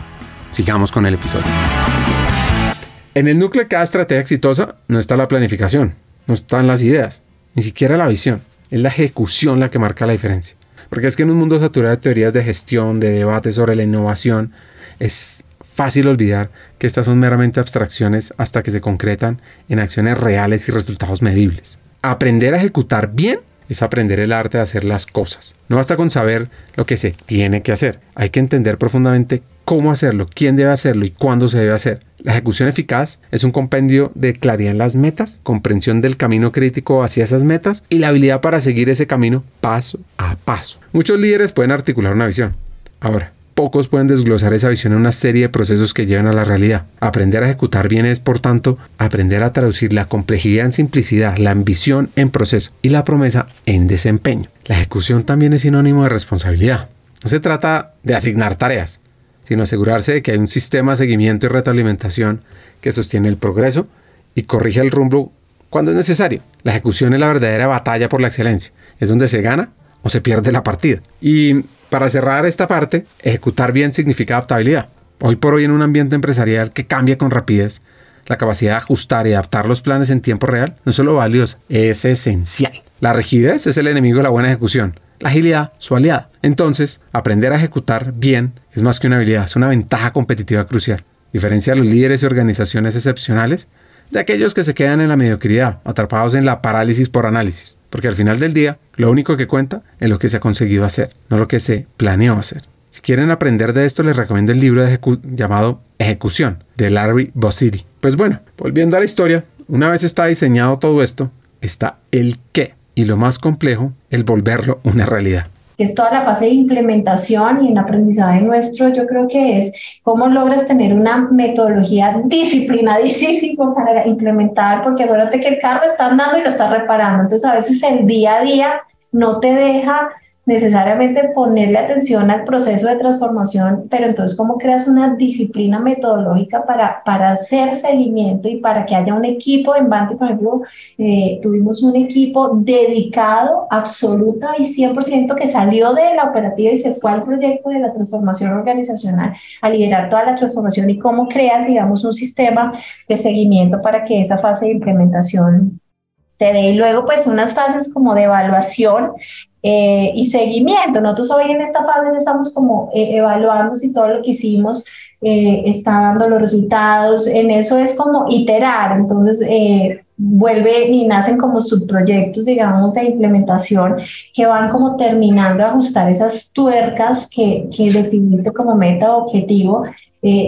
Sigamos 0.51 0.91
con 0.91 1.05
el 1.05 1.13
episodio. 1.13 1.45
En 3.15 3.27
el 3.27 3.39
núcleo 3.39 3.63
de 3.63 3.69
cada 3.69 3.83
estrategia 3.83 4.21
exitosa 4.21 4.75
no 4.87 4.99
está 4.99 5.17
la 5.17 5.27
planificación, 5.27 5.95
no 6.27 6.33
están 6.33 6.67
las 6.67 6.81
ideas, 6.83 7.23
ni 7.55 7.63
siquiera 7.63 7.97
la 7.97 8.07
visión. 8.07 8.41
Es 8.69 8.79
la 8.79 8.89
ejecución 8.89 9.59
la 9.59 9.69
que 9.69 9.79
marca 9.79 10.05
la 10.05 10.13
diferencia. 10.13 10.55
Porque 10.89 11.07
es 11.07 11.15
que 11.15 11.23
en 11.23 11.31
un 11.31 11.37
mundo 11.37 11.59
saturado 11.59 11.95
de 11.95 12.01
teorías 12.01 12.33
de 12.33 12.43
gestión, 12.43 12.99
de 12.99 13.11
debates 13.11 13.55
sobre 13.55 13.75
la 13.75 13.83
innovación, 13.83 14.53
es 14.99 15.43
fácil 15.61 16.07
olvidar 16.07 16.51
que 16.77 16.87
estas 16.87 17.05
son 17.05 17.17
meramente 17.19 17.59
abstracciones 17.59 18.33
hasta 18.37 18.61
que 18.61 18.71
se 18.71 18.81
concretan 18.81 19.41
en 19.69 19.79
acciones 19.79 20.17
reales 20.17 20.67
y 20.67 20.71
resultados 20.71 21.21
medibles. 21.21 21.79
Aprender 22.01 22.53
a 22.53 22.57
ejecutar 22.57 23.13
bien 23.13 23.39
es 23.71 23.81
aprender 23.81 24.19
el 24.19 24.33
arte 24.33 24.57
de 24.57 24.63
hacer 24.63 24.83
las 24.83 25.05
cosas. 25.05 25.55
No 25.69 25.77
basta 25.77 25.95
con 25.95 26.09
saber 26.09 26.49
lo 26.75 26.85
que 26.85 26.97
se 26.97 27.11
tiene 27.11 27.61
que 27.61 27.71
hacer. 27.71 27.99
Hay 28.15 28.29
que 28.29 28.39
entender 28.39 28.77
profundamente 28.77 29.43
cómo 29.63 29.91
hacerlo, 29.91 30.27
quién 30.33 30.55
debe 30.57 30.71
hacerlo 30.71 31.05
y 31.05 31.11
cuándo 31.11 31.47
se 31.47 31.59
debe 31.59 31.71
hacer. 31.71 32.03
La 32.17 32.33
ejecución 32.33 32.67
eficaz 32.67 33.19
es 33.31 33.43
un 33.43 33.51
compendio 33.51 34.11
de 34.13 34.33
claridad 34.33 34.71
en 34.71 34.77
las 34.77 34.95
metas, 34.95 35.39
comprensión 35.43 36.01
del 36.01 36.17
camino 36.17 36.51
crítico 36.51 37.03
hacia 37.03 37.23
esas 37.23 37.43
metas 37.43 37.83
y 37.89 37.99
la 37.99 38.09
habilidad 38.09 38.41
para 38.41 38.61
seguir 38.61 38.89
ese 38.89 39.07
camino 39.07 39.43
paso 39.61 39.99
a 40.17 40.35
paso. 40.35 40.79
Muchos 40.91 41.19
líderes 41.19 41.53
pueden 41.53 41.71
articular 41.71 42.13
una 42.13 42.27
visión. 42.27 42.55
Ahora, 42.99 43.33
pocos 43.53 43.87
pueden 43.87 44.07
desglosar 44.07 44.53
esa 44.53 44.69
visión 44.69 44.93
en 44.93 44.99
una 44.99 45.11
serie 45.11 45.43
de 45.43 45.49
procesos 45.49 45.93
que 45.93 46.05
llevan 46.05 46.27
a 46.27 46.33
la 46.33 46.45
realidad. 46.45 46.85
Aprender 46.99 47.43
a 47.43 47.47
ejecutar 47.47 47.87
bien 47.87 48.05
es, 48.05 48.19
por 48.19 48.39
tanto, 48.39 48.77
aprender 48.97 49.43
a 49.43 49.53
traducir 49.53 49.93
la 49.93 50.05
complejidad 50.05 50.65
en 50.65 50.73
simplicidad, 50.73 51.37
la 51.37 51.51
ambición 51.51 52.09
en 52.15 52.29
proceso 52.29 52.71
y 52.81 52.89
la 52.89 53.05
promesa 53.05 53.47
en 53.65 53.87
desempeño. 53.87 54.49
La 54.65 54.77
ejecución 54.77 55.23
también 55.23 55.53
es 55.53 55.63
sinónimo 55.63 56.03
de 56.03 56.09
responsabilidad. 56.09 56.89
No 57.23 57.29
se 57.29 57.39
trata 57.39 57.93
de 58.03 58.15
asignar 58.15 58.55
tareas, 58.55 58.99
sino 59.43 59.63
asegurarse 59.63 60.13
de 60.13 60.21
que 60.21 60.31
hay 60.31 60.37
un 60.37 60.47
sistema 60.47 60.91
de 60.91 60.97
seguimiento 60.97 61.45
y 61.45 61.49
retroalimentación 61.49 62.41
que 62.79 62.91
sostiene 62.91 63.27
el 63.27 63.37
progreso 63.37 63.87
y 64.33 64.43
corrige 64.43 64.79
el 64.79 64.91
rumbo 64.91 65.31
cuando 65.69 65.91
es 65.91 65.97
necesario. 65.97 66.41
La 66.63 66.71
ejecución 66.71 67.13
es 67.13 67.19
la 67.19 67.27
verdadera 67.27 67.67
batalla 67.67 68.09
por 68.09 68.21
la 68.21 68.27
excelencia. 68.27 68.71
Es 68.99 69.09
donde 69.09 69.27
se 69.27 69.41
gana 69.41 69.69
o 70.03 70.09
se 70.09 70.21
pierde 70.21 70.51
la 70.51 70.63
partida. 70.63 71.01
Y 71.21 71.65
para 71.91 72.09
cerrar 72.09 72.45
esta 72.45 72.69
parte, 72.69 73.05
ejecutar 73.21 73.73
bien 73.73 73.91
significa 73.91 74.37
adaptabilidad. 74.37 74.87
Hoy 75.19 75.35
por 75.35 75.53
hoy 75.53 75.65
en 75.65 75.71
un 75.71 75.81
ambiente 75.81 76.15
empresarial 76.15 76.71
que 76.71 76.87
cambia 76.87 77.17
con 77.17 77.31
rapidez, 77.31 77.81
la 78.27 78.37
capacidad 78.37 78.71
de 78.71 78.77
ajustar 78.77 79.27
y 79.27 79.33
adaptar 79.33 79.67
los 79.67 79.81
planes 79.81 80.09
en 80.09 80.21
tiempo 80.21 80.47
real 80.47 80.77
no 80.85 80.91
es 80.91 80.95
solo 80.95 81.15
valiosa, 81.15 81.59
es 81.67 82.05
esencial. 82.05 82.81
La 83.01 83.11
rigidez 83.11 83.67
es 83.67 83.75
el 83.75 83.87
enemigo 83.87 84.17
de 84.17 84.23
la 84.23 84.29
buena 84.29 84.47
ejecución, 84.47 85.01
la 85.19 85.29
agilidad 85.31 85.73
su 85.79 85.93
aliada. 85.93 86.29
Entonces, 86.41 87.01
aprender 87.11 87.51
a 87.51 87.57
ejecutar 87.57 88.13
bien 88.13 88.53
es 88.71 88.81
más 88.81 89.01
que 89.01 89.07
una 89.07 89.17
habilidad, 89.17 89.43
es 89.43 89.57
una 89.57 89.67
ventaja 89.67 90.13
competitiva 90.13 90.65
crucial. 90.67 91.03
Diferencia 91.33 91.73
a 91.73 91.75
los 91.75 91.85
líderes 91.85 92.23
y 92.23 92.25
organizaciones 92.25 92.95
excepcionales 92.95 93.67
de 94.11 94.21
aquellos 94.21 94.53
que 94.53 94.63
se 94.63 94.73
quedan 94.73 95.01
en 95.01 95.09
la 95.09 95.17
mediocridad, 95.17 95.81
atrapados 95.83 96.35
en 96.35 96.45
la 96.45 96.61
parálisis 96.61 97.09
por 97.09 97.25
análisis. 97.25 97.80
Porque 97.91 98.07
al 98.07 98.15
final 98.15 98.39
del 98.39 98.55
día, 98.55 98.79
lo 98.95 99.11
único 99.11 99.37
que 99.37 99.45
cuenta 99.45 99.83
es 99.99 100.09
lo 100.09 100.17
que 100.17 100.29
se 100.29 100.37
ha 100.37 100.39
conseguido 100.39 100.85
hacer, 100.85 101.13
no 101.29 101.37
lo 101.37 101.47
que 101.47 101.59
se 101.59 101.85
planeó 101.97 102.33
hacer. 102.39 102.63
Si 102.89 103.01
quieren 103.01 103.29
aprender 103.29 103.73
de 103.73 103.85
esto, 103.85 104.01
les 104.01 104.15
recomiendo 104.15 104.51
el 104.51 104.59
libro 104.59 104.83
llamado 105.23 105.81
Ejecución 105.99 106.63
de 106.75 106.89
Larry 106.89 107.31
Bossidy. 107.35 107.85
Pues 107.99 108.17
bueno, 108.17 108.41
volviendo 108.57 108.97
a 108.97 108.99
la 108.99 109.05
historia, 109.05 109.45
una 109.67 109.89
vez 109.89 110.03
está 110.03 110.25
diseñado 110.25 110.79
todo 110.79 111.03
esto, 111.03 111.31
está 111.61 111.99
el 112.11 112.39
qué. 112.51 112.73
Y 112.95 113.05
lo 113.05 113.15
más 113.15 113.37
complejo, 113.37 113.93
el 114.09 114.23
volverlo 114.23 114.81
una 114.83 115.05
realidad 115.05 115.47
que 115.81 115.85
es 115.85 115.95
toda 115.95 116.11
la 116.11 116.21
fase 116.21 116.45
de 116.45 116.51
implementación 116.51 117.65
y 117.65 117.71
en 117.71 117.79
aprendizaje 117.79 118.39
nuestro, 118.41 118.89
yo 118.89 119.07
creo 119.07 119.27
que 119.27 119.57
es 119.57 119.73
cómo 120.03 120.27
logras 120.27 120.67
tener 120.67 120.93
una 120.93 121.27
metodología 121.31 122.21
disciplinadísima 122.23 123.73
para 123.73 124.05
implementar, 124.05 124.83
porque 124.83 125.05
acuérdate 125.05 125.39
que 125.39 125.47
el 125.47 125.59
carro 125.59 125.83
está 125.85 126.05
andando 126.05 126.37
y 126.37 126.43
lo 126.43 126.49
está 126.49 126.69
reparando, 126.69 127.23
entonces 127.23 127.49
a 127.49 127.55
veces 127.55 127.81
el 127.81 128.05
día 128.05 128.35
a 128.35 128.41
día 128.43 128.81
no 129.11 129.39
te 129.39 129.55
deja 129.55 130.11
necesariamente 130.51 131.29
ponerle 131.33 131.77
atención 131.77 132.29
al 132.29 132.43
proceso 132.43 132.87
de 132.87 132.97
transformación, 132.97 133.87
pero 133.89 134.05
entonces 134.05 134.35
cómo 134.35 134.57
creas 134.57 134.85
una 134.85 135.15
disciplina 135.15 135.79
metodológica 135.79 136.65
para, 136.65 137.01
para 137.05 137.31
hacer 137.31 137.73
seguimiento 137.73 138.49
y 138.49 138.57
para 138.57 138.85
que 138.85 138.93
haya 138.93 139.13
un 139.13 139.23
equipo 139.23 139.75
en 139.75 139.89
Banti, 139.89 140.15
por 140.15 140.27
ejemplo, 140.27 140.61
eh, 140.97 141.39
tuvimos 141.41 141.81
un 141.83 141.95
equipo 141.95 142.49
dedicado 142.53 143.65
absoluta 143.69 144.55
y 144.57 144.65
100% 144.65 145.35
que 145.35 145.47
salió 145.47 145.93
de 145.93 146.15
la 146.15 146.25
operativa 146.25 146.71
y 146.71 146.77
se 146.77 146.95
fue 146.95 147.11
al 147.11 147.23
proyecto 147.23 147.69
de 147.69 147.79
la 147.79 147.93
transformación 147.93 148.51
organizacional 148.51 149.33
a 149.61 149.69
liderar 149.69 150.09
toda 150.09 150.25
la 150.25 150.35
transformación 150.35 150.89
y 150.89 150.99
cómo 150.99 151.29
creas, 151.29 151.65
digamos, 151.65 152.03
un 152.03 152.13
sistema 152.13 152.73
de 153.07 153.15
seguimiento 153.15 153.81
para 153.81 154.03
que 154.03 154.19
esa 154.19 154.37
fase 154.37 154.65
de 154.65 154.73
implementación 154.73 155.79
se 156.37 156.51
dé. 156.51 156.71
Y 156.71 156.75
luego, 156.75 157.05
pues, 157.05 157.25
unas 157.25 157.53
fases 157.53 157.93
como 157.93 158.15
de 158.15 158.23
evaluación 158.23 159.13
eh, 159.63 160.11
y 160.15 160.25
seguimiento. 160.25 161.01
Nosotros 161.01 161.31
hoy 161.31 161.51
en 161.51 161.61
esta 161.61 161.83
fase 161.83 162.17
estamos 162.17 162.51
como 162.53 162.89
eh, 162.93 163.17
evaluando 163.17 163.75
si 163.75 163.93
todo 163.93 164.07
lo 164.07 164.21
que 164.23 164.31
hicimos 164.31 164.85
eh, 165.21 165.63
está 165.67 165.91
dando 165.91 166.27
los 166.27 166.41
resultados. 166.41 167.27
En 167.27 167.51
eso 167.51 167.77
es 167.77 167.95
como 167.95 168.25
iterar. 168.27 168.97
Entonces, 168.97 169.39
vuelve 170.17 170.87
y 170.87 171.05
nacen 171.05 171.37
como 171.37 171.61
subproyectos, 171.61 172.45
digamos, 172.45 172.93
de 172.93 173.05
implementación 173.05 173.97
que 174.33 174.47
van 174.47 174.69
como 174.69 174.95
terminando 174.95 175.59
de 175.59 175.69
ajustar 175.69 176.09
esas 176.09 176.51
tuercas 176.53 177.29
que, 177.29 177.69
que 177.75 177.91
definiste 177.91 178.51
como 178.51 178.75
meta 178.75 179.15
o 179.15 179.25
objetivo. 179.25 179.83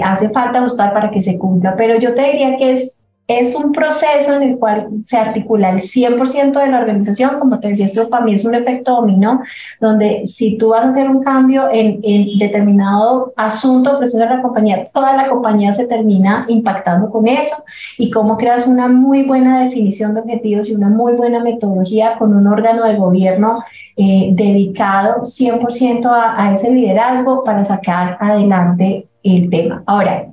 hace 0.03 0.29
falta 0.29 0.59
ajustar 0.59 0.91
para 0.93 1.11
que 1.11 1.21
se 1.21 1.37
cumpla, 1.37 1.75
pero 1.75 1.99
yo 1.99 2.15
te 2.15 2.23
diría 2.23 2.57
que 2.57 2.71
es 2.71 3.02
es 3.27 3.55
un 3.55 3.71
proceso 3.71 4.35
en 4.35 4.43
el 4.43 4.57
cual 4.57 4.89
se 5.05 5.17
articula 5.17 5.69
el 5.69 5.79
100% 5.79 6.59
de 6.59 6.67
la 6.67 6.79
organización, 6.79 7.39
como 7.39 7.59
te 7.59 7.69
decía, 7.69 7.85
esto 7.85 8.09
para 8.09 8.25
mí 8.25 8.33
es 8.33 8.43
un 8.43 8.53
efecto 8.53 8.95
dominó, 8.95 9.41
donde 9.79 10.25
si 10.25 10.57
tú 10.57 10.69
vas 10.69 10.85
a 10.85 10.89
hacer 10.89 11.09
un 11.09 11.23
cambio 11.23 11.69
en, 11.71 12.01
determinado 12.37 13.31
asunto, 13.37 13.97
proceso 13.97 14.19
de 14.19 14.29
la 14.29 14.41
compañía, 14.41 14.89
toda 14.93 15.15
la 15.15 15.29
compañía 15.29 15.71
se 15.73 15.87
termina 15.87 16.45
impactando 16.49 17.09
con 17.09 17.27
eso 17.27 17.63
y 17.97 18.11
cómo 18.11 18.37
creas 18.37 18.67
una 18.67 18.89
muy 18.89 19.23
buena 19.23 19.63
definición 19.63 20.13
de 20.13 20.21
objetivos 20.21 20.69
y 20.69 20.75
una 20.75 20.89
muy 20.89 21.13
buena 21.13 21.39
metodología 21.39 22.17
con 22.17 22.35
un 22.35 22.45
órgano 22.47 22.83
de 22.83 22.97
gobierno 22.97 23.63
eh, 23.95 24.31
dedicado 24.33 25.21
100% 25.21 26.05
a, 26.07 26.43
a 26.43 26.53
ese 26.53 26.73
liderazgo 26.73 27.43
para 27.45 27.63
sacar 27.63 28.17
adelante 28.19 29.07
el 29.23 29.49
tema. 29.49 29.83
Ahora, 29.85 30.32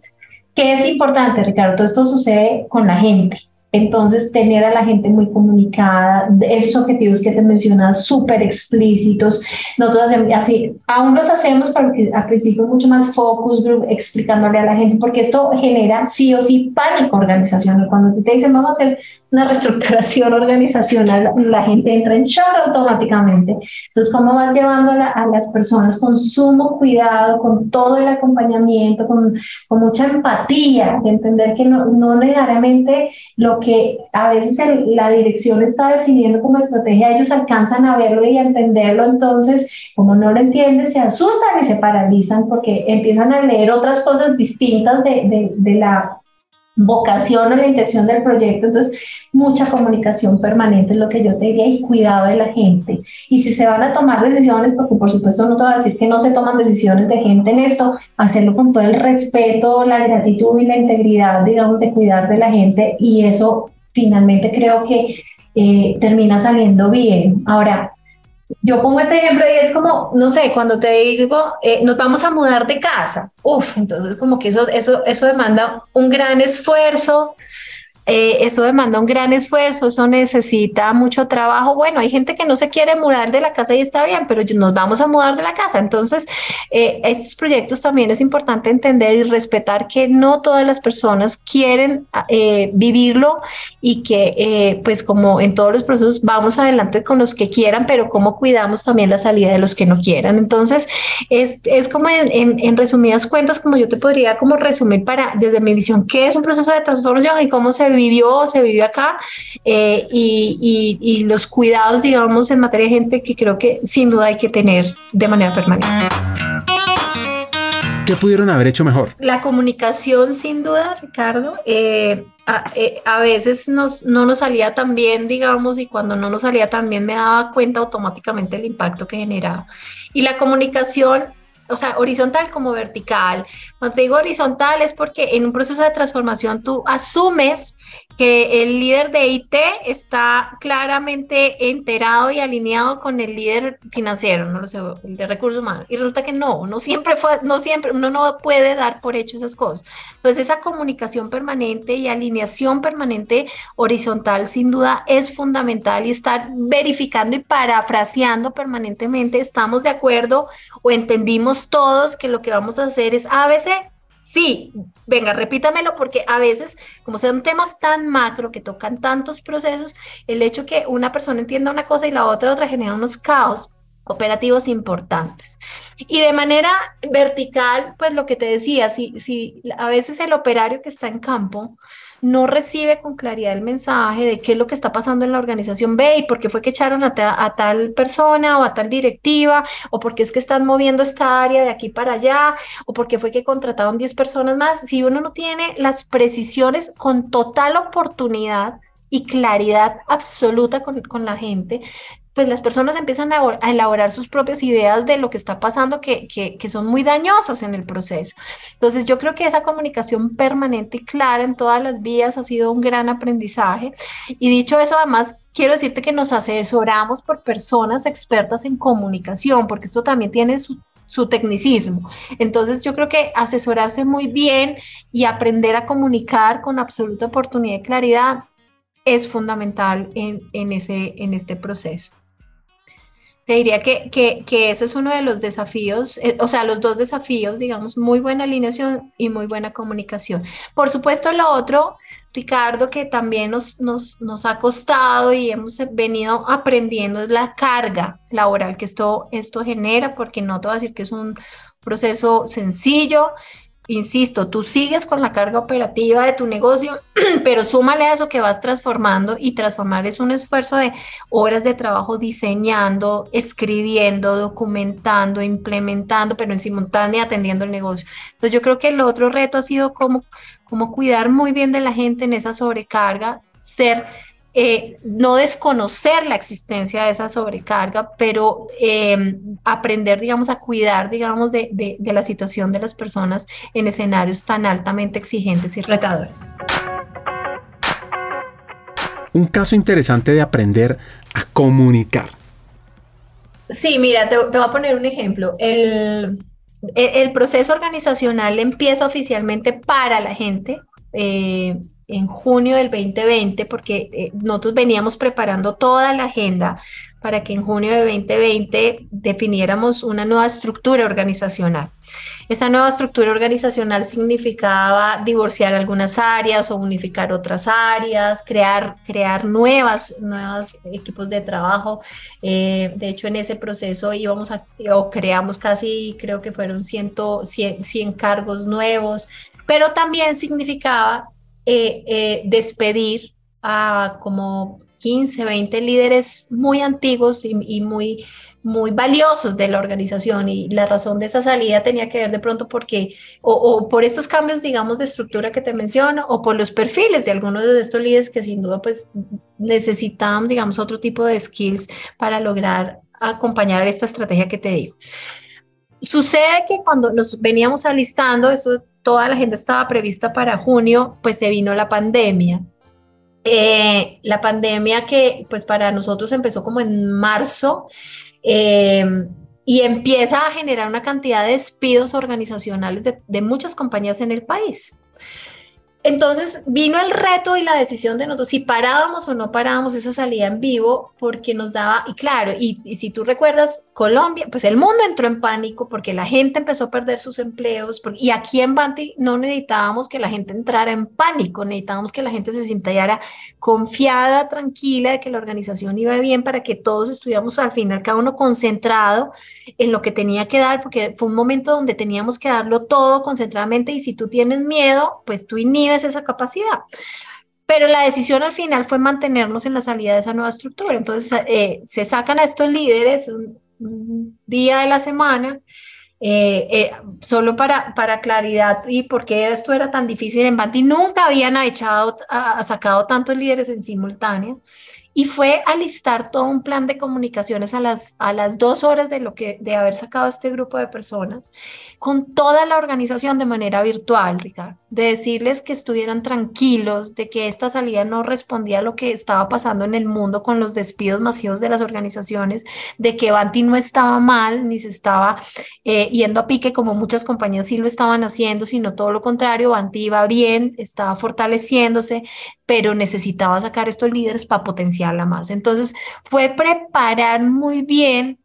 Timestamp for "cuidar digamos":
280.58-281.52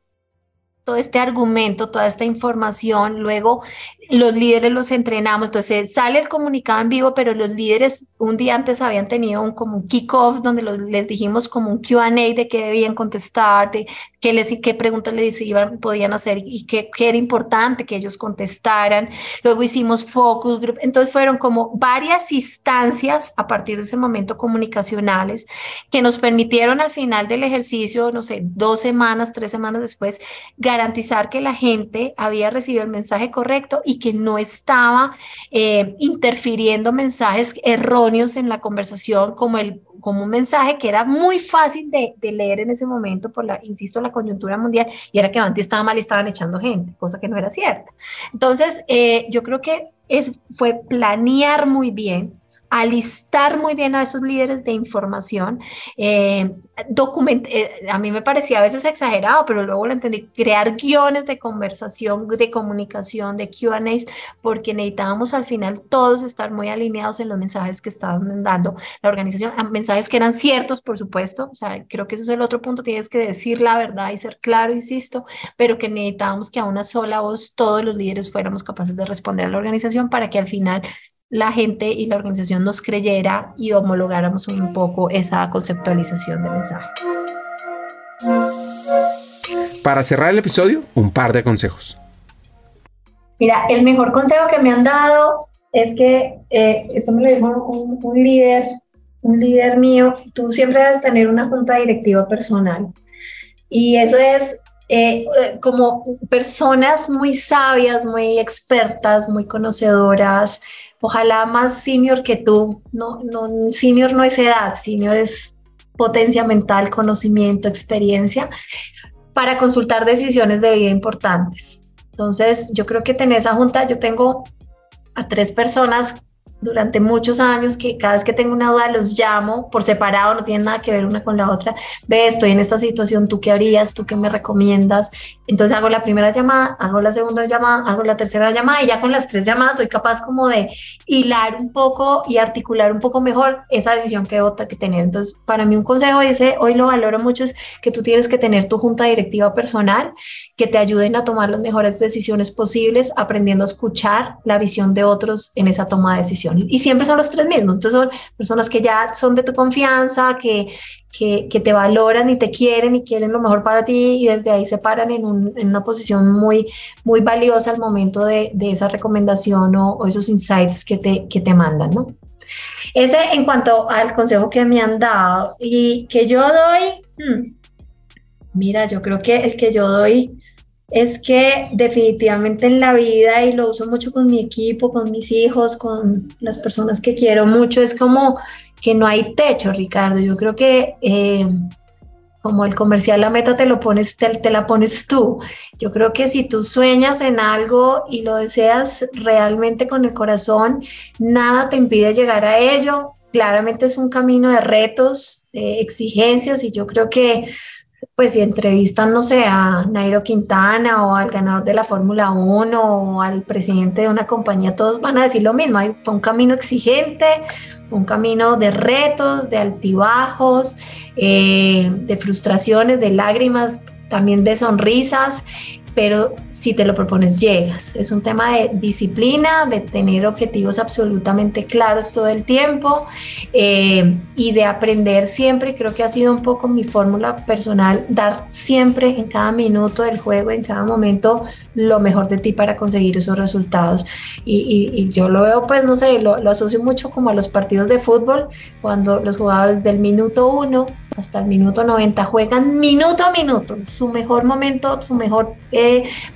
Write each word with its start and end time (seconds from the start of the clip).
todo 0.85 0.95
este 0.97 1.17
argumento, 1.19 1.89
toda 1.89 2.05
esta 2.07 2.25
información, 2.25 3.21
luego 3.21 3.63
los 4.09 4.33
líderes 4.33 4.71
los 4.71 4.91
entrenamos, 4.91 5.47
entonces 5.47 5.93
sale 5.93 6.19
el 6.19 6.29
comunicado 6.29 6.81
en 6.81 6.89
vivo, 6.89 7.13
pero 7.13 7.33
los 7.33 7.49
líderes 7.49 8.07
un 8.17 8.37
día 8.37 8.55
antes 8.55 8.81
habían 8.81 9.07
tenido 9.07 9.41
un, 9.41 9.51
como 9.51 9.77
un 9.77 9.87
kickoff 9.87 10.41
donde 10.41 10.61
les 10.61 11.07
dijimos 11.07 11.49
como 11.49 11.69
un 11.69 11.81
Q&A 11.81 12.09
de 12.09 12.47
qué 12.49 12.65
debían 12.65 12.95
contestar, 12.95 13.71
de 13.71 13.87
qué, 14.19 14.33
les, 14.33 14.57
qué 14.61 14.73
preguntas 14.73 15.13
les 15.13 15.39
iban, 15.41 15.79
podían 15.79 16.13
hacer 16.13 16.39
y 16.43 16.65
qué, 16.65 16.89
qué 16.95 17.09
era 17.09 17.17
importante 17.17 17.85
que 17.85 17.95
ellos 17.95 18.17
contestaran. 18.17 19.09
Luego 19.43 19.63
hicimos 19.63 20.05
focus 20.05 20.59
group, 20.59 20.77
entonces 20.81 21.11
fueron 21.11 21.37
como 21.37 21.71
varias 21.75 22.31
instancias 22.31 23.33
a 23.37 23.47
partir 23.47 23.77
de 23.77 23.83
ese 23.83 23.97
momento 23.97 24.37
comunicacionales 24.37 25.47
que 25.91 26.01
nos 26.01 26.17
permitieron 26.17 26.81
al 26.81 26.91
final 26.91 27.27
del 27.27 27.43
ejercicio, 27.43 28.11
no 28.11 28.23
sé, 28.23 28.41
dos 28.43 28.81
semanas, 28.81 29.33
tres 29.33 29.51
semanas 29.51 29.81
después, 29.81 30.19
garantizar 30.57 31.29
que 31.29 31.41
la 31.41 31.53
gente 31.53 32.13
había 32.17 32.49
recibido 32.49 32.83
el 32.83 32.89
mensaje 32.89 33.31
correcto 33.31 33.81
y 33.85 33.94
que 33.99 34.13
no 34.13 34.37
estaba 34.37 35.17
eh, 35.51 35.95
interfiriendo 35.99 36.91
mensajes 36.91 37.53
erróneos 37.63 38.35
en 38.35 38.49
la 38.49 38.61
conversación 38.61 39.35
como 39.35 39.57
el 39.57 39.81
como 40.05 40.21
un 40.21 40.29
mensaje 40.29 40.77
que 40.77 40.87
era 40.87 41.03
muy 41.03 41.39
fácil 41.39 41.89
de, 41.89 42.13
leer 42.31 42.59
en 42.59 42.69
ese 42.69 42.85
momento 42.85 43.31
por 43.31 43.43
la, 43.43 43.59
insisto, 43.63 43.99
la 43.99 44.11
coyuntura 44.11 44.55
mundial, 44.55 44.85
y 45.11 45.17
era 45.17 45.31
que 45.31 45.39
antes 45.39 45.65
estaba 45.65 45.81
mal 45.81 45.97
y 45.97 45.99
estaban 45.99 46.27
echando 46.27 46.59
gente, 46.59 46.93
cosa 46.99 47.19
que 47.19 47.27
no 47.27 47.37
era 47.37 47.49
cierta. 47.49 47.91
Entonces, 48.31 48.83
eh, 48.87 49.25
yo 49.31 49.41
creo 49.41 49.61
que 49.61 49.87
es, 50.07 50.39
fue 50.53 50.79
planear 50.87 51.65
muy 51.65 51.89
bien, 51.89 52.39
alistar 52.69 53.59
muy 53.59 53.75
bien 53.75 53.95
a 53.95 54.03
esos 54.03 54.21
líderes 54.21 54.63
de 54.63 54.71
información. 54.71 55.59
Eh, 55.97 56.51
eh, 56.77 57.87
a 57.89 57.99
mí 57.99 58.11
me 58.11 58.21
parecía 58.21 58.59
a 58.59 58.61
veces 58.61 58.85
exagerado, 58.85 59.45
pero 59.45 59.63
luego 59.63 59.87
lo 59.87 59.93
entendí, 59.93 60.27
crear 60.27 60.75
guiones 60.75 61.25
de 61.25 61.39
conversación, 61.39 62.27
de 62.27 62.51
comunicación, 62.51 63.37
de 63.37 63.49
QAs, 63.49 64.05
porque 64.41 64.73
necesitábamos 64.73 65.33
al 65.33 65.45
final 65.45 65.81
todos 65.89 66.23
estar 66.23 66.51
muy 66.51 66.69
alineados 66.69 67.19
en 67.19 67.29
los 67.29 67.37
mensajes 67.37 67.81
que 67.81 67.89
estaban 67.89 68.43
dando 68.43 68.75
la 69.01 69.09
organización, 69.09 69.53
mensajes 69.71 70.09
que 70.09 70.17
eran 70.17 70.33
ciertos, 70.33 70.81
por 70.81 70.97
supuesto, 70.97 71.49
o 71.51 71.55
sea, 71.55 71.85
creo 71.87 72.07
que 72.07 72.15
eso 72.15 72.23
es 72.23 72.29
el 72.29 72.41
otro 72.41 72.61
punto, 72.61 72.83
tienes 72.83 73.09
que 73.09 73.19
decir 73.19 73.61
la 73.61 73.77
verdad 73.77 74.11
y 74.11 74.17
ser 74.17 74.39
claro, 74.41 74.73
insisto, 74.73 75.25
pero 75.57 75.77
que 75.77 75.89
necesitábamos 75.89 76.51
que 76.51 76.59
a 76.59 76.65
una 76.65 76.83
sola 76.83 77.21
voz 77.21 77.55
todos 77.55 77.83
los 77.83 77.95
líderes 77.95 78.31
fuéramos 78.31 78.63
capaces 78.63 78.95
de 78.95 79.05
responder 79.05 79.45
a 79.45 79.49
la 79.49 79.57
organización 79.57 80.09
para 80.09 80.29
que 80.29 80.39
al 80.39 80.47
final 80.47 80.81
la 81.29 81.51
gente 81.51 81.87
y 81.91 82.05
la 82.05 82.17
organización 82.17 82.63
nos 82.63 82.81
creyera 82.81 83.53
y 83.57 83.71
homologáramos 83.71 84.47
un 84.47 84.73
poco 84.73 85.09
esa 85.09 85.49
conceptualización 85.49 86.43
de 86.43 86.49
mensajes. 86.49 86.89
Para 89.83 90.03
cerrar 90.03 90.31
el 90.31 90.39
episodio, 90.39 90.83
un 90.95 91.11
par 91.11 91.33
de 91.33 91.43
consejos. 91.43 91.99
Mira, 93.39 93.65
el 93.69 93.83
mejor 93.83 94.11
consejo 94.11 94.47
que 94.49 94.59
me 94.59 94.71
han 94.71 94.83
dado 94.83 95.47
es 95.71 95.93
que, 95.95 96.39
eh, 96.49 96.87
eso 96.93 97.11
me 97.11 97.23
lo 97.23 97.35
dijo 97.35 97.65
un, 98.01 98.23
líder, 98.23 98.65
un 99.21 99.39
líder 99.39 99.77
mío, 99.77 100.13
tú 100.33 100.51
siempre 100.51 100.79
debes 100.79 101.01
tener 101.01 101.27
una 101.27 101.49
junta 101.49 101.75
directiva 101.75 102.27
personal. 102.27 102.87
Y 103.67 103.97
eso 103.97 104.17
es 104.17 104.61
eh, 104.87 105.25
eh, 105.41 105.59
como 105.61 106.17
personas 106.29 107.09
muy 107.09 107.33
sabias, 107.33 108.05
muy 108.05 108.39
expertas, 108.39 109.27
muy 109.27 109.45
conocedoras, 109.45 110.61
ojalá 111.01 111.45
más 111.45 111.81
senior 111.81 112.23
que 112.23 112.37
tú. 112.37 112.81
No, 112.91 113.19
no, 113.23 113.47
senior 113.71 114.13
no 114.13 114.23
es 114.23 114.37
edad, 114.39 114.75
senior 114.75 115.15
es 115.15 115.59
potencia 115.97 116.43
mental, 116.43 116.89
conocimiento, 116.89 117.67
experiencia, 117.67 118.49
para 119.33 119.57
consultar 119.57 120.05
decisiones 120.05 120.61
de 120.61 120.75
vida 120.75 120.89
importantes. 120.89 121.83
Entonces, 122.11 122.69
yo 122.73 122.85
creo 122.85 123.03
que 123.03 123.13
tener 123.13 123.37
esa 123.37 123.53
junta, 123.53 123.87
yo 123.87 123.99
tengo 123.99 124.45
a 125.15 125.27
tres 125.27 125.51
personas 125.51 126.15
durante 126.61 126.99
muchos 126.99 127.39
años 127.39 127.77
que 127.77 127.97
cada 127.97 128.13
vez 128.13 128.23
que 128.23 128.33
tengo 128.33 128.53
una 128.53 128.71
duda 128.71 128.91
los 128.91 129.17
llamo 129.17 129.69
por 129.69 129.83
separado, 129.83 130.33
no 130.33 130.43
tienen 130.43 130.65
nada 130.65 130.81
que 130.81 130.91
ver 130.91 131.05
una 131.05 131.23
con 131.23 131.37
la 131.37 131.51
otra. 131.51 131.75
Ve, 132.07 132.27
estoy 132.27 132.51
en 132.51 132.59
esta 132.59 132.79
situación, 132.79 133.27
¿tú 133.27 133.39
qué 133.39 133.51
harías? 133.51 133.93
¿Tú 133.93 134.05
qué 134.05 134.15
me 134.15 134.29
recomiendas? 134.29 135.11
Entonces 135.47 135.77
hago 135.77 135.89
la 135.89 136.03
primera 136.03 136.31
llamada, 136.31 136.75
hago 136.79 137.01
la 137.01 137.11
segunda 137.11 137.45
llamada, 137.45 137.89
hago 137.89 138.03
la 138.03 138.17
tercera 138.17 138.51
llamada 138.51 138.81
y 138.83 138.87
ya 138.87 138.99
con 138.99 139.11
las 139.11 139.27
tres 139.27 139.45
llamadas 139.45 139.77
soy 139.77 139.87
capaz 139.87 140.21
como 140.21 140.47
de 140.47 140.69
hilar 141.05 141.57
un 141.59 141.71
poco 141.71 142.23
y 142.27 142.37
articular 142.37 142.91
un 142.91 142.99
poco 142.99 143.21
mejor 143.21 143.63
esa 143.69 143.93
decisión 143.93 144.25
que 144.25 144.35
debo 144.35 144.55
que 144.55 144.75
tener. 144.75 145.01
Entonces, 145.01 145.39
para 145.45 145.65
mí 145.65 145.75
un 145.75 145.83
consejo 145.83 146.21
ese, 146.21 146.55
hoy 146.59 146.73
lo 146.73 146.87
valoro 146.87 147.19
mucho, 147.19 147.43
es 147.43 147.55
que 147.81 147.91
tú 147.91 148.01
tienes 148.01 148.27
que 148.27 148.37
tener 148.37 148.67
tu 148.67 148.77
junta 148.79 149.05
directiva 149.05 149.53
personal 149.53 150.13
que 150.55 150.67
te 150.67 150.77
ayuden 150.77 151.15
a 151.15 151.23
tomar 151.23 151.49
las 151.49 151.59
mejores 151.59 151.99
decisiones 151.99 152.51
posibles, 152.51 153.11
aprendiendo 153.15 153.63
a 153.63 153.67
escuchar 153.67 154.37
la 154.45 154.57
visión 154.57 154.93
de 154.93 155.03
otros 155.03 155.51
en 155.55 155.67
esa 155.67 155.85
toma 155.85 156.13
de 156.13 156.19
decisiones. 156.19 156.65
Y 156.69 156.79
siempre 156.79 157.05
son 157.05 157.17
los 157.17 157.29
tres 157.29 157.47
mismos. 157.47 157.75
Entonces 157.75 157.93
son 157.93 158.09
personas 158.37 158.69
que 158.69 158.81
ya 158.81 159.13
son 159.13 159.35
de 159.35 159.43
tu 159.43 159.53
confianza, 159.53 160.37
que, 160.41 160.67
que, 161.17 161.47
que 161.49 161.59
te 161.59 161.73
valoran 161.73 162.29
y 162.29 162.37
te 162.37 162.49
quieren 162.49 162.95
y 162.95 163.03
quieren 163.03 163.31
lo 163.31 163.39
mejor 163.39 163.63
para 163.63 163.85
ti 163.85 164.17
y 164.21 164.27
desde 164.27 164.51
ahí 164.51 164.65
se 164.65 164.77
paran 164.77 165.11
en, 165.11 165.25
un, 165.25 165.34
en 165.55 165.67
una 165.67 165.83
posición 165.83 166.31
muy, 166.31 166.67
muy 167.03 167.21
valiosa 167.21 167.71
al 167.71 167.79
momento 167.79 168.25
de, 168.25 168.51
de 168.53 168.71
esa 168.71 168.87
recomendación 168.87 169.75
o, 169.75 169.93
o, 169.93 170.07
esos 170.07 170.29
insights 170.29 170.83
que 170.83 170.97
te, 170.97 171.27
que 171.29 171.41
te 171.41 171.53
mandan, 171.53 171.91
¿no? 171.91 172.07
Ese 172.93 173.17
en 173.33 173.45
cuanto 173.45 173.89
al 173.89 174.13
consejo 174.15 174.49
que 174.49 174.63
me 174.65 174.81
han 174.81 174.99
dado 174.99 175.55
y 175.59 176.07
que 176.07 176.27
yo 176.27 176.41
doy, 176.41 177.01
hmm, 177.17 177.55
mira, 178.53 178.85
yo 178.85 179.01
creo 179.01 179.19
que 179.19 179.37
el 179.37 179.55
que 179.57 179.73
yo 179.73 179.87
doy 179.87 180.39
es 180.89 181.19
que 181.19 181.69
definitivamente 181.73 182.67
en 182.67 182.79
la 182.79 182.93
vida, 182.93 183.43
y 183.43 183.53
lo 183.53 183.71
uso 183.71 183.87
mucho 183.87 184.11
con 184.11 184.27
mi 184.27 184.39
equipo, 184.39 184.91
con 184.91 185.11
mis 185.11 185.31
hijos, 185.31 185.77
con 185.77 186.33
las 186.39 186.57
personas 186.59 187.01
que 187.01 187.15
quiero 187.15 187.45
mucho, 187.45 187.81
es 187.81 187.97
como 187.97 188.37
que 188.81 188.93
no 188.93 189.07
hay 189.07 189.33
techo, 189.35 189.71
Ricardo. 189.71 190.19
Yo 190.19 190.37
creo 190.37 190.55
que 190.55 190.95
eh, 191.01 191.47
como 192.45 192.63
el 192.63 192.75
comercial, 192.75 193.21
la 193.21 193.31
meta 193.31 193.55
te 193.55 193.65
lo 193.65 193.79
pones, 193.79 194.17
te, 194.17 194.51
la 194.51 194.67
pones 194.67 195.07
tú. 195.07 195.39
Yo 195.79 195.91
creo 195.91 196.13
que 196.13 196.27
si 196.27 196.43
tú 196.43 196.63
sueñas 196.63 197.21
en 197.21 197.39
algo 197.39 198.03
y 198.07 198.21
lo 198.21 198.35
deseas 198.35 199.09
realmente 199.13 199.87
con 199.87 200.05
el 200.05 200.13
corazón, 200.13 200.83
nada 201.17 201.69
te 201.69 201.77
impide 201.77 202.13
llegar 202.13 202.45
a 202.45 202.59
ello. 202.59 203.13
Claramente 203.33 203.87
es 203.87 203.97
un 203.97 204.11
camino 204.11 204.51
de 204.51 204.61
retos, 204.61 205.47
de 205.53 205.79
exigencias, 205.81 206.63
y 206.63 206.71
yo 206.71 206.85
creo 206.85 207.09
que 207.09 207.47
pues 208.15 208.33
si 208.33 208.41
entrevistan, 208.41 209.11
no 209.11 209.23
sé, 209.23 209.45
a 209.45 209.85
Nairo 209.89 210.23
Quintana 210.23 211.05
o 211.05 211.15
al 211.15 211.29
ganador 211.29 211.63
de 211.63 211.73
la 211.73 211.83
Fórmula 211.83 212.31
1 212.31 212.81
o 212.81 213.21
al 213.21 213.41
presidente 213.43 214.01
de 214.01 214.09
una 214.09 214.27
compañía, 214.27 214.75
todos 214.75 215.01
van 215.01 215.17
a 215.17 215.23
decir 215.23 215.43
lo 215.43 215.53
mismo. 215.53 215.79
Fue 216.03 216.13
un 216.13 216.19
camino 216.19 216.53
exigente, 216.53 217.25
fue 217.89 217.99
un 217.99 218.05
camino 218.05 218.57
de 218.57 218.71
retos, 218.71 219.49
de 219.49 219.57
altibajos, 219.57 220.77
eh, 221.15 221.89
de 221.91 222.17
frustraciones, 222.17 222.99
de 222.99 223.09
lágrimas, 223.11 223.81
también 224.09 224.43
de 224.43 224.55
sonrisas 224.55 225.43
pero 225.95 226.35
si 226.49 226.73
te 226.73 226.85
lo 226.85 226.93
propones 226.93 227.39
llegas. 227.39 227.95
Es 227.95 228.11
un 228.11 228.21
tema 228.21 228.57
de 228.57 228.71
disciplina, 228.73 229.65
de 229.65 229.79
tener 229.79 230.27
objetivos 230.27 230.77
absolutamente 230.77 231.65
claros 231.65 232.11
todo 232.11 232.27
el 232.27 232.43
tiempo 232.43 233.07
eh, 233.53 234.13
y 234.35 234.51
de 234.51 234.65
aprender 234.65 235.27
siempre, 235.27 235.73
creo 235.73 235.93
que 235.93 236.03
ha 236.03 236.09
sido 236.09 236.33
un 236.33 236.43
poco 236.43 236.67
mi 236.67 236.83
fórmula 236.83 237.37
personal, 237.45 238.05
dar 238.09 238.43
siempre 238.47 239.17
en 239.17 239.29
cada 239.29 239.53
minuto 239.53 240.03
del 240.03 240.19
juego, 240.19 240.51
en 240.51 240.63
cada 240.63 240.83
momento, 240.83 241.45
lo 241.73 241.99
mejor 241.99 242.27
de 242.27 242.37
ti 242.37 242.51
para 242.51 242.75
conseguir 242.75 243.17
esos 243.17 243.37
resultados. 243.37 244.05
Y, 244.43 244.91
y, 244.93 245.09
yo 245.09 245.29
lo 245.29 245.43
veo, 245.43 245.65
pues, 245.65 245.85
no 245.85 245.95
sé, 245.95 246.19
lo, 246.19 246.37
lo 246.37 246.51
asocio 246.51 246.83
mucho 246.83 247.09
como 247.09 247.29
a 247.29 247.33
los 247.33 247.47
partidos 247.47 247.87
de 247.87 247.99
fútbol, 247.99 248.49
cuando 248.81 249.21
los 249.21 249.37
jugadores 249.37 249.83
del 249.83 249.99
minuto 249.99 250.47
uno 250.51 250.87
hasta 251.17 251.39
el 251.39 251.45
minuto 251.45 251.83
90, 251.83 252.23
juegan 252.25 252.79
minuto 252.79 253.23
a 253.23 253.31
minuto, 253.31 253.77
su 253.83 254.09
mejor 254.09 254.43
momento, 254.43 255.01
su 255.01 255.13
mejor 255.13 255.55
eh, 255.71 255.84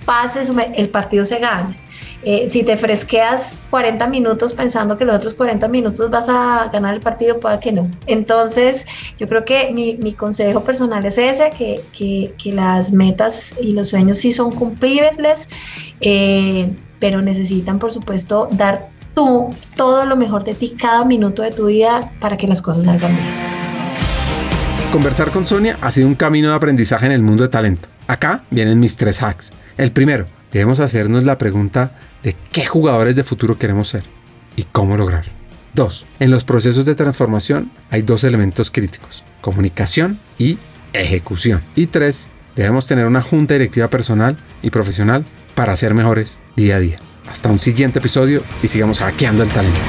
pase, 0.05 0.43
el 0.75 0.89
partido 0.89 1.25
se 1.25 1.39
gana. 1.39 1.75
Eh, 2.21 2.49
si 2.49 2.63
te 2.63 2.75
fresqueas 2.75 3.61
40 3.69 4.05
minutos 4.07 4.53
pensando 4.53 4.97
que 4.97 5.05
los 5.05 5.15
otros 5.15 5.33
40 5.35 5.69
minutos 5.69 6.09
vas 6.09 6.27
a 6.27 6.69
ganar 6.71 6.93
el 6.93 6.99
partido, 6.99 7.39
pueda 7.39 7.61
que 7.61 7.71
no. 7.71 7.89
Entonces, 8.07 8.85
yo 9.17 9.27
creo 9.29 9.45
que 9.45 9.71
mi, 9.71 9.95
mi 9.95 10.11
consejo 10.11 10.63
personal 10.63 11.05
es 11.05 11.17
ese, 11.17 11.49
que, 11.57 11.81
que, 11.97 12.33
que, 12.41 12.51
las 12.51 12.91
metas 12.91 13.55
y 13.61 13.71
los 13.71 13.89
sueños 13.89 14.17
sí 14.17 14.33
son 14.33 14.51
cumplibles, 14.51 15.49
eh, 16.01 16.69
pero 16.99 17.21
necesitan, 17.21 17.79
por 17.79 17.91
supuesto, 17.91 18.49
dar 18.51 18.89
tú 19.15 19.49
todo 19.77 20.05
lo 20.05 20.17
mejor 20.17 20.43
de 20.43 20.55
ti 20.55 20.75
cada 20.77 21.05
minuto 21.05 21.41
de 21.41 21.51
tu 21.51 21.67
vida 21.67 22.11
para 22.19 22.35
que 22.35 22.49
las 22.49 22.61
cosas 22.61 22.83
salgan 22.83 23.15
bien. 23.15 23.58
Conversar 24.91 25.29
con 25.31 25.45
Sonia 25.45 25.77
ha 25.81 25.91
sido 25.91 26.07
un 26.07 26.15
camino 26.15 26.49
de 26.49 26.55
aprendizaje 26.55 27.05
en 27.05 27.11
el 27.11 27.21
mundo 27.21 27.43
de 27.43 27.49
talento. 27.49 27.87
Acá 28.07 28.43
vienen 28.49 28.79
mis 28.79 28.97
tres 28.97 29.21
hacks. 29.21 29.51
El 29.77 29.91
primero, 29.91 30.25
debemos 30.51 30.79
hacernos 30.79 31.23
la 31.25 31.37
pregunta 31.37 31.91
de 32.23 32.35
qué 32.51 32.65
jugadores 32.65 33.15
de 33.15 33.23
futuro 33.23 33.59
queremos 33.59 33.87
ser 33.89 34.01
y 34.55 34.63
cómo 34.63 34.97
lograr. 34.97 35.25
Dos, 35.75 36.07
en 36.19 36.31
los 36.31 36.43
procesos 36.43 36.85
de 36.85 36.95
transformación 36.95 37.71
hay 37.91 38.01
dos 38.01 38.23
elementos 38.23 38.71
críticos, 38.71 39.23
comunicación 39.41 40.17
y 40.39 40.57
ejecución. 40.93 41.61
Y 41.75 41.85
tres, 41.85 42.29
debemos 42.55 42.87
tener 42.87 43.05
una 43.05 43.21
junta 43.21 43.53
directiva 43.53 43.89
personal 43.89 44.37
y 44.63 44.71
profesional 44.71 45.23
para 45.53 45.75
ser 45.75 45.93
mejores 45.93 46.39
día 46.55 46.77
a 46.77 46.79
día. 46.79 46.99
Hasta 47.29 47.49
un 47.49 47.59
siguiente 47.59 47.99
episodio 47.99 48.43
y 48.63 48.69
sigamos 48.69 48.97
hackeando 48.99 49.43
el 49.43 49.49
talento. 49.49 49.79